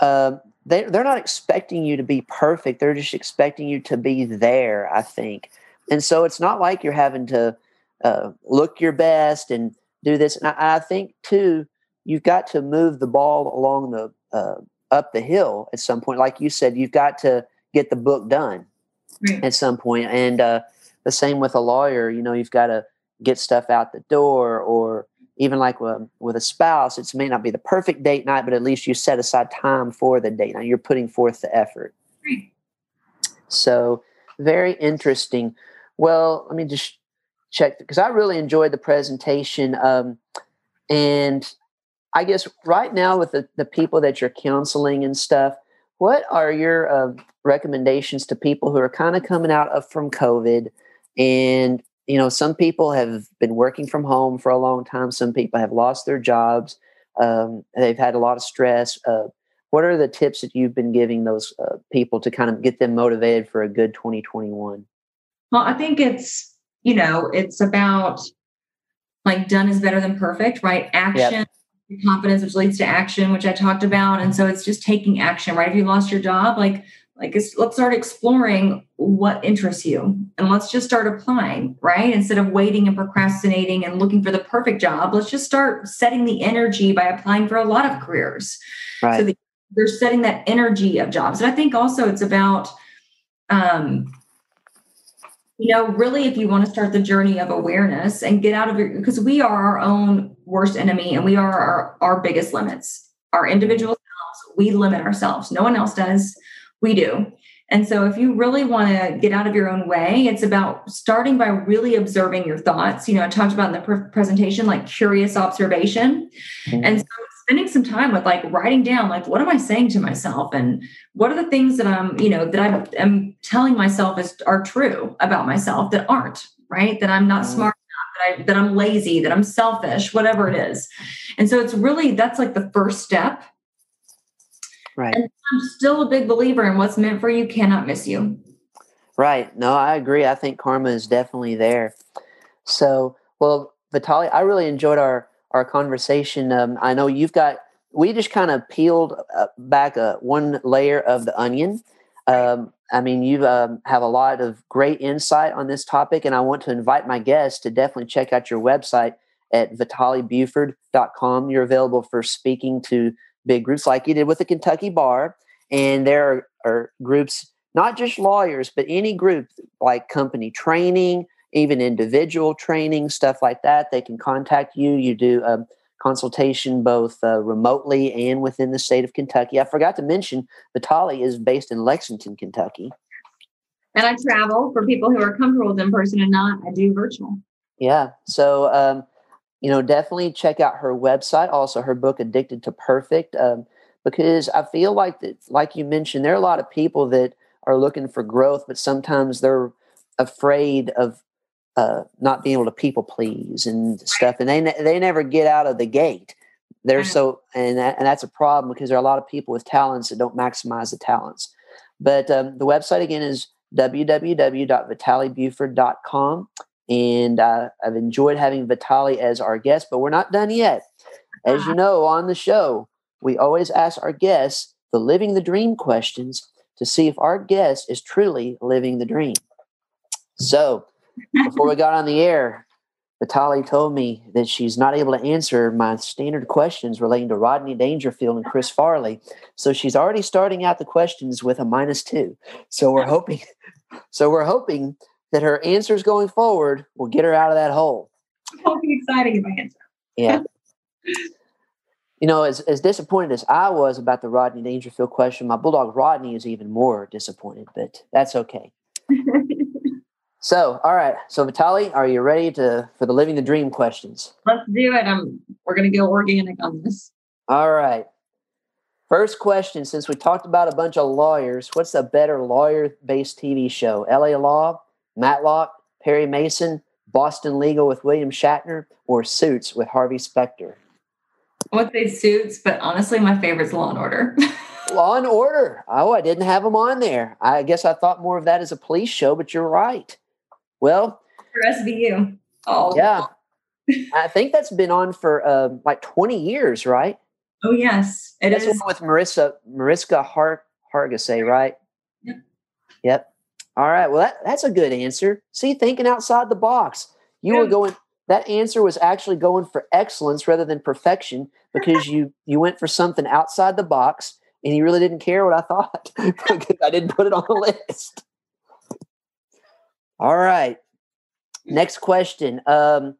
uh, 0.00 0.32
they, 0.66 0.84
they're 0.84 1.04
not 1.04 1.18
expecting 1.18 1.84
you 1.84 1.96
to 1.96 2.02
be 2.02 2.26
perfect. 2.28 2.80
They're 2.80 2.92
just 2.92 3.14
expecting 3.14 3.68
you 3.68 3.80
to 3.80 3.96
be 3.96 4.26
there, 4.26 4.92
I 4.92 5.00
think. 5.00 5.50
And 5.90 6.04
so 6.04 6.24
it's 6.24 6.40
not 6.40 6.60
like 6.60 6.84
you're 6.84 6.92
having 6.92 7.26
to 7.28 7.56
uh, 8.04 8.32
look 8.44 8.80
your 8.80 8.92
best 8.92 9.50
and 9.50 9.74
do 10.04 10.18
this. 10.18 10.36
And 10.36 10.48
I, 10.48 10.76
I, 10.76 10.78
think, 10.80 11.14
too, 11.22 11.66
you've 12.04 12.24
got 12.24 12.46
to 12.48 12.60
move 12.60 12.98
the 12.98 13.06
ball 13.06 13.58
along 13.58 13.92
the 13.92 14.12
uh, 14.36 14.60
up 14.90 15.12
the 15.12 15.20
hill 15.20 15.68
at 15.72 15.80
some 15.80 16.00
point. 16.00 16.18
Like 16.18 16.40
you 16.40 16.50
said, 16.50 16.76
you've 16.76 16.92
got 16.92 17.18
to 17.18 17.46
get 17.74 17.90
the 17.90 17.96
book 17.96 18.28
done 18.28 18.66
right. 19.28 19.44
at 19.44 19.54
some 19.54 19.76
point. 19.76 20.06
And 20.06 20.40
uh, 20.40 20.60
the 21.04 21.12
same 21.12 21.38
with 21.40 21.54
a 21.54 21.60
lawyer, 21.60 22.10
you 22.10 22.22
know, 22.22 22.32
you've 22.32 22.50
got 22.50 22.68
to 22.68 22.84
get 23.22 23.38
stuff 23.38 23.68
out 23.70 23.92
the 23.92 24.00
door 24.08 24.60
or 24.60 25.06
even 25.38 25.58
like 25.58 25.80
with, 25.80 26.08
with 26.18 26.36
a 26.36 26.40
spouse, 26.40 26.98
it 26.98 27.14
may 27.14 27.28
not 27.28 27.42
be 27.42 27.50
the 27.50 27.58
perfect 27.58 28.02
date 28.02 28.26
night, 28.26 28.44
but 28.44 28.52
at 28.52 28.62
least 28.62 28.86
you 28.86 28.94
set 28.94 29.18
aside 29.18 29.50
time 29.50 29.92
for 29.92 30.20
the 30.20 30.30
date 30.30 30.54
night. 30.54 30.66
You're 30.66 30.78
putting 30.78 31.08
forth 31.08 31.40
the 31.40 31.56
effort. 31.56 31.94
So, 33.48 34.02
very 34.38 34.72
interesting. 34.74 35.54
Well, 35.96 36.44
let 36.48 36.56
me 36.56 36.64
just 36.64 36.98
check 37.50 37.78
because 37.78 37.98
I 37.98 38.08
really 38.08 38.36
enjoyed 38.36 38.72
the 38.72 38.78
presentation. 38.78 39.74
Um, 39.76 40.18
and 40.90 41.50
I 42.14 42.24
guess 42.24 42.48
right 42.64 42.92
now, 42.92 43.18
with 43.18 43.32
the, 43.32 43.48
the 43.56 43.64
people 43.64 44.00
that 44.00 44.20
you're 44.20 44.30
counseling 44.30 45.04
and 45.04 45.16
stuff, 45.16 45.54
what 45.98 46.24
are 46.30 46.50
your 46.50 46.90
uh, 46.90 47.12
recommendations 47.44 48.26
to 48.26 48.36
people 48.36 48.70
who 48.70 48.78
are 48.78 48.88
kind 48.88 49.16
of 49.16 49.24
coming 49.24 49.50
out 49.50 49.68
of 49.70 49.88
from 49.88 50.10
COVID 50.10 50.68
and 51.16 51.82
you 52.08 52.16
know, 52.16 52.30
some 52.30 52.54
people 52.54 52.92
have 52.92 53.26
been 53.38 53.54
working 53.54 53.86
from 53.86 54.02
home 54.02 54.38
for 54.38 54.50
a 54.50 54.58
long 54.58 54.82
time. 54.82 55.12
Some 55.12 55.32
people 55.32 55.60
have 55.60 55.72
lost 55.72 56.06
their 56.06 56.18
jobs. 56.18 56.78
Um, 57.20 57.64
they've 57.76 57.98
had 57.98 58.14
a 58.14 58.18
lot 58.18 58.38
of 58.38 58.42
stress. 58.42 58.98
Uh, 59.06 59.24
what 59.70 59.84
are 59.84 59.98
the 59.98 60.08
tips 60.08 60.40
that 60.40 60.54
you've 60.54 60.74
been 60.74 60.90
giving 60.90 61.24
those 61.24 61.52
uh, 61.58 61.76
people 61.92 62.18
to 62.20 62.30
kind 62.30 62.48
of 62.48 62.62
get 62.62 62.78
them 62.78 62.94
motivated 62.94 63.46
for 63.46 63.62
a 63.62 63.68
good 63.68 63.92
2021? 63.92 64.86
Well, 65.52 65.62
I 65.62 65.74
think 65.74 66.00
it's, 66.00 66.56
you 66.82 66.94
know, 66.94 67.28
it's 67.34 67.60
about 67.60 68.20
like 69.26 69.46
done 69.46 69.68
is 69.68 69.80
better 69.80 70.00
than 70.00 70.18
perfect, 70.18 70.62
right? 70.62 70.88
Action, 70.94 71.32
yep. 71.32 71.48
Confidence, 72.04 72.42
which 72.42 72.54
leads 72.54 72.78
to 72.78 72.84
action, 72.84 73.32
which 73.32 73.46
I 73.46 73.52
talked 73.52 73.82
about. 73.82 74.20
And 74.20 74.34
so 74.34 74.46
it's 74.46 74.64
just 74.64 74.82
taking 74.82 75.20
action, 75.20 75.56
right? 75.56 75.70
If 75.70 75.76
you 75.76 75.84
lost 75.84 76.10
your 76.10 76.20
job, 76.20 76.58
like 76.58 76.84
like 77.16 77.34
let's 77.56 77.74
start 77.74 77.92
exploring 77.92 78.86
what 78.96 79.44
interests 79.44 79.84
you 79.84 80.16
and 80.38 80.48
let's 80.48 80.70
just 80.70 80.86
start 80.86 81.06
applying 81.06 81.76
right 81.80 82.14
instead 82.14 82.38
of 82.38 82.48
waiting 82.50 82.86
and 82.86 82.96
procrastinating 82.96 83.84
and 83.84 83.98
looking 83.98 84.22
for 84.22 84.30
the 84.30 84.38
perfect 84.38 84.80
job 84.80 85.12
let's 85.12 85.28
just 85.28 85.44
start 85.44 85.88
setting 85.88 86.24
the 86.24 86.42
energy 86.42 86.92
by 86.92 87.02
applying 87.02 87.48
for 87.48 87.56
a 87.56 87.64
lot 87.64 87.84
of 87.84 88.00
careers 88.00 88.56
right. 89.02 89.26
so 89.26 89.32
they're 89.74 89.88
setting 89.88 90.22
that 90.22 90.44
energy 90.46 90.98
of 90.98 91.10
jobs 91.10 91.40
and 91.40 91.50
i 91.50 91.54
think 91.54 91.74
also 91.74 92.08
it's 92.08 92.22
about 92.22 92.68
um, 93.50 94.12
you 95.58 95.74
know, 95.74 95.88
really, 95.88 96.24
if 96.24 96.36
you 96.36 96.48
want 96.48 96.64
to 96.64 96.70
start 96.70 96.92
the 96.92 97.02
journey 97.02 97.40
of 97.40 97.50
awareness 97.50 98.22
and 98.22 98.40
get 98.40 98.54
out 98.54 98.68
of 98.68 98.78
it, 98.78 98.96
because 98.96 99.18
we 99.18 99.40
are 99.40 99.48
our 99.48 99.80
own 99.80 100.36
worst 100.48 100.76
enemy 100.76 101.14
and 101.14 101.24
we 101.24 101.36
are 101.36 101.52
our, 101.52 101.96
our 102.00 102.20
biggest 102.20 102.52
limits. 102.52 103.10
Our 103.32 103.46
individual 103.46 103.94
selves, 103.94 104.56
we 104.56 104.70
limit 104.70 105.02
ourselves. 105.02 105.50
No 105.50 105.62
one 105.62 105.76
else 105.76 105.94
does. 105.94 106.36
We 106.80 106.94
do. 106.94 107.32
And 107.70 107.86
so, 107.86 108.06
if 108.06 108.16
you 108.16 108.34
really 108.34 108.64
want 108.64 108.88
to 108.88 109.18
get 109.18 109.32
out 109.32 109.46
of 109.46 109.54
your 109.54 109.68
own 109.68 109.86
way, 109.86 110.26
it's 110.26 110.42
about 110.42 110.90
starting 110.90 111.36
by 111.36 111.48
really 111.48 111.96
observing 111.96 112.46
your 112.46 112.56
thoughts. 112.56 113.06
You 113.06 113.16
know, 113.16 113.24
I 113.24 113.28
talked 113.28 113.52
about 113.52 113.66
in 113.66 113.72
the 113.72 113.80
pr- 113.82 114.08
presentation, 114.10 114.64
like 114.64 114.86
curious 114.86 115.36
observation. 115.36 116.30
Mm-hmm. 116.66 116.84
And 116.84 117.00
so, 117.00 117.06
spending 117.48 117.68
some 117.68 117.82
time 117.82 118.12
with 118.12 118.26
like 118.26 118.44
writing 118.52 118.82
down 118.82 119.08
like 119.08 119.26
what 119.26 119.40
am 119.40 119.48
i 119.48 119.56
saying 119.56 119.88
to 119.88 119.98
myself 119.98 120.52
and 120.52 120.82
what 121.14 121.32
are 121.32 121.42
the 121.42 121.48
things 121.48 121.78
that 121.78 121.86
i'm 121.86 122.18
you 122.20 122.28
know 122.28 122.44
that 122.44 122.60
i 122.60 123.00
am 123.00 123.34
telling 123.42 123.74
myself 123.74 124.18
is 124.18 124.36
are 124.46 124.62
true 124.62 125.16
about 125.20 125.46
myself 125.46 125.90
that 125.90 126.04
aren't 126.10 126.46
right 126.68 127.00
that 127.00 127.08
i'm 127.08 127.26
not 127.26 127.44
mm-hmm. 127.44 127.54
smart 127.54 127.74
I, 128.26 128.42
that 128.42 128.56
i'm 128.56 128.76
lazy 128.76 129.20
that 129.20 129.32
i'm 129.32 129.42
selfish 129.42 130.12
whatever 130.14 130.48
it 130.48 130.56
is. 130.56 130.88
And 131.36 131.48
so 131.48 131.60
it's 131.60 131.74
really 131.74 132.12
that's 132.12 132.38
like 132.38 132.54
the 132.54 132.70
first 132.72 133.04
step. 133.04 133.42
Right. 134.96 135.14
And 135.14 135.24
i'm 135.52 135.60
still 135.60 136.02
a 136.02 136.08
big 136.08 136.28
believer 136.28 136.64
in 136.64 136.76
what's 136.76 136.98
meant 136.98 137.20
for 137.20 137.30
you 137.30 137.46
cannot 137.46 137.86
miss 137.86 138.06
you. 138.06 138.38
Right. 139.16 139.56
No 139.56 139.74
i 139.74 139.94
agree. 139.94 140.24
I 140.24 140.34
think 140.34 140.58
karma 140.58 140.90
is 140.90 141.06
definitely 141.06 141.54
there. 141.54 141.94
So 142.64 143.16
well 143.40 143.74
Vitale 143.92 144.30
i 144.32 144.40
really 144.40 144.66
enjoyed 144.66 144.98
our 144.98 145.28
our 145.52 145.64
conversation. 145.64 146.52
Um, 146.52 146.78
I 146.80 146.94
know 146.94 147.06
you've 147.06 147.32
got. 147.32 147.58
We 147.92 148.12
just 148.12 148.30
kind 148.30 148.50
of 148.50 148.68
peeled 148.68 149.14
uh, 149.34 149.46
back 149.56 149.96
a 149.96 150.18
one 150.20 150.60
layer 150.62 151.00
of 151.00 151.24
the 151.24 151.38
onion. 151.40 151.82
Um, 152.26 152.72
I 152.90 153.00
mean, 153.00 153.22
you 153.22 153.46
um, 153.46 153.80
have 153.84 154.02
a 154.02 154.06
lot 154.06 154.40
of 154.40 154.66
great 154.68 155.00
insight 155.00 155.52
on 155.52 155.66
this 155.66 155.84
topic, 155.84 156.24
and 156.24 156.34
I 156.34 156.40
want 156.40 156.62
to 156.62 156.70
invite 156.70 157.06
my 157.06 157.18
guests 157.18 157.60
to 157.60 157.70
definitely 157.70 158.06
check 158.06 158.32
out 158.32 158.50
your 158.50 158.60
website 158.60 159.14
at 159.52 159.74
vitalebuford.com. 159.74 161.50
You're 161.50 161.62
available 161.62 162.02
for 162.02 162.22
speaking 162.22 162.80
to 162.82 163.12
big 163.46 163.64
groups 163.64 163.86
like 163.86 164.06
you 164.06 164.14
did 164.14 164.26
with 164.26 164.38
the 164.38 164.44
Kentucky 164.44 164.90
Bar, 164.90 165.36
and 165.70 166.06
there 166.06 166.32
are, 166.32 166.48
are 166.64 166.92
groups 167.02 167.50
not 167.74 167.96
just 167.96 168.18
lawyers, 168.18 168.70
but 168.74 168.86
any 168.88 169.12
group 169.12 169.48
like 169.80 170.08
company 170.08 170.50
training, 170.50 171.26
even 171.52 171.80
individual 171.80 172.54
training, 172.54 173.10
stuff 173.10 173.38
like 173.42 173.62
that. 173.62 173.90
They 173.90 174.00
can 174.00 174.18
contact 174.18 174.76
you. 174.76 174.92
You 174.92 175.14
do 175.14 175.42
a 175.44 175.64
consultation 176.02 176.82
both 176.82 177.18
uh, 177.22 177.38
remotely 177.38 178.30
and 178.30 178.40
within 178.40 178.70
the 178.70 178.78
state 178.78 179.04
of 179.04 179.12
Kentucky. 179.12 179.60
I 179.60 179.64
forgot 179.64 179.96
to 179.96 180.02
mention, 180.02 180.46
Vitale 180.72 181.22
is 181.22 181.38
based 181.38 181.72
in 181.72 181.84
Lexington, 181.84 182.36
Kentucky. 182.36 182.90
And 183.94 184.06
I 184.06 184.14
travel 184.22 184.72
for 184.72 184.86
people 184.86 185.10
who 185.10 185.20
are 185.20 185.36
comfortable 185.36 185.74
with 185.74 185.80
in 185.80 185.90
person 185.90 186.20
and 186.20 186.30
not. 186.30 186.60
I 186.66 186.72
do 186.72 186.92
virtual. 186.92 187.38
Yeah. 187.78 188.10
So, 188.26 188.72
um, 188.72 189.04
you 189.60 189.70
know, 189.70 189.82
definitely 189.82 190.32
check 190.32 190.60
out 190.60 190.76
her 190.76 190.94
website. 190.94 191.50
Also, 191.50 191.82
her 191.82 191.94
book, 191.94 192.20
Addicted 192.20 192.62
to 192.64 192.72
Perfect, 192.72 193.34
um, 193.34 193.66
because 194.04 194.48
I 194.50 194.64
feel 194.64 194.92
like 194.92 195.20
that, 195.20 195.36
like 195.48 195.74
you 195.74 195.84
mentioned, 195.84 196.24
there 196.24 196.32
are 196.32 196.36
a 196.36 196.40
lot 196.40 196.60
of 196.60 196.70
people 196.70 197.08
that 197.08 197.34
are 197.64 197.76
looking 197.76 198.08
for 198.08 198.22
growth, 198.22 198.64
but 198.68 198.78
sometimes 198.78 199.40
they're 199.40 199.72
afraid 200.18 200.90
of 200.90 201.22
uh, 201.78 202.02
not 202.20 202.42
being 202.42 202.54
able 202.54 202.64
to 202.64 202.72
people 202.72 203.04
please 203.04 203.64
and 203.64 204.00
stuff, 204.00 204.34
and 204.40 204.48
they 204.48 204.60
ne- 204.60 204.74
they 204.80 204.98
never 204.98 205.22
get 205.22 205.46
out 205.46 205.68
of 205.68 205.78
the 205.78 205.86
gate. 205.86 206.34
They're 206.82 207.04
so, 207.04 207.40
and 207.54 207.78
that, 207.78 207.96
and 207.98 208.06
that's 208.06 208.24
a 208.24 208.28
problem 208.28 208.74
because 208.74 208.88
there 208.88 208.98
are 208.98 209.00
a 209.00 209.04
lot 209.04 209.18
of 209.18 209.28
people 209.28 209.52
with 209.52 209.64
talents 209.64 210.08
that 210.08 210.18
don't 210.18 210.36
maximize 210.36 210.90
the 210.90 210.98
talents. 210.98 211.54
But 212.00 212.32
um, 212.32 212.58
the 212.58 212.66
website 212.66 213.02
again 213.02 213.22
is 213.22 213.46
www.vitalebuford.com, 213.76 216.48
and 216.88 217.38
uh, 217.38 217.68
I've 217.84 217.94
enjoyed 217.94 218.38
having 218.38 218.66
Vitale 218.66 219.20
as 219.20 219.40
our 219.40 219.56
guest. 219.56 219.86
But 219.88 219.98
we're 219.98 220.10
not 220.10 220.32
done 220.32 220.50
yet. 220.50 220.82
As 221.46 221.60
you 221.60 221.70
uh-huh. 221.70 221.74
know, 221.74 222.06
on 222.06 222.26
the 222.26 222.34
show, 222.34 222.88
we 223.20 223.38
always 223.38 223.70
ask 223.70 224.02
our 224.02 224.12
guests 224.12 224.74
the 224.90 224.98
living 224.98 225.34
the 225.34 225.40
dream 225.40 225.76
questions 225.76 226.44
to 226.78 226.84
see 226.84 227.06
if 227.06 227.16
our 227.18 227.38
guest 227.38 227.88
is 227.88 228.02
truly 228.02 228.58
living 228.60 228.98
the 228.98 229.06
dream. 229.06 229.34
So 230.38 230.84
before 231.32 231.68
we 231.68 231.76
got 231.76 231.94
on 231.94 232.06
the 232.06 232.20
air, 232.20 232.66
Vitale 233.20 233.62
told 233.64 233.94
me 233.94 234.22
that 234.34 234.48
she's 234.48 234.78
not 234.78 234.96
able 234.96 235.16
to 235.16 235.24
answer 235.24 235.72
my 235.72 235.96
standard 235.96 236.46
questions 236.46 237.00
relating 237.00 237.28
to 237.28 237.36
Rodney 237.36 237.74
Dangerfield 237.74 238.36
and 238.36 238.44
Chris 238.44 238.70
Farley. 238.70 239.20
So 239.56 239.72
she's 239.72 239.96
already 239.96 240.22
starting 240.22 240.64
out 240.64 240.78
the 240.78 240.84
questions 240.84 241.42
with 241.42 241.58
a 241.58 241.64
minus 241.64 242.04
two. 242.04 242.36
So 242.68 242.92
we're 242.92 243.06
hoping, 243.06 243.40
so 244.10 244.30
we're 244.30 244.44
hoping 244.44 244.96
that 245.32 245.42
her 245.42 245.62
answers 245.64 246.02
going 246.02 246.28
forward 246.28 246.86
will 246.96 247.08
get 247.08 247.24
her 247.24 247.34
out 247.34 247.50
of 247.50 247.56
that 247.56 247.72
hole. 247.72 248.10
It'll 248.60 248.80
be 248.80 248.94
exciting 248.94 249.36
if 249.36 249.44
I 249.44 249.62
answer. 249.62 249.78
Yeah. 250.16 250.42
you 252.20 252.26
know, 252.28 252.44
as, 252.44 252.60
as 252.60 252.80
disappointed 252.80 253.32
as 253.32 253.44
I 253.48 253.68
was 253.70 253.98
about 253.98 254.22
the 254.22 254.28
Rodney 254.28 254.62
Dangerfield 254.62 255.10
question, 255.10 255.48
my 255.48 255.56
bulldog 255.56 255.96
Rodney 255.96 256.36
is 256.36 256.46
even 256.46 256.70
more 256.70 257.08
disappointed, 257.10 257.66
but 257.74 258.04
that's 258.12 258.36
okay. 258.36 258.70
So, 260.40 260.80
all 260.84 260.94
right. 260.94 261.14
So, 261.28 261.44
Vitale, 261.44 261.90
are 261.92 262.06
you 262.06 262.20
ready 262.20 262.52
to 262.52 262.88
for 262.98 263.06
the 263.06 263.12
living 263.12 263.34
the 263.34 263.42
dream 263.42 263.70
questions? 263.70 264.34
Let's 264.46 264.68
do 264.72 264.94
it. 264.94 265.04
I'm. 265.04 265.40
We're 265.64 265.74
going 265.74 265.90
to 265.90 265.96
go 265.96 266.08
organic 266.08 266.62
on 266.62 266.82
this. 266.82 267.10
All 267.48 267.72
right. 267.72 268.06
First 269.08 269.38
question: 269.40 269.84
Since 269.84 270.08
we 270.08 270.14
talked 270.14 270.46
about 270.46 270.72
a 270.72 270.76
bunch 270.76 270.96
of 270.96 271.10
lawyers, 271.10 271.70
what's 271.72 271.94
a 271.94 272.02
better 272.02 272.40
lawyer-based 272.42 273.38
TV 273.38 273.70
show? 273.70 274.04
L.A. 274.04 274.36
Law, 274.36 274.80
Matlock, 275.16 275.72
Perry 276.02 276.26
Mason, 276.26 276.82
Boston 277.08 277.58
Legal 277.58 277.88
with 277.88 278.04
William 278.04 278.30
Shatner, 278.30 278.86
or 279.06 279.24
Suits 279.24 279.74
with 279.74 279.88
Harvey 279.88 280.18
Specter? 280.18 280.76
I 281.72 281.76
would 281.76 281.92
say 281.92 282.06
Suits, 282.06 282.58
but 282.58 282.78
honestly, 282.80 283.18
my 283.18 283.36
favorite's 283.38 283.72
Law 283.72 283.90
and 283.90 283.98
Order. 283.98 284.36
Law 284.94 285.16
and 285.16 285.26
Order. 285.26 285.84
Oh, 285.88 286.12
I 286.12 286.20
didn't 286.20 286.44
have 286.44 286.62
them 286.62 286.76
on 286.76 287.00
there. 287.00 287.36
I 287.40 287.62
guess 287.62 287.84
I 287.84 287.92
thought 287.92 288.22
more 288.22 288.38
of 288.38 288.44
that 288.44 288.60
as 288.60 288.72
a 288.72 288.76
police 288.76 289.10
show, 289.10 289.34
but 289.34 289.52
you're 289.52 289.68
right. 289.68 290.16
Well, 290.80 291.20
for 291.52 291.62
SVU. 291.70 292.36
Oh, 292.66 292.94
yeah. 292.96 293.24
I 294.14 294.28
think 294.28 294.52
that's 294.52 294.70
been 294.70 294.90
on 294.90 295.12
for 295.12 295.46
uh, 295.46 295.70
like 295.84 296.02
20 296.02 296.38
years, 296.38 296.86
right? 296.86 297.18
Oh, 297.64 297.72
yes. 297.72 298.36
It 298.40 298.50
that's 298.50 298.64
is. 298.64 298.82
with 298.86 298.98
Marissa, 298.98 299.54
Mariska 299.66 300.22
Har- 300.22 300.62
Hargitay, 300.94 301.46
right? 301.46 301.76
Yep. 302.22 302.36
Yep. 303.02 303.32
All 303.76 303.88
right. 303.88 304.08
Well, 304.08 304.20
that, 304.20 304.36
that's 304.44 304.64
a 304.64 304.70
good 304.70 304.92
answer. 304.92 305.42
See, 305.52 305.74
thinking 305.74 306.06
outside 306.06 306.50
the 306.50 306.56
box. 306.56 307.08
You 307.42 307.54
yeah. 307.54 307.60
were 307.60 307.66
going, 307.66 307.96
that 308.28 308.48
answer 308.48 308.82
was 308.82 308.98
actually 309.00 309.36
going 309.36 309.64
for 309.64 309.86
excellence 309.92 310.46
rather 310.46 310.64
than 310.64 310.80
perfection 310.80 311.50
because 311.72 312.06
you 312.06 312.32
you 312.46 312.58
went 312.60 312.78
for 312.78 312.86
something 312.86 313.26
outside 313.26 313.76
the 313.76 313.82
box 313.82 314.38
and 314.64 314.74
you 314.74 314.82
really 314.82 315.00
didn't 315.00 315.20
care 315.20 315.44
what 315.44 315.54
I 315.54 315.60
thought 315.60 316.10
because 316.16 316.76
I 316.82 316.90
didn't 316.90 317.14
put 317.14 317.26
it 317.26 317.32
on 317.32 317.44
the 317.48 317.54
list. 317.88 318.24
All 320.18 320.36
right. 320.36 320.78
Next 321.66 321.98
question. 321.98 322.60
Um, 322.66 323.16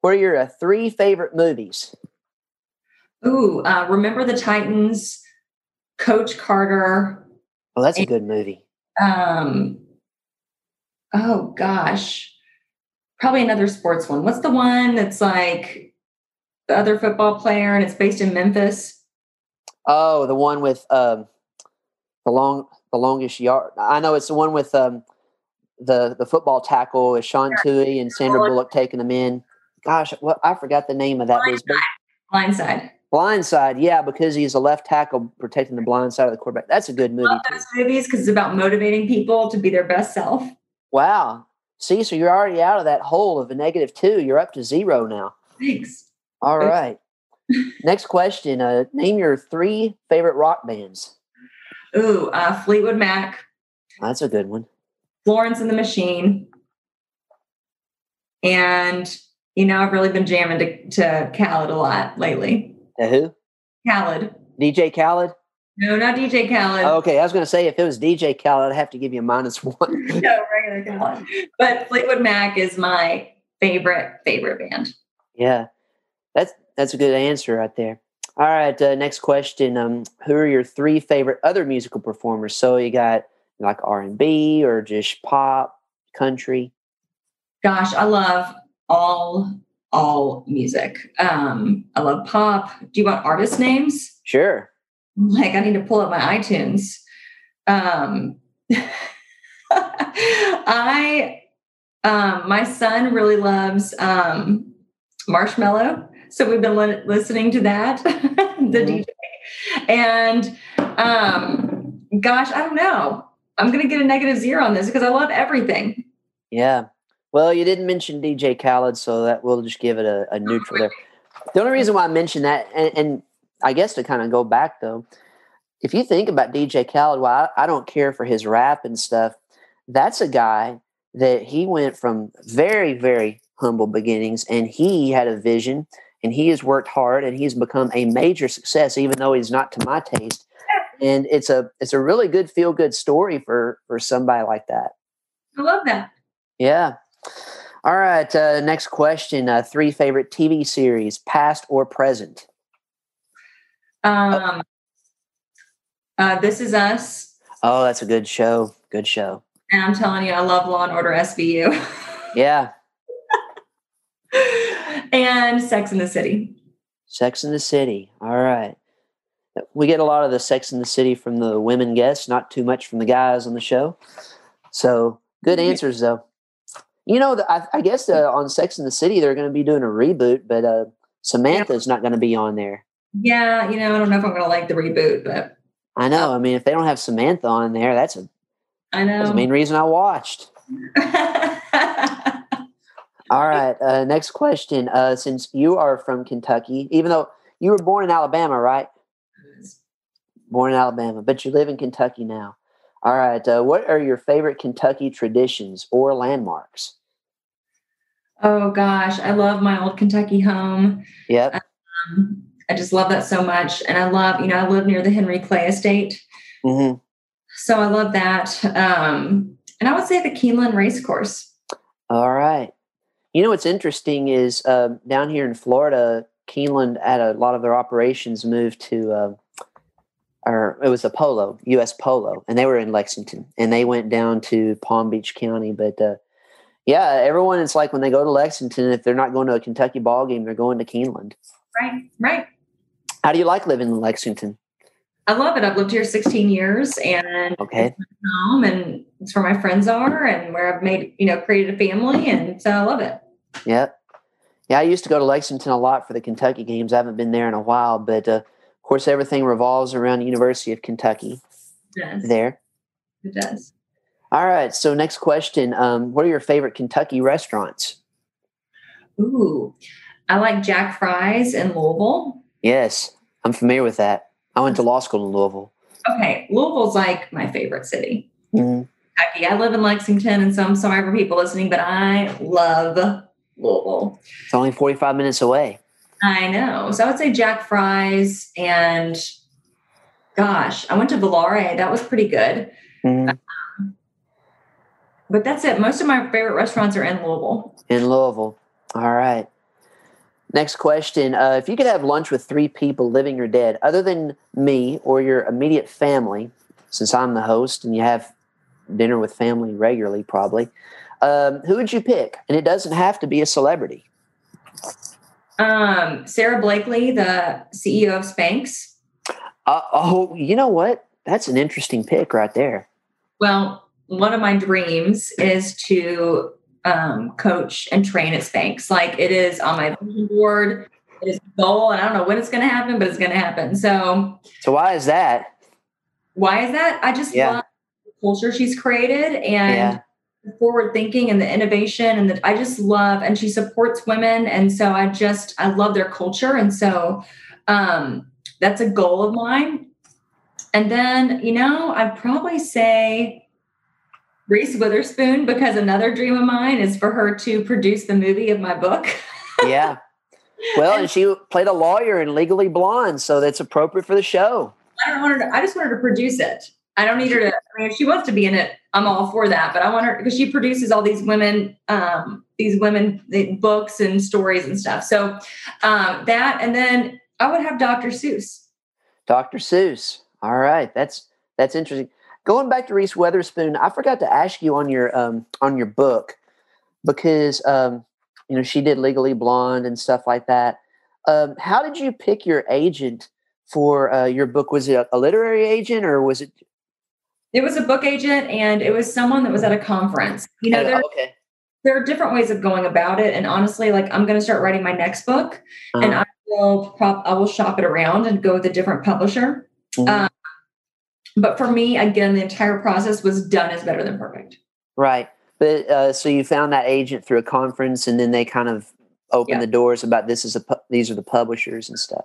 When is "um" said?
9.00-9.78, 20.90-21.26, 24.74-25.04, 79.76-80.04, 91.18-91.84, 97.66-98.36, 102.04-102.48, 103.98-104.72, 110.96-112.00, 154.04-154.62, 211.54-212.42, 218.64-219.58, 265.74-266.12, 311.22-311.60, 315.60-316.26, 326.86-327.32, 347.68-348.30, 371.88-372.44, 375.82-376.24, 385.16-385.46, 387.66-388.04, 391.28-391.54, 410.08-410.28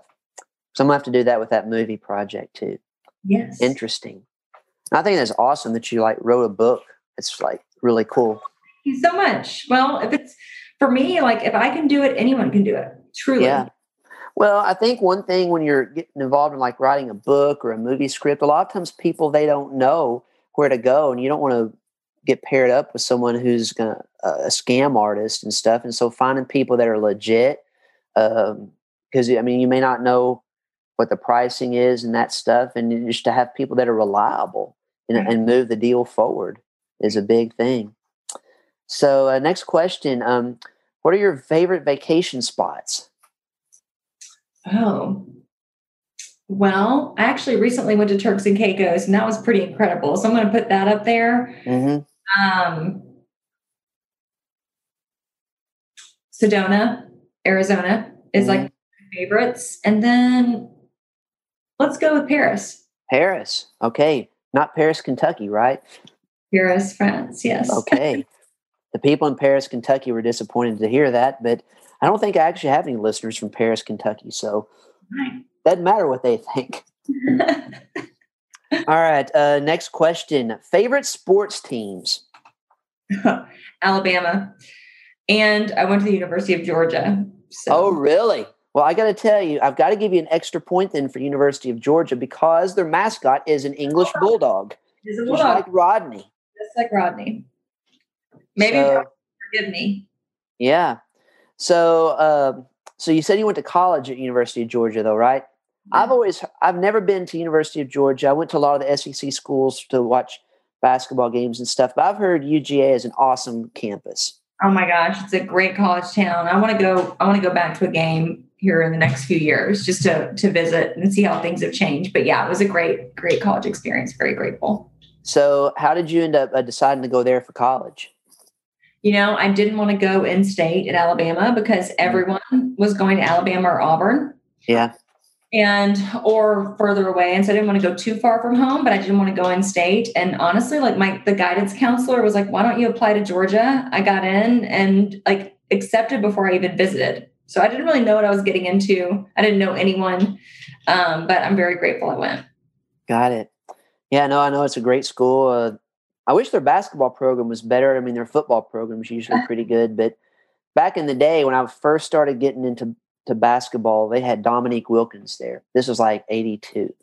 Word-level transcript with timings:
So 0.73 0.83
I'm 0.83 0.87
gonna 0.87 0.93
have 0.93 1.03
to 1.03 1.11
do 1.11 1.23
that 1.23 1.39
with 1.39 1.49
that 1.49 1.67
movie 1.67 1.97
project 1.97 2.55
too. 2.55 2.79
Yes. 3.23 3.61
Interesting. 3.61 4.23
I 4.91 5.01
think 5.01 5.17
that's 5.17 5.31
awesome 5.37 5.73
that 5.73 5.91
you 5.91 6.01
like 6.01 6.17
wrote 6.21 6.43
a 6.43 6.49
book. 6.49 6.83
It's 7.17 7.41
like 7.41 7.61
really 7.81 8.05
cool. 8.05 8.35
Thank 8.35 8.95
you 8.95 8.99
so 8.99 9.13
much. 9.13 9.65
Well, 9.69 9.99
if 9.99 10.13
it's 10.13 10.35
for 10.79 10.91
me, 10.91 11.21
like 11.21 11.43
if 11.43 11.55
I 11.55 11.69
can 11.69 11.87
do 11.87 12.03
it, 12.03 12.15
anyone 12.17 12.51
can 12.51 12.63
do 12.63 12.75
it. 12.75 12.91
Truly. 13.15 13.45
Yeah. 13.45 13.69
Well, 14.35 14.59
I 14.59 14.73
think 14.73 15.01
one 15.01 15.23
thing 15.23 15.49
when 15.49 15.63
you're 15.63 15.85
getting 15.85 16.21
involved 16.21 16.53
in 16.53 16.59
like 16.59 16.79
writing 16.79 17.09
a 17.09 17.13
book 17.13 17.63
or 17.63 17.71
a 17.71 17.77
movie 17.77 18.09
script, 18.09 18.41
a 18.41 18.45
lot 18.45 18.65
of 18.65 18.71
times 18.71 18.91
people 18.91 19.31
they 19.31 19.45
don't 19.45 19.75
know 19.75 20.23
where 20.55 20.69
to 20.69 20.77
go, 20.77 21.11
and 21.11 21.21
you 21.21 21.29
don't 21.29 21.41
want 21.41 21.53
to 21.53 21.77
get 22.25 22.41
paired 22.41 22.71
up 22.71 22.91
with 22.91 23.01
someone 23.01 23.35
who's 23.35 23.71
gonna 23.71 24.03
uh, 24.23 24.39
a 24.39 24.47
scam 24.47 24.97
artist 24.97 25.43
and 25.43 25.53
stuff. 25.53 25.83
And 25.83 25.95
so 25.95 26.09
finding 26.09 26.45
people 26.45 26.75
that 26.77 26.87
are 26.87 26.99
legit, 26.99 27.63
because 28.13 29.29
I 29.29 29.41
mean, 29.41 29.59
you 29.59 29.67
may 29.67 29.79
not 29.79 30.03
know 30.03 30.43
what 30.97 31.09
the 31.09 31.17
pricing 31.17 31.73
is 31.73 32.03
and 32.03 32.15
that 32.15 32.31
stuff, 32.31 32.71
and 32.75 33.07
just 33.11 33.23
to 33.25 33.31
have 33.31 33.53
people 33.55 33.75
that 33.75 33.87
are 33.87 33.95
reliable 33.95 34.77
and, 35.09 35.17
Mhm. 35.17 35.31
and 35.31 35.45
move 35.45 35.67
the 35.67 35.75
deal 35.75 36.05
forward 36.05 36.59
is 37.01 37.15
a 37.15 37.21
big 37.21 37.53
thing. 37.55 37.95
So, 38.87 39.29
uh, 39.29 39.39
next 39.39 39.63
question: 39.65 40.21
um, 40.21 40.59
What 41.01 41.13
are 41.13 41.17
your 41.17 41.37
favorite 41.37 41.83
vacation 41.83 42.41
spots? 42.41 43.09
Oh. 44.71 45.27
Well, 46.47 47.13
I 47.17 47.23
actually 47.23 47.55
recently 47.57 47.95
went 47.95 48.09
to 48.09 48.17
Turks 48.17 48.45
and 48.45 48.57
Caicos, 48.57 49.05
and 49.05 49.13
that 49.15 49.25
was 49.25 49.41
pretty 49.41 49.61
incredible. 49.63 50.15
So 50.15 50.29
I'm 50.29 50.35
going 50.35 50.45
to 50.45 50.51
put 50.51 50.69
that 50.69 50.87
up 50.87 51.03
there. 51.03 51.55
Mm-hmm. 51.65 52.41
Um, 52.41 53.01
Sedona, 56.33 57.07
Arizona 57.47 58.11
is 58.33 58.47
like 58.47 58.61
my 58.61 58.69
favorites. 59.13 59.79
And 59.85 60.03
then 60.03 60.69
let's 61.79 61.97
go 61.97 62.19
with 62.19 62.27
Paris. 62.27 62.83
Paris. 63.11 63.67
Okay. 63.81 64.29
Not 64.53 64.75
Paris, 64.75 65.01
Kentucky, 65.01 65.49
right? 65.49 65.81
Paris, 66.53 66.95
France. 66.95 67.43
Yes. 67.45 67.69
Okay. 67.79 68.25
the 68.93 68.99
people 68.99 69.27
in 69.27 69.35
Paris, 69.35 69.67
Kentucky 69.67 70.11
were 70.11 70.21
disappointed 70.21 70.79
to 70.79 70.87
hear 70.87 71.11
that, 71.11 71.43
but 71.43 71.61
I 72.01 72.05
don't 72.07 72.19
think 72.19 72.35
I 72.37 72.39
actually 72.41 72.69
have 72.69 72.87
any 72.87 72.95
listeners 72.97 73.37
from 73.37 73.49
Paris, 73.49 73.81
Kentucky. 73.83 74.31
So 74.31 74.67
Right. 75.11 75.43
doesn't 75.65 75.83
matter 75.83 76.07
what 76.07 76.23
they 76.23 76.37
think. 76.37 76.83
All 78.87 78.95
right. 78.95 79.29
Uh, 79.35 79.59
next 79.59 79.91
question. 79.91 80.57
Favorite 80.71 81.05
sports 81.05 81.61
teams? 81.61 82.25
Alabama. 83.81 84.53
And 85.29 85.71
I 85.73 85.85
went 85.85 86.01
to 86.01 86.05
the 86.05 86.13
University 86.13 86.53
of 86.53 86.63
Georgia. 86.63 87.25
So 87.51 87.71
Oh, 87.73 87.89
really? 87.91 88.45
Well, 88.75 88.83
I 88.83 88.93
got 88.93 89.05
to 89.05 89.13
tell 89.13 89.41
you, 89.41 89.57
I've 89.61 89.77
got 89.77 89.91
to 89.91 89.95
give 89.95 90.11
you 90.11 90.19
an 90.19 90.27
extra 90.29 90.59
point 90.59 90.91
then 90.91 91.07
for 91.07 91.19
University 91.19 91.69
of 91.69 91.79
Georgia 91.79 92.17
because 92.17 92.75
their 92.75 92.83
mascot 92.83 93.41
is 93.47 93.63
an 93.63 93.73
English 93.75 94.09
bulldog, 94.19 94.75
He's 95.01 95.17
a 95.17 95.25
just 95.25 95.41
like 95.41 95.63
Rodney. 95.69 96.17
just 96.57 96.75
like 96.75 96.91
Rodney. 96.91 97.45
Maybe 98.57 98.75
So- 98.75 99.05
forgive 99.49 99.71
me. 99.71 100.07
Yeah. 100.59 100.97
So, 101.55 102.19
um, 102.19 102.65
so 102.97 103.11
you 103.11 103.21
said 103.21 103.39
you 103.39 103.45
went 103.45 103.55
to 103.55 103.63
college 103.63 104.09
at 104.11 104.17
University 104.17 104.61
of 104.63 104.67
Georgia, 104.67 105.03
though, 105.03 105.15
right? 105.15 105.45
I've 105.93 106.11
always, 106.11 106.43
I've 106.61 106.75
never 106.77 106.99
been 106.99 107.25
to 107.27 107.37
University 107.37 107.79
of 107.79 107.87
Georgia. 107.87 108.27
I 108.27 108.33
went 108.33 108.49
to 108.49 108.57
a 108.57 108.59
lot 108.59 108.81
of 108.81 108.85
the 108.85 108.97
SEC 108.97 109.31
schools 109.31 109.85
to 109.89 110.01
watch 110.01 110.41
basketball 110.81 111.29
games 111.29 111.59
and 111.59 111.67
stuff. 111.67 111.93
But 111.95 112.05
I've 112.05 112.17
heard 112.17 112.43
UGA 112.43 112.93
is 112.93 113.05
an 113.05 113.11
awesome 113.17 113.69
campus. 113.73 114.39
Oh 114.63 114.69
my 114.69 114.85
gosh, 114.87 115.23
it's 115.23 115.33
a 115.33 115.39
great 115.41 115.75
college 115.77 116.11
town. 116.13 116.47
I 116.47 116.59
want 116.59 116.73
to 116.73 116.77
go. 116.77 117.15
I 117.21 117.25
want 117.27 117.41
to 117.41 117.47
go 117.47 117.53
back 117.53 117.77
to 117.79 117.87
a 117.87 117.91
game 117.91 118.44
here 118.65 118.81
in 118.81 118.91
the 118.91 118.97
next 118.97 119.25
few 119.25 119.37
years 119.37 119.85
just 119.85 120.01
to 120.03 120.33
to 120.35 120.49
visit 120.51 120.97
and 120.97 121.13
see 121.13 121.21
how 121.23 121.39
things 121.39 121.61
have 121.61 121.71
changed. 121.71 122.11
But 122.13 122.25
yeah, 122.25 122.45
it 122.45 122.49
was 122.49 122.61
a 122.61 122.65
great 122.65 123.15
great 123.15 123.39
college 123.41 123.65
experience. 123.65 124.13
Very 124.13 124.33
grateful. 124.33 124.91
So, 125.21 125.71
how 125.77 125.93
did 125.93 126.11
you 126.11 126.23
end 126.23 126.35
up 126.35 126.51
uh, 126.53 126.61
deciding 126.61 127.01
to 127.03 127.07
go 127.09 127.23
there 127.23 127.41
for 127.41 127.53
college? 127.53 128.11
You 129.01 129.11
know, 129.13 129.35
I 129.35 129.51
didn't 129.51 129.77
want 129.77 129.91
to 129.91 129.97
go 129.97 130.23
in 130.23 130.43
state 130.43 130.87
at 130.87 130.95
Alabama 130.95 131.53
because 131.55 131.91
everyone 131.99 132.41
was 132.77 132.93
going 132.95 133.17
to 133.17 133.23
Alabama 133.23 133.69
or 133.69 133.81
Auburn 133.81 134.33
Yeah. 134.67 134.93
and 135.53 135.97
or 136.23 136.75
further 136.79 137.07
away. 137.07 137.35
And 137.35 137.45
so 137.45 137.51
I 137.51 137.55
didn't 137.55 137.67
want 137.67 137.79
to 137.81 137.87
go 137.87 137.95
too 137.95 138.15
far 138.19 138.41
from 138.41 138.55
home, 138.55 138.83
but 138.83 138.93
I 138.93 138.97
didn't 138.97 139.17
want 139.19 139.35
to 139.35 139.39
go 139.41 139.49
in 139.49 139.61
state. 139.61 140.09
And 140.15 140.35
honestly, 140.37 140.79
like 140.79 140.97
my 140.97 141.21
the 141.25 141.33
guidance 141.35 141.73
counselor 141.73 142.21
was 142.23 142.33
like, 142.33 142.49
why 142.49 142.63
don't 142.63 142.79
you 142.79 142.89
apply 142.89 143.13
to 143.13 143.23
Georgia? 143.23 143.87
I 143.91 144.01
got 144.01 144.25
in 144.25 144.65
and 144.65 145.21
like 145.27 145.55
accepted 145.71 146.21
before 146.21 146.49
I 146.51 146.55
even 146.55 146.75
visited. 146.77 147.29
So 147.47 147.61
I 147.61 147.67
didn't 147.67 147.85
really 147.85 148.01
know 148.01 148.15
what 148.15 148.25
I 148.25 148.31
was 148.31 148.41
getting 148.41 148.65
into. 148.65 149.25
I 149.37 149.41
didn't 149.41 149.59
know 149.59 149.73
anyone. 149.73 150.39
Um, 150.87 151.27
but 151.27 151.41
I'm 151.41 151.55
very 151.55 151.75
grateful 151.75 152.09
I 152.09 152.15
went. 152.15 152.45
Got 153.07 153.31
it. 153.31 153.51
Yeah, 154.11 154.27
no, 154.27 154.39
I 154.39 154.49
know 154.49 154.63
it's 154.63 154.77
a 154.77 154.81
great 154.81 155.05
school. 155.05 155.49
Uh, 155.49 155.71
I 156.27 156.33
wish 156.33 156.49
their 156.49 156.61
basketball 156.61 157.09
program 157.09 157.49
was 157.49 157.61
better. 157.61 157.95
I 157.95 157.99
mean, 157.99 158.15
their 158.15 158.25
football 158.25 158.61
program 158.61 159.01
is 159.01 159.11
usually 159.11 159.41
pretty 159.45 159.63
good, 159.63 159.97
but 159.97 160.17
back 160.73 160.97
in 160.97 161.05
the 161.05 161.15
day 161.15 161.45
when 161.45 161.53
I 161.55 161.65
first 161.67 162.05
started 162.05 162.39
getting 162.39 162.65
into 162.65 162.95
to 163.27 163.33
basketball, 163.33 164.07
they 164.07 164.21
had 164.21 164.43
Dominique 164.43 164.89
Wilkins 164.89 165.37
there. 165.39 165.63
This 165.73 165.87
was 165.87 165.99
like 165.99 166.23
'82, 166.29 166.93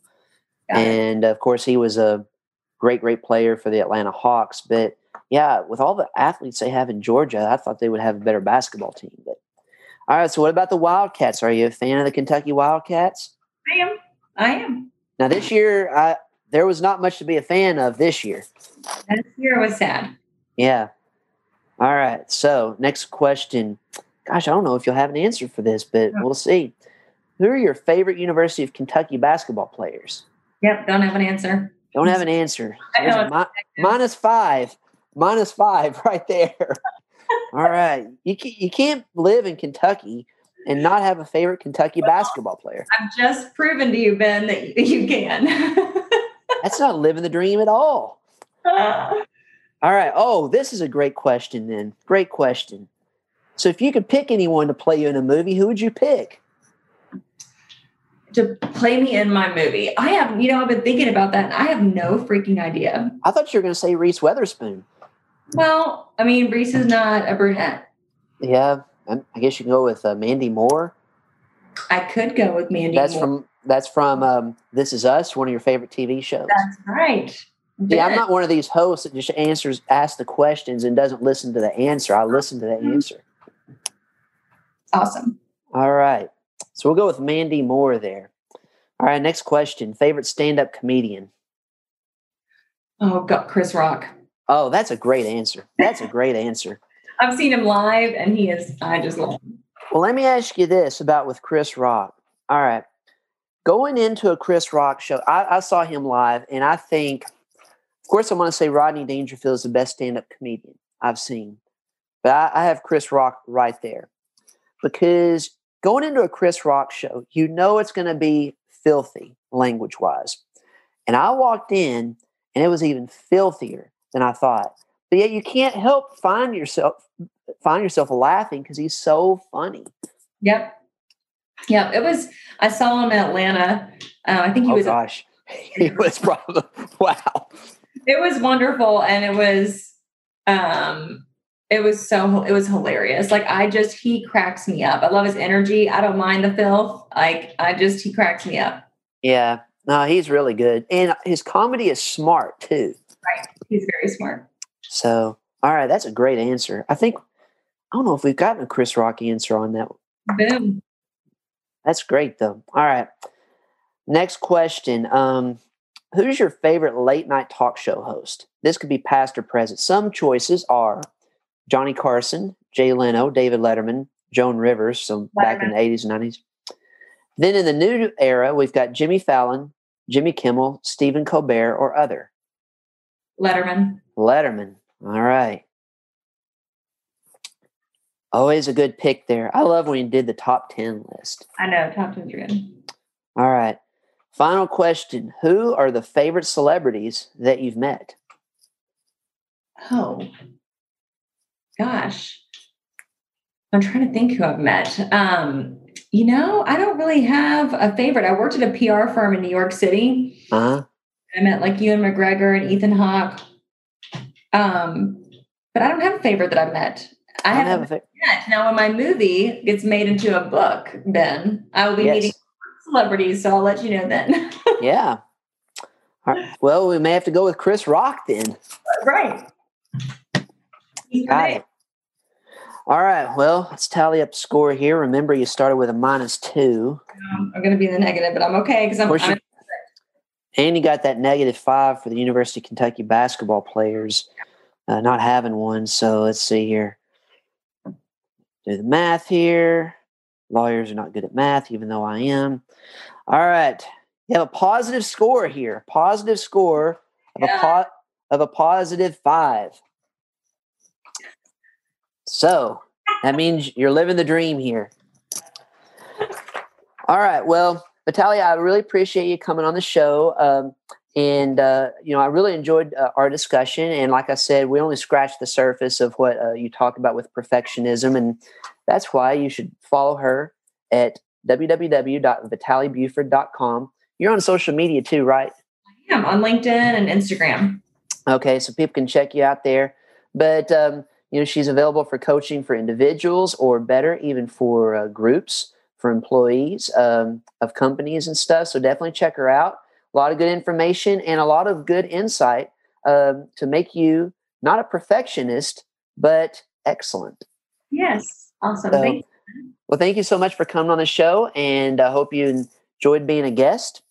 and 0.68 1.24
of 1.24 1.40
course, 1.40 1.64
he 1.64 1.76
was 1.76 1.96
a 1.96 2.24
great, 2.78 3.00
great 3.00 3.22
player 3.22 3.56
for 3.56 3.70
the 3.70 3.80
Atlanta 3.80 4.12
Hawks. 4.12 4.60
But 4.60 4.96
yeah, 5.30 5.60
with 5.60 5.80
all 5.80 5.94
the 5.94 6.08
athletes 6.16 6.60
they 6.60 6.70
have 6.70 6.88
in 6.90 7.02
Georgia, 7.02 7.48
I 7.50 7.56
thought 7.56 7.80
they 7.80 7.88
would 7.88 8.00
have 8.00 8.16
a 8.16 8.20
better 8.20 8.40
basketball 8.40 8.92
team. 8.92 9.10
But 9.24 9.41
all 10.08 10.16
right, 10.16 10.30
so 10.30 10.42
what 10.42 10.50
about 10.50 10.70
the 10.70 10.76
Wildcats? 10.76 11.42
Are 11.42 11.52
you 11.52 11.66
a 11.66 11.70
fan 11.70 11.98
of 11.98 12.04
the 12.04 12.10
Kentucky 12.10 12.52
Wildcats? 12.52 13.30
I 13.72 13.78
am. 13.78 13.96
I 14.36 14.54
am. 14.54 14.90
Now, 15.18 15.28
this 15.28 15.50
year, 15.50 15.94
I, 15.94 16.16
there 16.50 16.66
was 16.66 16.82
not 16.82 17.00
much 17.00 17.18
to 17.18 17.24
be 17.24 17.36
a 17.36 17.42
fan 17.42 17.78
of 17.78 17.98
this 17.98 18.24
year. 18.24 18.44
This 19.08 19.24
year 19.36 19.60
was 19.60 19.76
sad. 19.76 20.16
Yeah. 20.56 20.88
All 21.78 21.94
right. 21.94 22.30
So, 22.30 22.76
next 22.78 23.06
question. 23.06 23.78
Gosh, 24.24 24.48
I 24.48 24.50
don't 24.50 24.64
know 24.64 24.74
if 24.74 24.86
you'll 24.86 24.94
have 24.94 25.10
an 25.10 25.16
answer 25.16 25.48
for 25.48 25.62
this, 25.62 25.84
but 25.84 26.12
we'll 26.16 26.34
see. 26.34 26.72
Who 27.38 27.46
are 27.46 27.56
your 27.56 27.74
favorite 27.74 28.18
University 28.18 28.62
of 28.62 28.72
Kentucky 28.72 29.16
basketball 29.16 29.66
players? 29.66 30.24
Yep. 30.62 30.86
Don't 30.86 31.02
have 31.02 31.16
an 31.16 31.22
answer. 31.22 31.72
Don't 31.94 32.06
have 32.06 32.20
an 32.20 32.28
answer. 32.28 32.76
I 32.98 33.06
know 33.06 33.28
mi- 33.30 33.82
minus 33.82 34.14
five. 34.14 34.76
Minus 35.14 35.52
five 35.52 36.00
right 36.04 36.26
there. 36.28 36.74
All 37.52 37.70
right. 37.70 38.06
You, 38.24 38.36
ca- 38.36 38.56
you 38.58 38.70
can't 38.70 39.04
live 39.14 39.46
in 39.46 39.56
Kentucky 39.56 40.26
and 40.66 40.82
not 40.82 41.02
have 41.02 41.18
a 41.18 41.24
favorite 41.24 41.60
Kentucky 41.60 42.00
basketball 42.00 42.56
player. 42.56 42.86
I've 42.98 43.14
just 43.16 43.54
proven 43.54 43.92
to 43.92 43.98
you, 43.98 44.16
Ben, 44.16 44.46
that 44.46 44.76
you 44.78 45.06
can. 45.06 45.44
That's 46.62 46.78
not 46.78 46.98
living 46.98 47.22
the 47.22 47.28
dream 47.28 47.60
at 47.60 47.68
all. 47.68 48.20
Ah. 48.64 49.12
All 49.82 49.92
right. 49.92 50.12
Oh, 50.14 50.48
this 50.48 50.72
is 50.72 50.80
a 50.80 50.88
great 50.88 51.14
question 51.14 51.66
then. 51.66 51.94
Great 52.06 52.30
question. 52.30 52.88
So 53.56 53.68
if 53.68 53.82
you 53.82 53.92
could 53.92 54.08
pick 54.08 54.30
anyone 54.30 54.68
to 54.68 54.74
play 54.74 55.00
you 55.00 55.08
in 55.08 55.16
a 55.16 55.22
movie, 55.22 55.54
who 55.54 55.66
would 55.66 55.80
you 55.80 55.90
pick? 55.90 56.40
to 58.34 58.56
play 58.74 59.00
me 59.00 59.14
in 59.14 59.30
my 59.30 59.54
movie. 59.54 59.96
I 59.98 60.08
have, 60.10 60.40
you 60.40 60.50
know, 60.50 60.62
I've 60.62 60.68
been 60.68 60.82
thinking 60.82 61.08
about 61.08 61.32
that 61.32 61.46
and 61.46 61.54
I 61.54 61.64
have 61.64 61.82
no 61.82 62.18
freaking 62.18 62.58
idea. 62.58 63.10
I 63.24 63.30
thought 63.30 63.52
you 63.52 63.58
were 63.58 63.62
going 63.62 63.74
to 63.74 63.78
say 63.78 63.94
Reese 63.94 64.22
Witherspoon. 64.22 64.84
Well, 65.54 66.12
I 66.18 66.24
mean, 66.24 66.50
Reese 66.50 66.74
is 66.74 66.86
not 66.86 67.28
a 67.28 67.34
brunette. 67.34 67.88
Yeah, 68.40 68.80
I 69.08 69.38
guess 69.40 69.58
you 69.58 69.64
can 69.64 69.72
go 69.72 69.84
with 69.84 70.04
uh, 70.04 70.14
Mandy 70.14 70.48
Moore. 70.48 70.94
I 71.90 72.00
could 72.00 72.36
go 72.36 72.54
with 72.54 72.70
Mandy 72.70 72.96
That's 72.96 73.14
Moore. 73.14 73.22
from 73.22 73.44
That's 73.64 73.88
from 73.88 74.22
um, 74.22 74.56
This 74.72 74.92
Is 74.92 75.04
Us, 75.04 75.36
one 75.36 75.48
of 75.48 75.52
your 75.52 75.60
favorite 75.60 75.90
TV 75.90 76.22
shows. 76.22 76.48
That's 76.48 76.76
right. 76.86 77.46
Yeah, 77.78 78.06
I'm 78.06 78.14
not 78.14 78.30
one 78.30 78.42
of 78.42 78.48
these 78.48 78.68
hosts 78.68 79.04
that 79.04 79.14
just 79.14 79.30
answers, 79.36 79.82
asks 79.88 80.16
the 80.16 80.24
questions, 80.24 80.84
and 80.84 80.94
doesn't 80.94 81.22
listen 81.22 81.52
to 81.54 81.60
the 81.60 81.74
answer. 81.76 82.14
I 82.14 82.24
listen 82.24 82.60
to 82.60 82.66
the 82.66 82.72
Mhm. 82.72 82.92
answer. 82.94 83.22
Awesome. 84.92 85.40
All 85.74 85.90
right. 85.92 86.28
So 86.74 86.88
we'll 86.88 86.96
go 86.96 87.06
with 87.06 87.18
Mandy 87.18 87.62
Moore 87.62 87.98
there. 87.98 88.30
All 89.00 89.06
right. 89.06 89.20
Next 89.20 89.42
question. 89.42 89.94
Favorite 89.94 90.26
stand-up 90.26 90.72
comedian? 90.72 91.30
Oh, 93.00 93.22
God, 93.22 93.48
Chris 93.48 93.74
Rock. 93.74 94.06
Oh, 94.48 94.68
that's 94.68 94.90
a 94.90 94.96
great 94.96 95.26
answer. 95.26 95.66
That's 95.78 96.00
a 96.00 96.06
great 96.06 96.36
answer. 96.36 96.80
I've 97.20 97.36
seen 97.36 97.52
him 97.52 97.64
live, 97.64 98.14
and 98.14 98.36
he 98.36 98.50
is. 98.50 98.76
I 98.82 99.00
just 99.00 99.18
love 99.18 99.40
him. 99.42 99.58
Well, 99.92 100.02
let 100.02 100.14
me 100.14 100.24
ask 100.24 100.58
you 100.58 100.66
this 100.66 101.00
about 101.00 101.26
with 101.26 101.42
Chris 101.42 101.76
Rock. 101.76 102.14
All 102.48 102.60
right. 102.60 102.84
Going 103.64 103.96
into 103.96 104.30
a 104.30 104.36
Chris 104.36 104.72
Rock 104.72 105.00
show, 105.00 105.20
I, 105.26 105.56
I 105.56 105.60
saw 105.60 105.84
him 105.84 106.04
live, 106.04 106.44
and 106.50 106.64
I 106.64 106.76
think, 106.76 107.24
of 107.24 108.08
course, 108.08 108.32
I 108.32 108.34
want 108.34 108.48
to 108.48 108.56
say 108.56 108.68
Rodney 108.68 109.04
Dangerfield 109.04 109.54
is 109.54 109.62
the 109.62 109.68
best 109.68 109.94
stand 109.94 110.18
up 110.18 110.24
comedian 110.36 110.74
I've 111.00 111.18
seen. 111.18 111.58
But 112.22 112.32
I, 112.32 112.50
I 112.54 112.64
have 112.64 112.82
Chris 112.82 113.12
Rock 113.12 113.42
right 113.46 113.80
there 113.82 114.08
because 114.82 115.50
going 115.82 116.04
into 116.04 116.22
a 116.22 116.28
Chris 116.28 116.64
Rock 116.64 116.90
show, 116.90 117.24
you 117.30 117.46
know 117.46 117.78
it's 117.78 117.92
going 117.92 118.08
to 118.08 118.14
be 118.14 118.56
filthy 118.70 119.36
language 119.52 120.00
wise. 120.00 120.38
And 121.06 121.16
I 121.16 121.30
walked 121.30 121.70
in, 121.70 122.16
and 122.54 122.64
it 122.64 122.68
was 122.68 122.82
even 122.82 123.06
filthier 123.06 123.91
than 124.12 124.22
I 124.22 124.32
thought. 124.32 124.72
But 125.10 125.18
yet, 125.18 125.30
you 125.30 125.42
can't 125.42 125.74
help 125.74 126.18
find 126.18 126.54
yourself 126.54 126.94
find 127.62 127.82
yourself 127.82 128.10
laughing 128.10 128.62
because 128.62 128.78
he's 128.78 128.96
so 128.96 129.42
funny. 129.50 129.84
Yep. 130.40 130.74
Yep. 131.68 131.94
It 131.94 132.02
was. 132.02 132.28
I 132.60 132.68
saw 132.68 133.04
him 133.04 133.12
in 133.12 133.18
Atlanta. 133.18 133.92
Uh, 134.26 134.40
I 134.44 134.52
think 134.52 134.66
he 134.66 134.72
oh 134.72 134.76
was. 134.76 134.86
gosh, 134.86 135.24
he 135.76 135.90
was 135.90 136.18
probably 136.18 136.62
wow. 136.98 137.48
It 138.06 138.20
was 138.20 138.40
wonderful, 138.40 139.02
and 139.02 139.24
it 139.24 139.36
was. 139.36 139.92
Um, 140.46 141.26
it 141.70 141.82
was 141.82 142.06
so. 142.06 142.42
It 142.42 142.52
was 142.52 142.66
hilarious. 142.66 143.30
Like 143.30 143.46
I 143.46 143.70
just, 143.70 143.98
he 143.98 144.24
cracks 144.26 144.66
me 144.66 144.82
up. 144.82 145.02
I 145.02 145.08
love 145.08 145.26
his 145.26 145.36
energy. 145.36 145.88
I 145.88 146.00
don't 146.00 146.18
mind 146.18 146.44
the 146.44 146.52
filth. 146.52 147.06
Like 147.14 147.54
I 147.58 147.74
just, 147.74 148.02
he 148.02 148.12
cracks 148.12 148.44
me 148.44 148.58
up. 148.58 148.84
Yeah, 149.22 149.60
no, 149.86 150.04
he's 150.04 150.28
really 150.28 150.54
good, 150.54 150.84
and 150.90 151.14
his 151.24 151.42
comedy 151.42 151.90
is 151.90 152.02
smart 152.02 152.60
too. 152.60 152.94
He's 153.72 153.86
very 153.90 154.08
smart. 154.08 154.48
So, 154.82 155.38
all 155.62 155.72
right, 155.72 155.86
that's 155.86 156.04
a 156.04 156.12
great 156.12 156.38
answer. 156.38 156.84
I 156.88 156.94
think 156.94 157.16
I 157.16 157.96
don't 157.96 158.04
know 158.04 158.14
if 158.14 158.22
we've 158.22 158.36
gotten 158.36 158.62
a 158.62 158.66
Chris 158.66 158.96
Rock 158.96 159.22
answer 159.22 159.56
on 159.56 159.72
that. 159.72 159.88
Boom. 160.36 160.82
That's 161.84 162.02
great 162.02 162.38
though. 162.38 162.62
All 162.74 162.84
right, 162.84 163.08
next 164.06 164.40
question. 164.40 165.06
Um, 165.06 165.58
who's 166.14 166.38
your 166.38 166.50
favorite 166.50 166.98
late 166.98 167.28
night 167.28 167.48
talk 167.48 167.78
show 167.78 168.02
host? 168.02 168.46
This 168.62 168.76
could 168.76 168.90
be 168.90 168.98
past 168.98 169.38
or 169.38 169.42
present. 169.42 169.80
Some 169.80 170.10
choices 170.10 170.66
are 170.68 171.00
Johnny 171.70 171.94
Carson, 171.94 172.54
Jay 172.72 172.92
Leno, 172.92 173.30
David 173.30 173.60
Letterman, 173.60 174.08
Joan 174.34 174.58
Rivers. 174.58 175.00
So 175.00 175.30
back 175.34 175.62
in 175.62 175.70
the 175.70 175.78
eighties 175.78 176.04
and 176.04 176.10
nineties. 176.10 176.42
Then 177.38 177.54
in 177.54 177.64
the 177.64 177.72
new 177.72 178.10
era, 178.20 178.54
we've 178.54 178.74
got 178.74 178.92
Jimmy 178.92 179.18
Fallon, 179.18 179.72
Jimmy 180.10 180.32
Kimmel, 180.32 180.80
Stephen 180.84 181.24
Colbert, 181.24 181.74
or 181.74 181.96
other. 181.96 182.30
Letterman. 183.40 184.00
Letterman. 184.16 184.76
All 185.04 185.20
right. 185.20 185.64
Always 188.32 188.66
a 188.66 188.72
good 188.72 188.96
pick 188.96 189.26
there. 189.26 189.54
I 189.54 189.60
love 189.62 189.86
when 189.86 189.98
you 189.98 190.08
did 190.08 190.26
the 190.26 190.32
top 190.32 190.74
10 190.74 191.04
list. 191.18 191.46
I 191.58 191.66
know. 191.66 191.92
Top 191.94 192.14
tens 192.14 192.32
are 192.32 192.38
good. 192.38 192.72
All 193.36 193.50
right. 193.50 193.78
Final 194.32 194.66
question 194.66 195.34
Who 195.42 195.74
are 195.74 195.90
the 195.90 196.02
favorite 196.02 196.46
celebrities 196.46 197.28
that 197.38 197.60
you've 197.60 197.76
met? 197.76 198.14
Oh, 199.90 200.26
gosh. 201.78 202.40
I'm 203.72 203.80
trying 203.80 204.06
to 204.06 204.12
think 204.12 204.32
who 204.32 204.44
I've 204.44 204.58
met. 204.58 205.12
Um, 205.12 205.78
you 206.10 206.26
know, 206.26 206.62
I 206.66 206.76
don't 206.76 206.98
really 206.98 207.22
have 207.22 207.74
a 207.74 207.94
favorite. 207.96 208.26
I 208.26 208.32
worked 208.32 208.54
at 208.54 208.62
a 208.62 208.78
PR 208.78 209.12
firm 209.12 209.34
in 209.34 209.42
New 209.42 209.48
York 209.48 209.72
City. 209.72 210.46
Uh 210.52 210.60
huh. 210.60 210.84
I 211.36 211.40
met 211.40 211.60
like 211.60 211.80
Ewan 211.80 212.00
McGregor 212.00 212.60
and 212.60 212.70
Ethan 212.70 212.92
Hawke. 212.92 213.40
Um, 214.52 215.24
but 215.74 215.82
I 215.82 215.88
don't 215.88 216.00
have 216.00 216.14
a 216.14 216.18
favorite 216.22 216.50
that 216.50 216.58
I've 216.58 216.72
met. 216.72 217.08
I, 217.44 217.52
I 217.52 217.54
don't 217.56 217.66
have 217.66 217.80
have 217.80 217.82
a 217.92 218.00
fa- 218.00 218.02
yet. 218.22 218.44
Now, 218.48 218.66
when 218.66 218.74
my 218.76 218.88
movie 218.90 219.62
gets 219.64 219.82
made 219.84 220.06
into 220.08 220.38
a 220.38 220.44
book, 220.48 220.94
Ben, 221.06 221.66
I 221.72 221.88
will 221.88 221.96
be 221.96 222.04
Yes. 222.04 222.14
meeting 222.16 222.32
celebrities. 222.84 223.42
So 223.42 223.50
I'll 223.50 223.62
let 223.62 223.82
you 223.82 223.98
know 223.98 224.08
then. 224.08 224.50
Yeah. 224.82 225.18
All 226.26 226.34
right. 226.34 226.56
Well, 226.60 226.88
we 226.88 226.98
may 226.98 227.12
have 227.12 227.22
to 227.24 227.30
go 227.30 227.44
with 227.44 227.56
Chris 227.56 227.86
Rock 227.86 228.26
then. 228.26 228.56
right. 229.04 229.48
He's 231.08 231.28
Got 231.28 231.36
right. 231.36 231.56
it. 231.58 231.64
All 232.86 233.00
right. 233.02 233.32
Well, 233.36 233.68
let's 233.70 233.86
tally 233.86 234.20
up 234.20 234.34
score 234.34 234.72
here. 234.72 234.98
Remember, 234.98 235.34
you 235.34 235.46
started 235.46 235.76
with 235.76 235.88
a 235.88 235.92
minus 235.92 236.36
two. 236.36 237.00
Um, 237.36 237.52
I'm 237.54 237.62
going 237.62 237.70
to 237.72 237.78
be 237.78 237.86
in 237.86 237.92
the 237.92 237.98
negative, 238.00 238.32
but 238.34 238.42
I'm 238.42 238.56
okay 238.56 238.86
because 238.86 238.98
I'm 238.98 239.08
and 240.56 240.76
you 240.76 240.82
got 240.82 241.02
that 241.02 241.18
negative 241.18 241.56
five 241.56 242.02
for 242.02 242.08
the 242.10 242.16
University 242.18 242.60
of 242.60 242.64
Kentucky 242.64 243.02
basketball 243.02 243.62
players 243.62 244.28
uh, 244.88 245.00
not 245.00 245.20
having 245.20 245.54
one. 245.54 245.86
So 245.86 246.22
let's 246.22 246.40
see 246.40 246.66
here. 246.66 246.98
Do 247.86 248.76
the 248.76 248.82
math 248.82 249.26
here. 249.28 249.94
Lawyers 250.50 250.90
are 250.90 250.94
not 250.94 251.12
good 251.12 251.24
at 251.24 251.34
math, 251.34 251.70
even 251.70 251.88
though 251.88 252.04
I 252.04 252.18
am. 252.18 252.62
All 253.26 253.38
right. 253.40 253.82
You 254.28 254.38
have 254.38 254.48
a 254.48 254.50
positive 254.50 255.04
score 255.04 255.48
here. 255.48 255.84
Positive 255.88 256.38
score 256.38 257.00
of 257.36 257.42
a 257.42 257.46
Yeah. 257.46 257.60
po- 257.60 257.90
of 258.30 258.40
a 258.40 258.46
positive 258.46 259.18
five. 259.24 259.80
So 262.26 262.82
that 263.22 263.34
means 263.34 263.76
you're 263.76 263.90
living 263.90 264.16
the 264.16 264.24
dream 264.24 264.58
here. 264.58 264.90
All 267.08 267.18
right. 267.18 267.44
Well, 267.44 267.84
Natalia, 268.06 268.42
I 268.42 268.54
really 268.54 268.80
appreciate 268.80 269.28
you 269.28 269.38
coming 269.38 269.64
on 269.64 269.74
the 269.74 269.80
show. 269.80 270.34
Um, 270.38 270.74
and, 271.14 271.60
uh, 271.60 271.90
you 272.02 272.14
know, 272.14 272.20
I 272.20 272.26
really 272.26 272.54
enjoyed 272.54 272.94
uh, 272.94 273.10
our 273.16 273.28
discussion. 273.28 273.92
And 273.92 274.10
like 274.10 274.30
I 274.30 274.34
said, 274.34 274.68
we 274.68 274.80
only 274.80 274.96
scratched 274.96 275.40
the 275.40 275.46
surface 275.46 276.00
of 276.00 276.14
what 276.14 276.38
uh, 276.38 276.54
you 276.54 276.70
talk 276.70 276.96
about 276.96 277.14
with 277.14 277.30
perfectionism. 277.34 278.16
And 278.16 278.38
that's 278.86 279.12
why 279.12 279.34
you 279.34 279.50
should 279.50 279.70
follow 279.82 280.16
her 280.16 280.54
at 280.90 281.18
www.vitalebuford.com. 281.48 283.90
You're 284.18 284.32
on 284.32 284.40
social 284.40 284.74
media 284.74 285.02
too, 285.02 285.24
right? 285.24 285.52
I'm 286.10 286.24
on 286.24 286.40
LinkedIn 286.40 286.66
and 286.66 287.08
Instagram. 287.08 287.82
Okay, 288.28 288.58
so 288.58 288.72
people 288.72 288.94
can 288.94 289.06
check 289.06 289.34
you 289.34 289.42
out 289.42 289.64
there. 289.64 289.94
But 290.34 290.70
um, 290.70 291.04
you 291.30 291.40
know, 291.40 291.44
she's 291.44 291.68
available 291.68 292.04
for 292.04 292.18
coaching 292.18 292.62
for 292.62 292.76
individuals, 292.76 293.54
or 293.54 293.80
better, 293.80 294.18
even 294.18 294.46
for 294.46 294.94
uh, 294.94 295.08
groups, 295.08 295.72
for 296.02 296.10
employees 296.10 296.90
um, 296.96 297.42
of 297.62 297.72
companies 297.72 298.26
and 298.26 298.36
stuff. 298.36 298.68
So 298.68 298.78
definitely 298.78 299.12
check 299.12 299.36
her 299.36 299.48
out. 299.48 299.76
A 300.12 300.18
lot 300.18 300.32
of 300.32 300.36
good 300.36 300.52
information 300.52 301.20
and 301.22 301.40
a 301.40 301.46
lot 301.46 301.66
of 301.66 301.86
good 301.86 302.04
insight 302.04 302.70
um, 303.06 303.48
to 303.56 303.66
make 303.66 303.94
you 303.94 304.34
not 304.60 304.78
a 304.78 304.84
perfectionist, 304.84 305.84
but 306.18 306.62
excellent. 306.84 307.44
Yes. 307.90 308.52
Awesome. 308.60 308.92
So- 308.92 309.00
Thank 309.00 309.24
Well, 309.88 309.98
thank 309.98 310.16
you 310.16 310.22
so 310.22 310.36
much 310.38 310.54
for 310.54 310.64
coming 310.64 310.90
on 310.90 310.98
the 310.98 311.06
show, 311.06 311.46
and 311.54 312.00
I 312.00 312.10
hope 312.10 312.32
you 312.34 312.66
enjoyed 313.00 313.26
being 313.26 313.44
a 313.44 313.50
guest. 313.50 314.02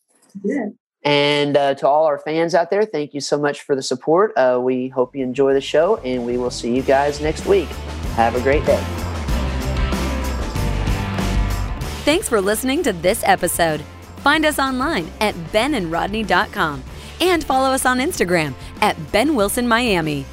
you. 0.43 0.75
And 1.03 1.57
uh, 1.57 1.73
to 1.75 1.87
all 1.87 2.05
our 2.05 2.19
fans 2.19 2.53
out 2.53 2.69
there, 2.69 2.85
thank 2.85 3.13
you 3.15 3.21
so 3.21 3.37
much 3.39 3.61
for 3.61 3.75
the 3.75 3.81
support. 3.81 4.33
Uh, 4.37 4.59
we 4.61 4.87
hope 4.89 5.15
you 5.15 5.23
enjoy 5.23 5.53
the 5.53 5.61
show, 5.61 5.97
and 5.97 6.25
we 6.25 6.37
will 6.37 6.51
see 6.51 6.75
you 6.75 6.83
guys 6.83 7.19
next 7.21 7.45
week. 7.47 7.69
Have 8.15 8.35
a 8.35 8.41
great 8.41 8.63
day. 8.65 9.00
Thanks 12.11 12.27
for 12.27 12.41
listening 12.41 12.83
to 12.83 12.91
this 12.91 13.23
episode. 13.25 13.79
Find 14.17 14.45
us 14.45 14.59
online 14.59 15.09
at 15.21 15.33
benandrodney.com 15.53 16.83
and 17.21 17.41
follow 17.41 17.69
us 17.69 17.85
on 17.85 17.99
Instagram 17.99 18.53
at 18.81 18.97
Ben 19.13 19.33
Wilson 19.33 19.65
Miami. 19.65 20.25